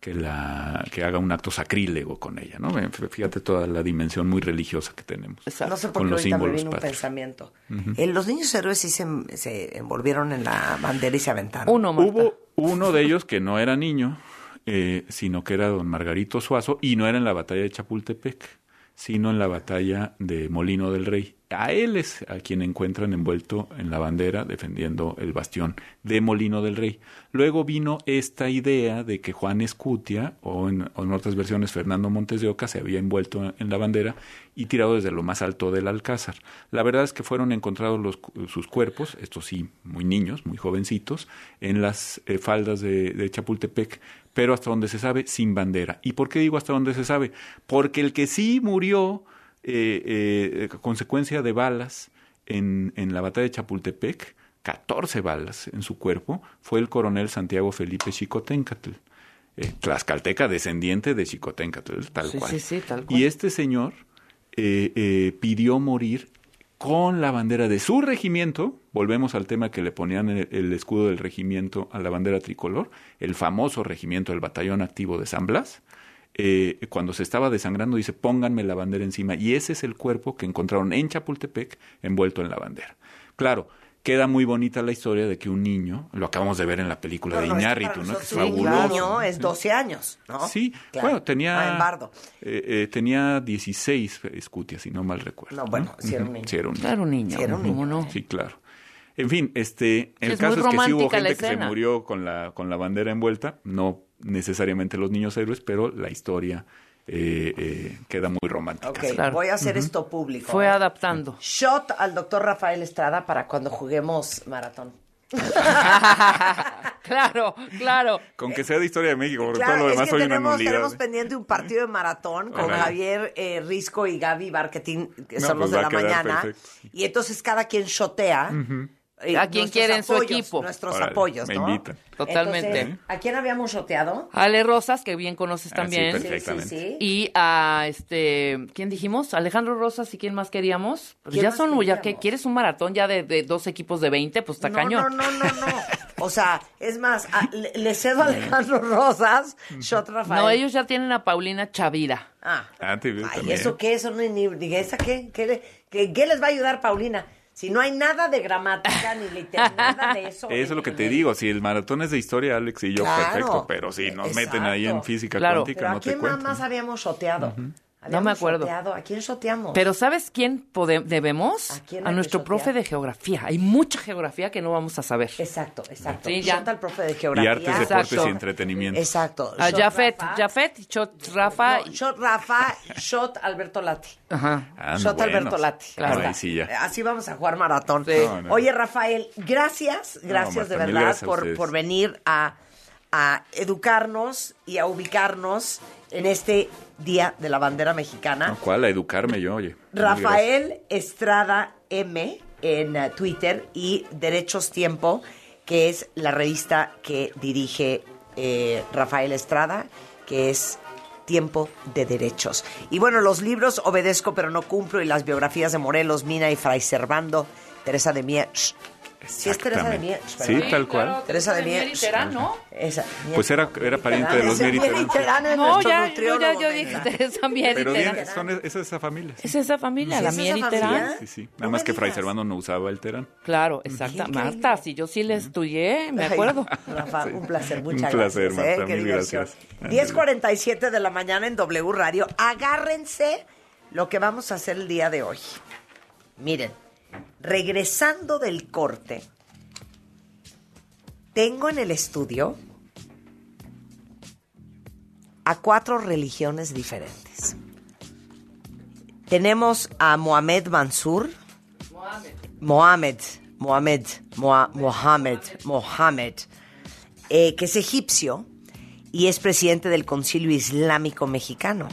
que 0.01 0.15
la 0.15 0.85
que 0.91 1.05
haga 1.05 1.19
un 1.19 1.31
acto 1.31 1.53
sacrílego 1.53 2.19
con 2.19 2.37
ella, 2.41 2.57
¿no? 2.59 2.71
Fíjate 3.09 3.39
toda 3.39 3.69
la 3.69 3.85
dimensión 3.85 4.29
muy 4.29 4.41
religiosa 4.41 4.93
que 4.97 5.05
tenemos 5.05 5.39
No 5.47 5.77
sé 5.77 5.89
por 5.91 6.03
con 6.03 6.07
qué 6.07 6.11
los 6.11 6.21
ahorita 6.23 6.39
me 6.39 6.43
símbolos 6.43 6.57
vino 6.57 6.71
un 6.73 6.77
pensamiento. 6.81 7.53
Eh, 7.97 8.09
los 8.09 8.27
niños 8.27 8.53
héroes 8.57 8.79
sí 8.79 8.91
se, 8.91 9.07
se 9.37 9.79
envolvieron 9.79 10.33
en 10.33 10.43
la 10.43 10.77
bandera 10.83 11.15
y 11.15 11.21
se 11.21 11.31
aventaron. 11.31 11.73
Uno, 11.73 11.93
Marta. 11.93 12.11
Hubo 12.11 12.35
uno 12.57 12.91
de 12.91 13.03
ellos 13.03 13.25
que 13.25 13.39
no 13.39 13.61
era 13.61 13.77
niño, 13.77 14.19
eh, 14.67 15.05
sino 15.09 15.45
que 15.45 15.55
era 15.55 15.69
don 15.69 15.87
Margarito 15.87 16.41
Suazo, 16.41 16.79
y 16.81 16.97
no 16.97 17.07
era 17.07 17.19
en 17.19 17.25
la 17.25 17.33
batalla 17.33 17.63
de 17.63 17.71
Chapultepec, 17.71 18.63
sino 18.95 19.31
en 19.31 19.39
la 19.39 19.47
batalla 19.47 20.15
de 20.19 20.49
Molino 20.49 20.91
del 20.93 21.07
Rey. 21.07 21.35
A 21.51 21.73
él 21.73 21.97
es 21.97 22.25
a 22.29 22.39
quien 22.39 22.63
encuentran 22.63 23.13
envuelto 23.13 23.69
en 23.77 23.91
la 23.91 23.99
bandera 23.99 24.45
defendiendo 24.45 25.17
el 25.19 25.35
bastión 25.35 25.75
de 26.03 26.23
Molino 26.23 26.63
del 26.63 26.77
Rey. 26.77 26.99
Luego 27.31 27.65
vino 27.65 27.99
esta 28.07 28.49
idea 28.49 29.05
de 29.05 29.21
que 29.21 29.33
Juan 29.33 29.61
Escutia, 29.61 30.39
o 30.41 30.69
en, 30.71 30.89
otras 30.95 31.35
versiones 31.35 31.73
Fernando 31.73 32.09
Montes 32.09 32.41
de 32.41 32.49
Oca, 32.49 32.69
se 32.69 32.79
había 32.79 32.99
envuelto 32.99 33.55
en 33.59 33.69
la 33.69 33.77
bandera 33.77 34.15
y 34.55 34.67
tirado 34.67 34.95
desde 34.95 35.11
lo 35.11 35.23
más 35.23 35.43
alto 35.43 35.71
del 35.71 35.89
Alcázar. 35.89 36.37
La 36.71 36.83
verdad 36.83 37.05
es 37.05 37.13
que 37.13 37.23
fueron 37.23 37.53
encontrados 37.53 38.01
los, 38.01 38.19
sus 38.49 38.67
cuerpos, 38.67 39.17
estos 39.21 39.45
sí, 39.45 39.69
muy 39.85 40.05
niños, 40.05 40.47
muy 40.47 40.57
jovencitos, 40.57 41.29
en 41.61 41.83
las 41.83 42.23
eh, 42.27 42.39
faldas 42.39 42.81
de 42.81 43.29
Chapultepec, 43.31 44.01
pero 44.35 44.55
hasta 44.55 44.71
donde 44.71 44.89
se 44.89 44.99
sabe, 44.99 45.25
sin 45.27 45.55
bandera. 45.55 46.01
¿Y 46.03 46.13
por 46.13 46.29
qué 46.29 46.39
digo 46.41 46.57
hasta 46.57 46.73
donde 46.73 46.95
se 46.95 47.05
sabe? 47.05 47.33
Porque 47.67 48.01
el 48.01 48.13
que 48.13 48.27
sí 48.27 48.61
murió 48.63 49.25
eh, 49.63 50.03
eh, 50.05 50.69
a 50.73 50.79
consecuencia 50.79 51.43
de 51.43 51.53
balas 51.53 52.11
en, 52.47 52.93
en 52.97 53.13
la 53.15 53.21
batalla 53.21 53.45
de 53.45 53.51
Chapultepec, 53.51 54.35
14 54.63 55.21
balas 55.21 55.69
en 55.69 55.83
su 55.83 55.99
cuerpo, 55.99 56.43
fue 56.61 56.81
el 56.81 56.89
coronel 56.89 57.29
Santiago 57.29 57.73
Felipe 57.73 58.11
Chicoténcatl. 58.13 58.91
Eh, 59.59 59.71
tlaxcalteca, 59.81 60.49
descendiente 60.49 61.15
de 61.15 61.27
Chicoténcatl, 61.27 62.07
tal 62.13 62.31
Sí, 62.31 62.39
cual. 62.39 62.51
sí, 62.51 62.61
sí, 62.61 62.81
tal 62.87 63.05
cual. 63.05 63.21
Y 63.21 63.25
este 63.25 63.51
señor 63.51 63.93
eh, 64.57 64.93
eh, 64.95 65.37
pidió 65.41 65.79
morir 65.79 66.31
con 66.83 67.21
la 67.21 67.31
bandera 67.31 67.69
de 67.69 67.79
su 67.79 68.01
regimiento. 68.01 68.81
Volvemos 68.91 69.37
al 69.37 69.47
tema 69.47 69.71
que 69.71 69.83
le 69.83 69.93
ponían 69.93 70.29
el, 70.29 70.73
escudo 70.73 71.07
del 71.07 71.19
regimiento 71.19 71.89
a 71.93 72.01
la 72.01 72.11
bandera 72.11 72.41
tricolor, 72.41 72.91
el 73.21 73.37
famoso 73.37 73.85
regimiento 73.85 74.33
del 74.33 74.41
batallón 74.41 74.83
activo 74.83 75.17
de 75.17 75.27
San 75.27 75.47
Blas. 75.47 75.81
Eh, 76.35 76.81
cuando 76.89 77.13
se 77.13 77.23
estaba 77.23 77.51
desangrando, 77.51 77.97
dice, 77.97 78.13
pónganme 78.13 78.65
la 78.65 78.75
bandera 78.75 79.05
encima. 79.05 79.37
Y 79.37 79.55
ese 79.55 79.75
es 79.75 79.85
el 79.85 79.95
cuerpo 79.95 80.37
que 80.37 80.45
encontraron 80.45 80.93
en 80.93 81.09
Chapultepec 81.09 81.79
envuelto 82.03 82.43
en 82.43 82.51
la 82.51 82.57
bandera. 82.57 82.97
Claro, 83.37 83.69
queda 84.03 84.27
muy 84.27 84.45
bonita 84.45 84.83
la 84.83 84.91
historia 84.93 85.27
de 85.27 85.39
que 85.39 85.49
un 85.49 85.63
niño, 85.63 86.09
lo 86.13 86.27
acabamos 86.27 86.59
de 86.59 86.67
ver 86.67 86.81
en 86.81 86.89
la 86.89 87.01
película 87.01 87.41
de 87.41 87.47
No, 87.47 87.55
no, 87.55 87.59
que 87.59 87.63
Iñárritu, 87.63 88.01
¿no? 88.03 88.17
Que 88.19 88.25
es 88.25 88.33
nosotros 88.33 88.33
un 88.51 88.65
fabuloso. 88.67 88.89
niño 88.89 89.23
es 89.23 89.39
12 89.39 89.73
años, 89.73 90.19
¿no? 90.29 90.49
Sí, 90.49 90.73
Claro. 90.91 91.09
bueno, 91.09 91.23
tenía, 91.23 91.61
Ah, 91.61 91.73
en 91.73 91.79
Bardo. 91.79 92.11
eh, 92.41 92.63
eh, 92.67 92.89
tenía 92.91 93.41
16 93.41 94.21
escutias, 94.33 94.83
si 94.83 94.91
no 94.91 95.05
mal 95.05 95.21
recuerdo. 95.21 95.57
No, 95.57 95.65
bueno, 95.67 95.95
sí 96.01 96.15
era 96.15 96.25
un 96.25 96.33
niño. 96.33 96.49
Sí, 96.49 96.57
era 96.57 96.69
un 96.69 96.75
niño. 96.75 96.89
Era 96.89 97.03
un 97.03 97.11
niño, 97.11 97.37
Sí, 97.37 97.43
era 97.45 97.57
un 97.57 97.63
¿cómo 97.63 97.87
no? 97.87 98.11
Sí, 98.11 98.23
claro. 98.25 98.61
En 99.17 99.29
fin, 99.29 99.53
este, 99.55 100.15
el 100.21 100.33
es 100.33 100.41
caso 100.41 100.61
es 100.61 100.67
que 100.67 100.79
sí 100.87 100.93
hubo 100.95 101.11
gente 101.11 101.29
que 101.37 101.47
se 101.47 101.57
murió 101.57 102.03
con 102.05 102.25
la, 102.25 102.53
con 102.55 102.71
la 102.71 102.77
bandera 102.77 103.13
envuelta, 103.13 103.61
no 103.63 104.01
necesariamente 104.21 104.97
los 104.97 105.11
niños 105.11 105.37
héroes, 105.37 105.61
pero 105.61 105.91
la 105.91 106.11
historia 106.11 106.65
eh, 107.07 107.55
eh, 107.57 107.99
queda 108.09 108.29
muy 108.29 108.49
romántica. 108.49 108.91
Ok, 108.91 109.33
voy 109.33 109.49
a 109.49 109.55
hacer 109.55 109.77
esto 109.77 110.09
público. 110.09 110.51
Fue 110.53 110.65
¿eh? 110.65 110.69
adaptando. 110.69 111.37
Shot 111.41 111.93
al 111.99 112.15
doctor 112.15 112.45
Rafael 112.45 112.83
Estrada 112.83 113.27
para 113.27 113.47
cuando 113.47 113.71
juguemos 113.71 114.47
maratón. 114.47 114.93
claro, 117.03 117.55
claro. 117.79 118.21
Con 118.37 118.53
que 118.53 118.65
sea 118.65 118.79
de 118.79 118.85
historia 118.87 119.11
de 119.11 119.17
México, 119.17 119.45
porque 119.45 119.61
Claro, 119.61 119.73
todo 119.79 119.85
lo 119.85 119.89
es 119.91 119.97
demás 119.97 120.05
que 120.07 120.11
soy 120.11 120.21
una 120.21 120.29
tenemos, 120.37 120.53
nulidad. 120.53 120.71
tenemos 120.73 120.95
pendiente 120.97 121.37
un 121.37 121.45
partido 121.45 121.81
de 121.83 121.87
maratón 121.87 122.53
con. 122.53 122.69
Javier 122.71 123.33
eh, 123.37 123.63
Risco 123.67 124.07
y 124.07 124.19
Gaby 124.19 124.51
Barquetín, 124.51 125.09
que 125.29 125.39
No, 125.39 125.47
son 125.49 125.59
pues 125.59 125.71
los 125.71 125.79
de 125.79 125.83
la 125.83 125.91
mañana. 125.91 126.43
perfecto. 126.43 126.89
Y 126.93 127.05
entonces 127.05 127.43
cada 127.43 127.65
quien 127.65 127.85
shotea. 127.85 128.51
Ujú. 128.53 128.89
Eh, 129.23 129.37
A 129.37 129.49
quien 129.49 129.69
quiere 129.69 129.97
en 129.97 130.03
su 130.03 130.17
equipo. 130.17 130.63
Nuestros 130.63 130.97
Órale, 130.97 131.13
apoyos, 131.13 131.49
me 131.49 131.55
¿no? 131.55 131.69
invitan. 131.69 131.97
Totalmente. 132.17 132.81
Entonces, 132.81 133.05
¿A 133.09 133.19
quién 133.19 133.35
habíamos 133.35 133.73
shoteado? 133.73 134.29
Ale 134.33 134.63
Rosas, 134.63 135.03
que 135.03 135.17
bien 135.17 135.35
conoces 135.35 135.73
Ah, 135.73 135.77
sí, 135.77 135.81
también. 135.83 136.13
perfectamente. 136.13 136.69
Sí, 136.69 136.77
sí, 136.79 136.87
sí. 136.93 136.97
Y 137.01 137.31
a 137.35 137.85
este, 137.89 138.67
¿quién 138.75 138.91
dijimos? 138.91 139.35
Alejandro 139.35 139.75
Rosas 139.77 140.13
y 140.15 140.19
quién 140.19 140.35
más 140.35 140.51
queríamos. 140.51 141.17
Pues 141.23 141.33
¿Quién 141.33 141.43
ya 141.45 141.49
más 141.51 141.57
son, 141.57 141.81
ya 141.83 142.01
que 142.01 142.17
quieres 142.17 142.45
un 142.47 142.55
maratón 142.55 142.95
ya 142.95 143.09
de, 143.09 143.23
de 143.23 143.43
dos 143.43 143.67
equipos 143.67 144.01
de 144.01 144.11
20, 144.11 144.43
pues 144.43 144.59
está 144.59 144.69
no, 144.69 144.75
cañón. 144.77 145.17
no, 145.17 145.31
no, 145.31 145.31
no, 145.33 145.45
no. 145.67 145.67
O 146.21 146.31
sea, 146.31 146.61
es 146.79 146.99
más, 146.99 147.27
a- 147.33 147.49
le, 147.53 147.73
le 147.75 147.95
cedo 147.95 148.23
a 148.23 148.27
Alejandro 148.27 148.79
Rosas, 148.79 149.57
shot 149.81 150.09
Rafael. 150.09 150.41
No, 150.43 150.51
ellos 150.51 150.73
ya 150.73 150.87
tienen 150.87 151.11
a 151.11 151.25
Paulina 151.25 151.71
Chavira. 151.73 152.29
Ah, 152.43 152.69
Ah, 152.79 153.01
te 153.01 153.11
veo 153.11 153.27
Ay, 153.29 153.39
también. 153.39 153.59
¿eso 153.59 153.77
qué? 153.77 153.95
Eso 153.95 154.11
no 154.11 154.19
ni... 154.19 154.47
Diga, 154.49 154.79
¿esa 154.79 154.97
qué? 154.99 155.31
¿Qué, 155.33 155.47
le- 155.47 155.63
qué- 155.91 156.13
qué 156.13 156.27
les 156.27 156.41
va 156.41 156.47
a 156.47 156.51
ayudar 156.51 156.81
Paulina? 156.81 157.27
Si 157.55 157.71
no 157.71 157.81
hay 157.81 157.93
nada 157.93 158.29
de 158.29 158.41
gramática 158.41 159.15
ni 159.15 159.29
literatura, 159.29 159.93
nada 159.97 160.15
de 160.15 160.29
eso. 160.29 160.49
Eso 160.51 160.73
es 160.73 160.77
lo 160.77 160.83
que 160.83 160.91
te 160.93 161.09
digo, 161.09 161.35
si 161.35 161.49
el 161.51 161.61
maratón 161.61 162.03
es 162.03 162.11
de 162.11 162.19
historia, 162.19 162.57
Alex 162.57 162.83
y 162.85 162.95
yo, 162.95 163.05
Claro. 163.05 163.23
perfecto, 163.33 163.65
pero 163.69 163.93
si 163.93 164.11
nos 164.11 164.35
meten 164.35 164.63
ahí 164.65 164.87
en 164.87 165.03
física 165.05 165.39
Claro. 165.39 165.61
cuántica, 165.63 165.81
Pero 165.81 165.91
¿a 165.91 165.95
no 165.95 166.01
te 166.01 166.05
quién 166.11 166.21
más, 166.21 166.31
cuento. 166.31 166.49
más 166.49 166.61
habíamos 166.61 167.01
shoteado? 167.01 167.53
No 167.57 167.73
Habíamos 168.03 168.25
me 168.25 168.31
acuerdo. 168.33 168.69
¿A 168.95 169.01
quién 169.03 169.21
shoteamos? 169.21 169.73
Pero 169.75 169.95
¿sabes 169.95 170.31
quién 170.33 170.67
debemos? 171.05 171.71
¿A 171.71 171.75
A, 171.77 171.81
quién 171.81 172.05
que 172.05 172.11
nuestro 172.13 172.43
profe 172.43 172.73
de 172.73 172.83
geografía. 172.85 173.43
Hay 173.45 173.59
mucha 173.59 174.01
geografía 174.01 174.51
que 174.51 174.61
no 174.61 174.73
vamos 174.73 174.99
a 174.99 175.03
saber. 175.03 175.31
Exacto, 175.39 175.83
exacto. 175.89 176.29
Sí, 176.29 176.43
ya. 176.43 176.57
Shot 176.57 176.69
al 176.69 176.79
profe 176.81 177.03
de 177.03 177.11
Y 177.13 177.15
geografía. 177.15 177.53
artes, 177.53 177.89
deportes 177.89 178.13
y 178.27 178.29
entretenimiento. 178.29 178.99
Exacto. 179.01 179.55
A 179.59 179.71
Shot 179.71 179.81
Jafet, 179.81 180.21
Rafa. 180.21 180.35
Jafet, 180.37 180.89
Chot, 180.89 181.29
Rafa. 181.33 181.79
No, 181.79 181.93
shot 181.93 182.19
Rafa, 182.19 182.77
shot 182.97 183.39
Alberto 183.41 183.81
Lati. 183.81 184.09
Ajá. 184.31 184.69
Ah, 184.77 184.93
no, 184.95 184.99
shot 184.99 185.17
bueno. 185.17 185.37
Alberto 185.39 185.59
Lati. 185.59 185.87
Claro, 185.95 186.15
Ahí 186.15 186.21
ahí 186.21 186.27
está. 186.31 186.41
sí 186.41 186.55
ya. 186.57 186.65
Así 186.85 187.03
vamos 187.03 187.29
a 187.29 187.35
jugar 187.37 187.57
maratón. 187.57 188.05
Sí. 188.05 188.13
No, 188.27 188.43
no. 188.43 188.53
Oye, 188.55 188.73
Rafael, 188.73 189.29
gracias, 189.37 190.19
gracias 190.23 190.69
de 190.69 190.77
verdad 190.77 191.01
gracias 191.03 191.23
a 191.23 191.27
por, 191.27 191.55
por 191.55 191.71
venir 191.71 192.21
a, 192.27 192.55
a 193.13 193.45
educarnos 193.53 194.55
y 194.67 194.79
a 194.79 194.87
ubicarnos 194.87 195.81
en 196.11 196.27
este 196.27 196.69
Día 197.05 197.35
de 197.39 197.49
la 197.49 197.59
Bandera 197.59 197.95
Mexicana. 197.95 198.49
No, 198.49 198.57
¿Cuál? 198.57 198.85
A 198.85 198.89
educarme 198.89 199.41
yo, 199.41 199.55
oye. 199.55 199.77
Rafael 199.93 200.81
Estrada 200.89 201.75
M 201.91 202.41
en 202.63 202.97
eh, 202.97 203.11
Twitter 203.17 203.67
y 203.75 204.07
Derechos 204.11 204.71
Tiempo, 204.71 205.23
que 205.65 205.89
es 205.89 206.09
la 206.15 206.31
revista 206.31 206.93
que 207.03 207.33
dirige 207.41 208.03
eh, 208.37 208.83
Rafael 208.93 209.33
Estrada, 209.33 209.87
que 210.27 210.51
es 210.51 210.79
Tiempo 211.25 211.69
de 211.95 212.07
Derechos. 212.07 212.65
Y 212.91 212.99
bueno, 212.99 213.21
los 213.21 213.43
libros 213.43 213.81
Obedezco 213.85 214.35
pero 214.35 214.51
no 214.51 214.63
cumplo 214.63 215.03
y 215.03 215.07
las 215.07 215.25
biografías 215.25 215.73
de 215.73 215.79
Morelos, 215.79 216.25
Mina 216.25 216.51
y 216.51 216.57
Fray 216.57 216.81
Servando, 216.81 217.47
Teresa 217.85 218.13
de 218.13 218.23
Mier. 218.23 218.49
Sí, 219.27 219.51
es 219.51 219.59
Teresa 219.59 219.89
de 219.89 219.99
Mier. 219.99 220.21
Sí, 220.27 220.61
tal 220.71 220.89
cual. 220.89 221.23
Teresa 221.27 221.55
de 221.55 221.63
Mier. 221.63 221.93
Terán, 221.99 222.33
¿no? 222.35 222.57
Esa, 222.71 223.05
Pues 223.35 223.51
era, 223.51 223.71
era 223.81 223.99
pariente 223.99 224.37
de 224.37 224.43
los 224.45 224.55
Ese 224.55 224.65
Mier 224.65 224.75
y 224.75 224.81
Mier 224.81 224.93
y 224.93 225.07
Terán. 225.07 225.43
Terán 225.43 225.47
es 225.47 225.57
No, 225.57 225.81
ya, 225.83 226.15
yo, 226.15 226.41
ya, 226.41 226.53
yo 226.59 226.71
dije 226.71 226.97
Teresa 227.03 227.49
Mier 227.49 227.75
Pero 227.75 227.93
bien, 227.93 228.17
son, 228.35 228.51
es 228.51 228.75
esa 228.77 228.99
familia. 228.99 229.35
Es 229.43 229.55
esa 229.55 229.79
familia, 229.79 230.19
¿Sí 230.19 230.23
la 230.25 230.29
es 230.31 230.37
Mier 230.37 230.57
y 230.57 230.61
esa 230.61 230.71
Terán. 230.71 230.91
familia? 230.91 231.17
Sí, 231.21 231.27
sí. 231.27 231.49
Nada 231.59 231.71
más 231.71 231.83
que 231.85 231.93
Fray. 231.95 232.13
Servando 232.13 232.45
no 232.45 232.57
usaba 232.57 232.91
el 232.91 233.01
Terán. 233.01 233.29
Claro, 233.45 233.81
exacta. 233.85 234.27
Marta, 234.29 234.77
si 234.77 234.95
yo 234.95 235.07
sí 235.07 235.23
le 235.23 235.35
estudié, 235.35 236.11
me 236.13 236.25
acuerdo. 236.27 236.67
Rafa, 236.87 237.27
un 237.27 237.47
placer, 237.47 237.83
muchas 237.83 238.13
Un 238.13 238.19
placer, 238.21 238.53
gracias. 238.53 238.67
¿eh? 238.67 238.77
Marta, 238.79 238.87
Qué 238.87 238.97
mil 238.97 239.09
gracias. 239.09 239.55
10.47 239.83 240.91
de 240.91 241.01
la 241.01 241.11
mañana 241.11 241.47
en 241.47 241.57
W 241.57 241.93
Radio. 241.93 242.27
Agárrense 242.39 243.47
lo 243.93 244.09
que 244.09 244.19
vamos 244.19 244.53
a 244.53 244.57
hacer 244.57 244.77
el 244.77 244.89
día 244.89 245.11
de 245.11 245.23
hoy. 245.23 245.39
Miren, 246.39 246.71
regresando 247.41 248.39
del 248.39 248.71
corte, 248.71 249.23
tengo 251.35 251.69
en 251.69 251.79
el 251.79 251.91
estudio 251.91 252.57
a 255.45 255.57
cuatro 255.57 255.99
religiones 255.99 256.75
diferentes. 256.75 257.57
Tenemos 259.29 259.89
a 259.99 260.17
Mohamed 260.17 260.69
Mansur. 260.69 261.31
Mohamed. 262.61 263.19
Mohamed. 263.59 264.07
Mohamed. 264.37 265.39
Mohamed. 265.65 266.35
eh, 267.31 267.55
que 267.57 267.65
es 267.65 267.77
egipcio 267.77 268.45
y 269.11 269.29
es 269.29 269.39
presidente 269.39 269.89
del 269.89 270.05
Concilio 270.05 270.51
Islámico 270.51 271.27
Mexicano. 271.27 271.89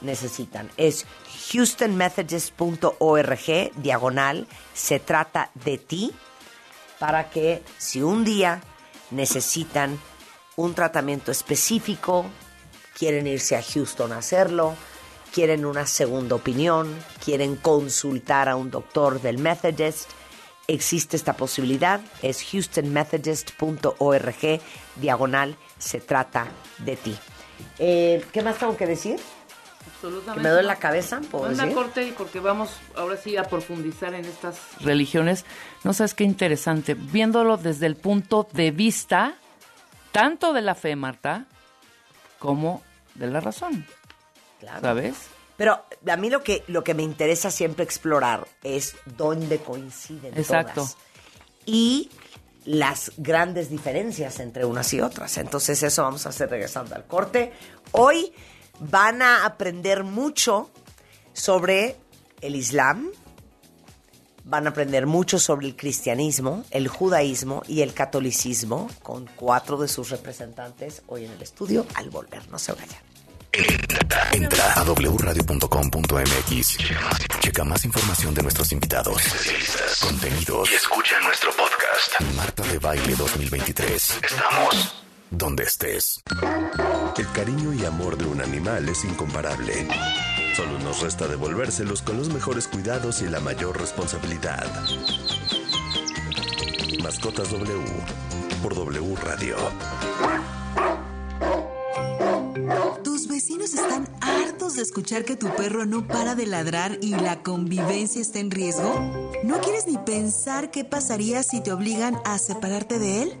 necesitan. 0.00 0.70
Es 0.76 1.06
houstonmethodist.org, 1.52 3.72
diagonal, 3.76 4.46
se 4.74 5.00
trata 5.00 5.50
de 5.54 5.78
ti, 5.78 6.12
para 6.98 7.30
que 7.30 7.62
si 7.78 8.02
un 8.02 8.24
día 8.24 8.60
necesitan 9.10 9.98
un 10.56 10.74
tratamiento 10.74 11.30
específico, 11.30 12.26
quieren 12.98 13.26
irse 13.26 13.56
a 13.56 13.62
Houston 13.62 14.12
a 14.12 14.18
hacerlo, 14.18 14.74
quieren 15.32 15.64
una 15.64 15.86
segunda 15.86 16.34
opinión, 16.34 16.94
quieren 17.24 17.56
consultar 17.56 18.48
a 18.48 18.56
un 18.56 18.70
doctor 18.70 19.22
del 19.22 19.38
Methodist, 19.38 20.10
existe 20.72 21.16
esta 21.16 21.34
posibilidad, 21.34 22.00
es 22.22 22.42
houstonmethodist.org, 22.50 24.60
diagonal, 24.96 25.56
se 25.78 26.00
trata 26.00 26.46
de 26.78 26.96
ti. 26.96 27.16
Eh, 27.78 28.24
¿Qué 28.32 28.42
más 28.42 28.58
tengo 28.58 28.76
que 28.76 28.86
decir? 28.86 29.18
Absolutamente. 29.94 30.34
¿Que 30.34 30.40
me 30.42 30.48
duele 30.50 30.66
la 30.66 30.76
cabeza? 30.76 31.20
¿puedo 31.30 31.44
Una 31.44 31.64
decir? 31.64 31.74
corte 31.74 32.06
y 32.06 32.12
porque 32.12 32.40
vamos 32.40 32.70
ahora 32.96 33.16
sí 33.16 33.36
a 33.36 33.44
profundizar 33.44 34.14
en 34.14 34.24
estas 34.24 34.58
religiones. 34.80 35.44
No 35.84 35.92
sabes 35.92 36.14
qué 36.14 36.24
interesante, 36.24 36.94
viéndolo 36.94 37.56
desde 37.56 37.86
el 37.86 37.96
punto 37.96 38.48
de 38.52 38.70
vista 38.70 39.34
tanto 40.12 40.52
de 40.52 40.62
la 40.62 40.74
fe, 40.74 40.96
Marta, 40.96 41.44
como 42.38 42.82
de 43.14 43.26
la 43.28 43.40
razón. 43.40 43.86
Claro. 44.60 44.80
¿Sabes? 44.80 45.16
Pero 45.60 45.84
a 46.10 46.16
mí 46.16 46.30
lo 46.30 46.42
que, 46.42 46.64
lo 46.68 46.82
que 46.82 46.94
me 46.94 47.02
interesa 47.02 47.50
siempre 47.50 47.84
explorar 47.84 48.48
es 48.62 48.94
dónde 49.18 49.58
coinciden 49.58 50.32
Exacto. 50.34 50.72
todas. 50.76 50.96
Y 51.66 52.08
las 52.64 53.12
grandes 53.18 53.68
diferencias 53.68 54.40
entre 54.40 54.64
unas 54.64 54.90
y 54.94 55.02
otras. 55.02 55.36
Entonces 55.36 55.82
eso 55.82 56.02
vamos 56.02 56.24
a 56.24 56.30
hacer 56.30 56.48
regresando 56.48 56.94
al 56.94 57.04
corte. 57.04 57.52
Hoy 57.92 58.32
van 58.78 59.20
a 59.20 59.44
aprender 59.44 60.02
mucho 60.02 60.70
sobre 61.34 61.98
el 62.40 62.56
Islam, 62.56 63.10
van 64.44 64.66
a 64.66 64.70
aprender 64.70 65.04
mucho 65.04 65.38
sobre 65.38 65.66
el 65.66 65.76
cristianismo, 65.76 66.64
el 66.70 66.88
judaísmo 66.88 67.64
y 67.68 67.82
el 67.82 67.92
catolicismo 67.92 68.88
con 69.02 69.28
cuatro 69.36 69.76
de 69.76 69.88
sus 69.88 70.08
representantes 70.08 71.02
hoy 71.06 71.26
en 71.26 71.32
el 71.32 71.42
estudio 71.42 71.84
al 71.96 72.08
volver. 72.08 72.48
No 72.48 72.58
se 72.58 72.72
vayan. 72.72 73.09
Entra 74.32 74.72
a 74.74 74.84
wradio.com.mx. 74.84 76.78
Checa 77.40 77.64
más 77.64 77.84
información 77.84 78.32
de 78.34 78.42
nuestros 78.42 78.70
invitados, 78.72 79.22
contenidos 80.00 80.70
y 80.70 80.74
escucha 80.74 81.20
nuestro 81.20 81.50
podcast. 81.52 82.20
Marta 82.36 82.62
de 82.62 82.78
Baile 82.78 83.14
2023. 83.16 84.18
Estamos 84.22 84.94
donde 85.30 85.64
estés. 85.64 86.22
El 87.16 87.32
cariño 87.32 87.72
y 87.72 87.84
amor 87.84 88.16
de 88.16 88.26
un 88.26 88.40
animal 88.40 88.88
es 88.88 89.04
incomparable. 89.04 89.88
Solo 90.56 90.78
nos 90.78 91.00
resta 91.00 91.26
devolvérselos 91.26 92.02
con 92.02 92.18
los 92.18 92.28
mejores 92.28 92.68
cuidados 92.68 93.22
y 93.22 93.28
la 93.28 93.40
mayor 93.40 93.78
responsabilidad. 93.78 94.66
Mascotas 97.02 97.50
W 97.50 97.84
por 98.62 98.74
W 98.74 99.16
Radio. 99.16 99.56
¿Tus 103.60 103.72
vecinos 103.72 103.92
están 103.92 104.08
hartos 104.22 104.76
de 104.76 104.82
escuchar 104.82 105.24
que 105.26 105.36
tu 105.36 105.54
perro 105.54 105.84
no 105.84 106.06
para 106.06 106.34
de 106.34 106.46
ladrar 106.46 106.96
y 107.02 107.10
la 107.10 107.42
convivencia 107.42 108.22
está 108.22 108.38
en 108.38 108.50
riesgo? 108.50 108.90
¿No 109.44 109.60
quieres 109.60 109.86
ni 109.86 109.98
pensar 109.98 110.70
qué 110.70 110.82
pasaría 110.82 111.42
si 111.42 111.62
te 111.62 111.70
obligan 111.70 112.16
a 112.24 112.38
separarte 112.38 112.98
de 112.98 113.22
él? 113.22 113.40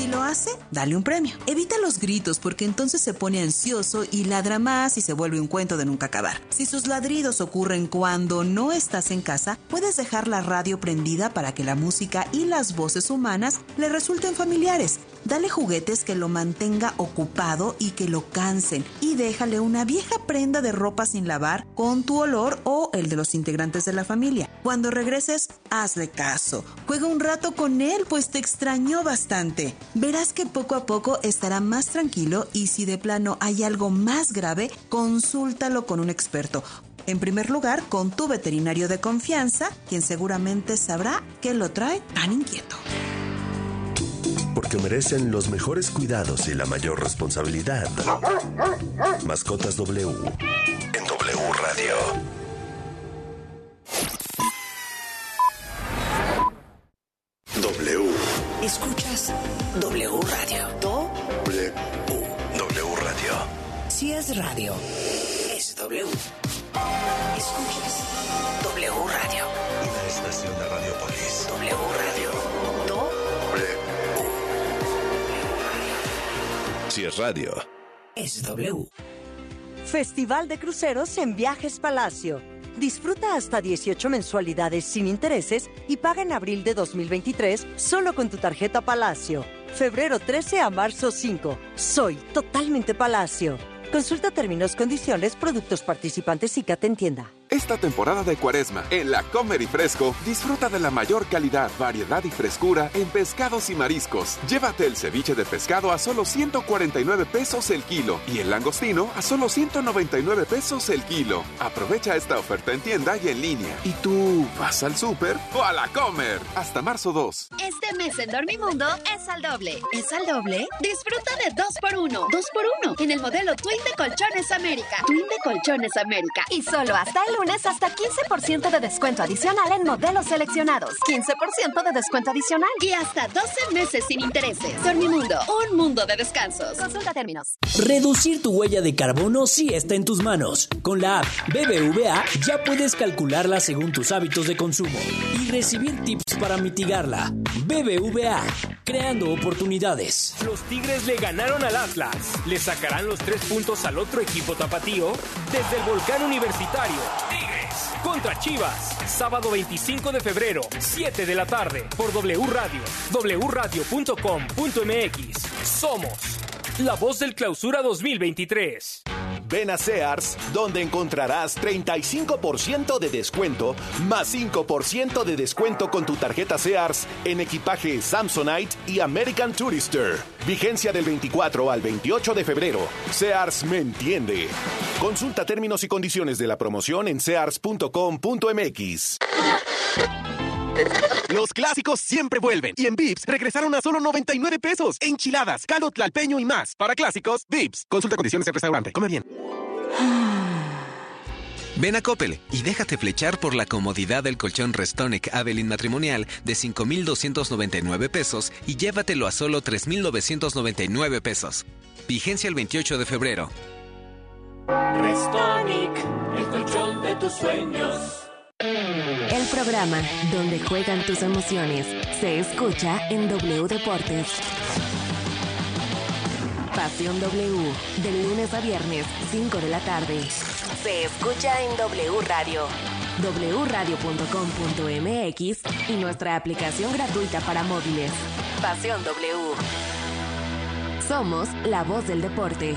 Si 0.00 0.06
lo 0.06 0.22
hace, 0.22 0.48
dale 0.70 0.96
un 0.96 1.02
premio. 1.02 1.36
Evita 1.46 1.76
los 1.76 1.98
gritos 1.98 2.38
porque 2.38 2.64
entonces 2.64 3.02
se 3.02 3.12
pone 3.12 3.42
ansioso 3.42 4.06
y 4.10 4.24
ladra 4.24 4.58
más 4.58 4.96
y 4.96 5.02
se 5.02 5.12
vuelve 5.12 5.38
un 5.38 5.46
cuento 5.46 5.76
de 5.76 5.84
nunca 5.84 6.06
acabar. 6.06 6.40
Si 6.48 6.64
sus 6.64 6.86
ladridos 6.86 7.42
ocurren 7.42 7.86
cuando 7.86 8.42
no 8.42 8.72
estás 8.72 9.10
en 9.10 9.20
casa, 9.20 9.58
puedes 9.68 9.98
dejar 9.98 10.26
la 10.26 10.40
radio 10.40 10.80
prendida 10.80 11.34
para 11.34 11.52
que 11.52 11.64
la 11.64 11.74
música 11.74 12.26
y 12.32 12.46
las 12.46 12.76
voces 12.76 13.10
humanas 13.10 13.60
le 13.76 13.90
resulten 13.90 14.34
familiares. 14.34 15.00
Dale 15.24 15.48
juguetes 15.48 16.04
que 16.04 16.14
lo 16.14 16.28
mantenga 16.28 16.94
ocupado 16.96 17.76
y 17.78 17.90
que 17.90 18.08
lo 18.08 18.28
cansen 18.30 18.84
y 19.00 19.16
déjale 19.16 19.60
una 19.60 19.84
vieja 19.84 20.16
prenda 20.26 20.60
de 20.62 20.72
ropa 20.72 21.06
sin 21.06 21.28
lavar 21.28 21.66
con 21.74 22.02
tu 22.02 22.20
olor 22.20 22.58
o 22.64 22.90
el 22.92 23.08
de 23.08 23.16
los 23.16 23.34
integrantes 23.34 23.84
de 23.84 23.92
la 23.92 24.04
familia. 24.04 24.48
Cuando 24.62 24.90
regreses, 24.90 25.48
hazle 25.70 26.10
caso. 26.10 26.64
Juega 26.86 27.06
un 27.06 27.20
rato 27.20 27.52
con 27.52 27.80
él, 27.80 28.04
pues 28.08 28.30
te 28.30 28.38
extrañó 28.38 29.02
bastante. 29.02 29.74
Verás 29.94 30.32
que 30.32 30.46
poco 30.46 30.74
a 30.74 30.86
poco 30.86 31.20
estará 31.22 31.60
más 31.60 31.86
tranquilo 31.86 32.46
y 32.52 32.68
si 32.68 32.84
de 32.84 32.98
plano 32.98 33.36
hay 33.40 33.62
algo 33.62 33.90
más 33.90 34.32
grave, 34.32 34.70
consúltalo 34.88 35.86
con 35.86 36.00
un 36.00 36.10
experto. 36.10 36.62
En 37.06 37.18
primer 37.18 37.50
lugar, 37.50 37.82
con 37.88 38.10
tu 38.10 38.28
veterinario 38.28 38.88
de 38.88 39.00
confianza, 39.00 39.70
quien 39.88 40.02
seguramente 40.02 40.76
sabrá 40.76 41.22
qué 41.40 41.54
lo 41.54 41.70
trae 41.70 42.00
tan 42.14 42.32
inquieto. 42.32 42.76
Porque 44.54 44.78
merecen 44.78 45.30
los 45.30 45.48
mejores 45.48 45.90
cuidados 45.90 46.48
y 46.48 46.54
la 46.54 46.66
mayor 46.66 47.00
responsabilidad. 47.02 47.88
Mascotas 49.24 49.76
W 49.76 50.08
en 50.08 51.04
W 51.06 51.52
Radio. 51.62 51.94
W. 57.62 58.10
Escuchas 58.62 59.32
W 59.80 60.20
Radio. 60.22 60.68
W. 60.80 61.72
W 62.58 62.96
Radio. 62.96 63.32
Si 63.88 64.12
es 64.12 64.36
radio, 64.36 64.74
es 65.56 65.74
W. 65.76 66.04
Escuchas 67.36 67.94
W 68.62 68.90
Radio. 68.90 69.44
Una 69.82 70.08
estación 70.08 70.52
de 70.58 70.68
Radiopolis. 70.68 71.46
W 71.48 71.76
Radio. 71.98 72.29
Si 76.90 77.04
es 77.04 77.18
radio. 77.18 77.52
Es. 78.16 78.42
Festival 79.86 80.48
de 80.48 80.58
Cruceros 80.58 81.18
en 81.18 81.36
Viajes 81.36 81.78
Palacio. 81.78 82.42
Disfruta 82.78 83.36
hasta 83.36 83.60
18 83.60 84.10
mensualidades 84.10 84.86
sin 84.86 85.06
intereses 85.06 85.70
y 85.86 85.98
paga 85.98 86.22
en 86.22 86.32
abril 86.32 86.64
de 86.64 86.74
2023 86.74 87.64
solo 87.76 88.12
con 88.12 88.28
tu 88.28 88.38
tarjeta 88.38 88.80
Palacio. 88.80 89.44
Febrero 89.72 90.18
13 90.18 90.58
a 90.58 90.70
marzo 90.70 91.12
5. 91.12 91.56
Soy 91.76 92.16
totalmente 92.34 92.92
Palacio. 92.92 93.56
Consulta 93.92 94.32
términos, 94.32 94.74
condiciones, 94.74 95.36
productos 95.36 95.82
participantes 95.82 96.58
y 96.58 96.64
que 96.64 96.76
te 96.76 96.88
entienda. 96.88 97.30
Esta 97.50 97.76
temporada 97.76 98.22
de 98.22 98.36
cuaresma, 98.36 98.84
en 98.90 99.10
la 99.10 99.24
Comer 99.24 99.60
y 99.60 99.66
Fresco, 99.66 100.14
disfruta 100.24 100.68
de 100.68 100.78
la 100.78 100.92
mayor 100.92 101.26
calidad, 101.26 101.68
variedad 101.80 102.22
y 102.22 102.30
frescura 102.30 102.92
en 102.94 103.08
pescados 103.08 103.70
y 103.70 103.74
mariscos. 103.74 104.38
Llévate 104.48 104.86
el 104.86 104.96
ceviche 104.96 105.34
de 105.34 105.44
pescado 105.44 105.90
a 105.90 105.98
solo 105.98 106.24
149 106.24 107.26
pesos 107.26 107.70
el 107.70 107.82
kilo 107.82 108.20
y 108.28 108.38
el 108.38 108.50
langostino 108.50 109.10
a 109.16 109.22
solo 109.22 109.48
199 109.48 110.44
pesos 110.44 110.90
el 110.90 111.02
kilo. 111.02 111.42
Aprovecha 111.58 112.14
esta 112.14 112.38
oferta 112.38 112.72
en 112.72 112.82
tienda 112.82 113.16
y 113.16 113.28
en 113.30 113.40
línea. 113.42 113.76
¿Y 113.82 113.90
tú 113.94 114.46
vas 114.56 114.84
al 114.84 114.96
súper 114.96 115.36
o 115.52 115.64
a 115.64 115.72
la 115.72 115.88
Comer? 115.88 116.40
Hasta 116.54 116.82
marzo 116.82 117.12
2. 117.12 117.48
Este 117.64 117.96
mes 117.96 118.16
en 118.20 118.30
Dormimundo 118.30 118.86
es 119.12 119.28
al 119.28 119.42
doble. 119.42 119.82
¿Es 119.90 120.12
al 120.12 120.24
doble? 120.24 120.68
Disfruta 120.78 121.32
de 121.44 121.50
2x1. 121.60 122.28
2x1 122.28 123.00
en 123.00 123.10
el 123.10 123.20
modelo 123.20 123.56
Twin 123.56 123.82
de 123.84 123.92
Colchones 123.96 124.52
América. 124.52 125.02
Twin 125.04 125.26
de 125.26 125.36
Colchones 125.42 125.96
América. 125.96 126.44
Y 126.50 126.62
solo 126.62 126.94
hasta 126.94 127.20
el 127.28 127.39
lunes 127.40 127.64
hasta 127.64 127.88
15% 127.88 128.70
de 128.70 128.80
descuento 128.80 129.22
adicional 129.22 129.72
en 129.72 129.86
modelos 129.86 130.26
seleccionados. 130.26 130.94
15% 131.06 131.84
de 131.84 131.92
descuento 131.92 132.30
adicional. 132.30 132.68
Y 132.80 132.90
hasta 132.92 133.28
12 133.28 133.72
meses 133.72 134.04
sin 134.06 134.20
intereses. 134.20 134.82
Dormimundo, 134.84 135.38
un 135.70 135.76
mundo 135.76 136.04
de 136.04 136.16
descansos. 136.16 136.76
Consulta 136.78 137.14
términos. 137.14 137.56
Reducir 137.78 138.42
tu 138.42 138.50
huella 138.50 138.82
de 138.82 138.94
carbono 138.94 139.46
sí 139.46 139.72
está 139.72 139.94
en 139.94 140.04
tus 140.04 140.22
manos. 140.22 140.68
Con 140.82 141.00
la 141.00 141.20
app 141.20 141.26
BBVA 141.48 142.24
ya 142.46 142.62
puedes 142.62 142.94
calcularla 142.94 143.60
según 143.60 143.92
tus 143.92 144.12
hábitos 144.12 144.46
de 144.46 144.56
consumo 144.56 144.98
y 145.40 145.50
recibir 145.50 146.04
tips 146.04 146.34
para 146.38 146.58
mitigarla. 146.58 147.32
BBVA, 147.64 148.42
creando 148.84 149.32
oportunidades. 149.32 150.34
Los 150.44 150.60
Tigres 150.64 151.06
le 151.06 151.16
ganaron 151.16 151.64
al 151.64 151.76
Atlas. 151.76 152.16
Le 152.46 152.58
sacarán 152.58 153.06
los 153.06 153.18
tres 153.18 153.40
puntos 153.46 153.84
al 153.86 153.98
otro 153.98 154.20
equipo 154.20 154.54
tapatío 154.54 155.12
desde 155.52 155.78
el 155.78 155.82
volcán 155.84 156.22
universitario. 156.22 157.29
Tigres 157.30 157.94
contra 158.02 158.38
Chivas. 158.38 158.96
Sábado 159.06 159.50
25 159.50 160.12
de 160.12 160.20
febrero, 160.20 160.60
7 160.78 161.24
de 161.24 161.34
la 161.34 161.46
tarde, 161.46 161.86
por 161.96 162.12
W 162.12 162.46
Radio, 162.46 162.80
wradio.com.mx. 163.48 164.18
Somos 165.64 166.38
la 166.80 166.94
voz 166.94 167.18
del 167.20 167.34
clausura 167.34 167.82
2023. 167.82 169.04
Ven 169.50 169.70
a 169.70 169.76
Sears, 169.76 170.36
donde 170.52 170.80
encontrarás 170.80 171.58
35% 171.58 172.98
de 172.98 173.10
descuento 173.10 173.74
más 174.08 174.34
5% 174.34 175.24
de 175.24 175.36
descuento 175.36 175.90
con 175.90 176.06
tu 176.06 176.16
tarjeta 176.16 176.56
Sears 176.58 177.06
en 177.24 177.40
equipaje 177.40 178.00
Samsonite 178.00 178.76
y 178.86 179.00
American 179.00 179.52
Tourister. 179.52 180.16
Vigencia 180.46 180.92
del 180.92 181.04
24 181.04 181.70
al 181.70 181.80
28 181.80 182.34
de 182.34 182.44
febrero. 182.44 182.80
Sears 183.10 183.64
me 183.64 183.78
entiende. 183.78 184.48
Consulta 185.00 185.44
términos 185.44 185.82
y 185.84 185.88
condiciones 185.88 186.38
de 186.38 186.46
la 186.46 186.56
promoción 186.56 187.08
en 187.08 187.20
sears.com.mx. 187.20 189.18
Los 191.28 191.52
clásicos 191.52 192.00
siempre 192.00 192.40
vuelven. 192.40 192.74
Y 192.76 192.86
en 192.86 192.96
Vips 192.96 193.24
regresaron 193.26 193.74
a 193.74 193.80
solo 193.80 194.00
99 194.00 194.58
pesos. 194.58 194.96
Enchiladas, 195.00 195.66
caldo 195.66 195.90
tlalpeño 195.90 196.38
y 196.38 196.44
más. 196.44 196.74
Para 196.76 196.94
clásicos, 196.94 197.46
Vips. 197.48 197.86
Consulta 197.88 198.16
condiciones 198.16 198.46
en 198.48 198.54
restaurante. 198.54 198.92
Come 198.92 199.08
bien. 199.08 199.24
Ven 201.76 201.96
a 201.96 202.02
Coppel 202.02 202.40
y 202.52 202.62
déjate 202.62 202.98
flechar 202.98 203.38
por 203.40 203.54
la 203.54 203.64
comodidad 203.64 204.22
del 204.22 204.36
colchón 204.36 204.74
Restonic 204.74 205.32
Avelin 205.32 205.68
matrimonial 205.68 206.26
de 206.44 206.54
5,299 206.54 208.10
pesos 208.10 208.52
y 208.66 208.76
llévatelo 208.76 209.26
a 209.26 209.32
solo 209.32 209.62
3,999 209.62 211.20
pesos. 211.22 211.64
Vigencia 212.06 212.48
el 212.48 212.54
28 212.54 212.98
de 212.98 213.06
febrero. 213.06 213.50
Restonic, 214.66 215.90
el 216.36 216.44
colchón 216.48 217.02
de 217.02 217.14
tus 217.16 217.32
sueños. 217.32 218.29
El 218.62 219.46
programa 219.50 220.02
donde 220.30 220.60
juegan 220.60 221.00
tus 221.06 221.22
emociones 221.22 221.86
se 222.20 222.40
escucha 222.40 223.08
en 223.08 223.26
W 223.26 223.66
Deportes. 223.66 224.26
Pasión 226.76 227.18
W, 227.20 227.72
de 228.02 228.22
lunes 228.22 228.52
a 228.52 228.60
viernes, 228.60 229.06
5 229.30 229.56
de 229.62 229.68
la 229.70 229.78
tarde. 229.80 230.20
Se 230.82 231.04
escucha 231.04 231.58
en 231.62 231.74
W 231.78 232.20
Radio, 232.20 232.66
wradio.com.mx 233.64 233.88
y 235.88 235.96
nuestra 235.96 236.36
aplicación 236.36 236.92
gratuita 236.92 237.40
para 237.40 237.62
móviles. 237.62 238.12
Pasión 238.60 239.02
W. 239.04 239.54
Somos 241.08 241.48
la 241.64 241.82
voz 241.82 242.06
del 242.06 242.20
deporte. 242.20 242.76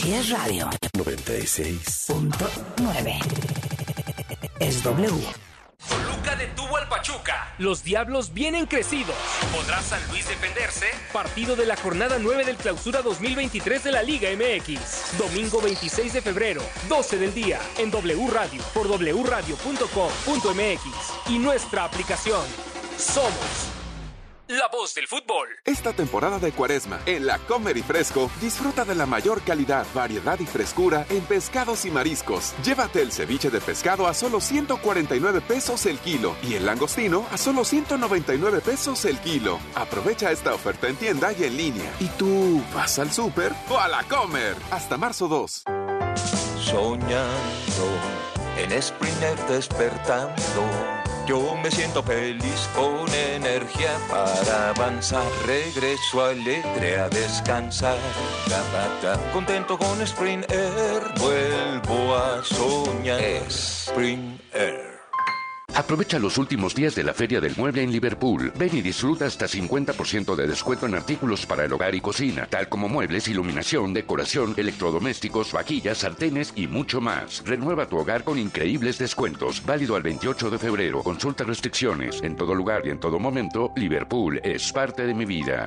Si 0.00 0.14
es 0.14 0.30
radio. 0.30 0.70
96.9. 0.94 3.18
Es 4.58 4.82
W. 4.82 5.12
Toluca 5.86 6.34
detuvo 6.36 6.78
al 6.78 6.88
Pachuca. 6.88 7.52
Los 7.58 7.84
Diablos 7.84 8.32
vienen 8.32 8.64
crecidos. 8.64 9.14
¿Podrá 9.54 9.82
San 9.82 10.00
Luis 10.08 10.26
defenderse? 10.26 10.86
Partido 11.12 11.54
de 11.54 11.66
la 11.66 11.76
jornada 11.76 12.16
9 12.18 12.46
del 12.46 12.56
Clausura 12.56 13.02
2023 13.02 13.84
de 13.84 13.92
la 13.92 14.02
Liga 14.02 14.30
MX. 14.30 15.18
Domingo 15.18 15.60
26 15.60 16.14
de 16.14 16.22
febrero, 16.22 16.62
12 16.88 17.18
del 17.18 17.34
día, 17.34 17.60
en 17.76 17.90
W 17.90 18.26
Radio, 18.30 18.62
por 18.72 18.88
wradio.com.mx 18.88 20.80
y 21.28 21.38
nuestra 21.38 21.84
aplicación. 21.84 22.46
Somos 22.96 23.79
la 24.50 24.68
voz 24.68 24.94
del 24.94 25.06
fútbol. 25.06 25.48
Esta 25.64 25.92
temporada 25.92 26.38
de 26.38 26.50
cuaresma, 26.50 26.98
en 27.06 27.26
la 27.26 27.38
Comer 27.38 27.76
y 27.76 27.82
Fresco, 27.82 28.30
disfruta 28.40 28.84
de 28.84 28.94
la 28.96 29.06
mayor 29.06 29.42
calidad, 29.42 29.86
variedad 29.94 30.38
y 30.40 30.46
frescura 30.46 31.06
en 31.08 31.22
pescados 31.22 31.84
y 31.84 31.90
mariscos. 31.90 32.54
Llévate 32.64 33.00
el 33.00 33.12
ceviche 33.12 33.50
de 33.50 33.60
pescado 33.60 34.08
a 34.08 34.14
solo 34.14 34.40
149 34.40 35.40
pesos 35.40 35.86
el 35.86 35.98
kilo 35.98 36.34
y 36.42 36.54
el 36.54 36.66
langostino 36.66 37.26
a 37.30 37.38
solo 37.38 37.64
199 37.64 38.60
pesos 38.60 39.04
el 39.04 39.18
kilo. 39.20 39.60
Aprovecha 39.76 40.32
esta 40.32 40.52
oferta 40.52 40.88
en 40.88 40.96
tienda 40.96 41.32
y 41.32 41.44
en 41.44 41.56
línea. 41.56 41.92
¿Y 42.00 42.06
tú 42.08 42.62
vas 42.74 42.98
al 42.98 43.12
súper 43.12 43.52
o 43.68 43.78
a 43.78 43.86
la 43.86 44.02
Comer? 44.04 44.56
Hasta 44.72 44.96
marzo 44.96 45.28
2. 45.28 45.62
Soñando 46.58 47.30
en 48.62 48.82
Sprinter 48.82 49.36
despertando. 49.48 50.62
Yo 51.26 51.56
me 51.62 51.70
siento 51.70 52.02
feliz 52.02 52.68
con 52.74 53.08
energía 53.14 53.96
para 54.08 54.70
avanzar. 54.70 55.24
Regreso 55.46 56.24
alegre 56.24 56.98
a 56.98 57.08
descansar. 57.08 57.96
Contento 59.32 59.78
con 59.78 60.00
Spring 60.02 60.44
Air, 60.48 61.02
vuelvo 61.18 62.16
a 62.16 62.42
soñar. 62.44 63.20
Spring 63.48 64.38
Air. 64.52 64.89
Aprovecha 65.74 66.18
los 66.18 66.36
últimos 66.36 66.74
días 66.74 66.94
de 66.94 67.04
la 67.04 67.14
Feria 67.14 67.40
del 67.40 67.56
Mueble 67.56 67.82
en 67.82 67.92
Liverpool. 67.92 68.52
Ven 68.56 68.76
y 68.76 68.82
disfruta 68.82 69.26
hasta 69.26 69.46
50% 69.46 70.34
de 70.34 70.46
descuento 70.46 70.86
en 70.86 70.94
artículos 70.94 71.46
para 71.46 71.64
el 71.64 71.72
hogar 71.72 71.94
y 71.94 72.00
cocina, 72.00 72.46
tal 72.46 72.68
como 72.68 72.88
muebles, 72.88 73.28
iluminación, 73.28 73.94
decoración, 73.94 74.54
electrodomésticos, 74.56 75.52
vaquillas, 75.52 75.98
sartenes 75.98 76.52
y 76.56 76.66
mucho 76.66 77.00
más. 77.00 77.42
Renueva 77.44 77.86
tu 77.86 77.98
hogar 77.98 78.24
con 78.24 78.38
increíbles 78.38 78.98
descuentos. 78.98 79.64
Válido 79.64 79.96
al 79.96 80.02
28 80.02 80.50
de 80.50 80.58
febrero. 80.58 81.02
Consulta 81.02 81.44
restricciones. 81.44 82.20
En 82.22 82.36
todo 82.36 82.54
lugar 82.54 82.82
y 82.86 82.90
en 82.90 82.98
todo 82.98 83.18
momento, 83.18 83.72
Liverpool 83.76 84.40
es 84.42 84.72
parte 84.72 85.06
de 85.06 85.14
mi 85.14 85.24
vida. 85.24 85.66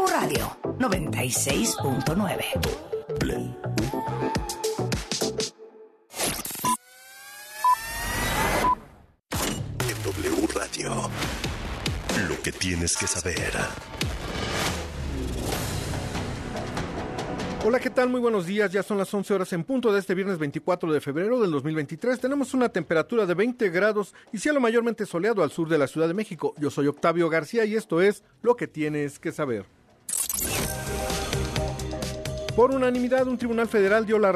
W 0.00 0.06
Radio 0.06 0.56
96.9. 0.78 2.44
En 9.88 10.02
W 10.02 10.46
Radio, 10.54 11.10
lo 12.28 12.42
que 12.42 12.52
tienes 12.52 12.96
que 12.96 13.06
saber. 13.06 13.52
Hola, 17.62 17.78
¿qué 17.78 17.90
tal? 17.90 18.08
Muy 18.08 18.20
buenos 18.20 18.46
días. 18.46 18.72
Ya 18.72 18.82
son 18.82 18.96
las 18.96 19.12
11 19.12 19.34
horas 19.34 19.52
en 19.52 19.64
punto 19.64 19.92
de 19.92 19.98
este 19.98 20.14
viernes 20.14 20.38
24 20.38 20.94
de 20.94 21.02
febrero 21.02 21.38
del 21.40 21.50
2023. 21.50 22.18
Tenemos 22.18 22.54
una 22.54 22.70
temperatura 22.70 23.26
de 23.26 23.34
20 23.34 23.68
grados 23.68 24.14
y 24.32 24.38
cielo 24.38 24.60
mayormente 24.60 25.04
soleado 25.04 25.42
al 25.42 25.50
sur 25.50 25.68
de 25.68 25.76
la 25.76 25.88
Ciudad 25.88 26.08
de 26.08 26.14
México. 26.14 26.54
Yo 26.56 26.70
soy 26.70 26.86
Octavio 26.86 27.28
García 27.28 27.66
y 27.66 27.74
esto 27.74 28.00
es 28.00 28.24
Lo 28.40 28.56
que 28.56 28.66
tienes 28.66 29.18
que 29.18 29.32
saber. 29.32 29.66
Por 32.54 32.72
unanimidad, 32.72 33.26
un 33.26 33.38
tribunal 33.38 33.68
federal 33.68 34.04
dio 34.04 34.18
la 34.18 34.28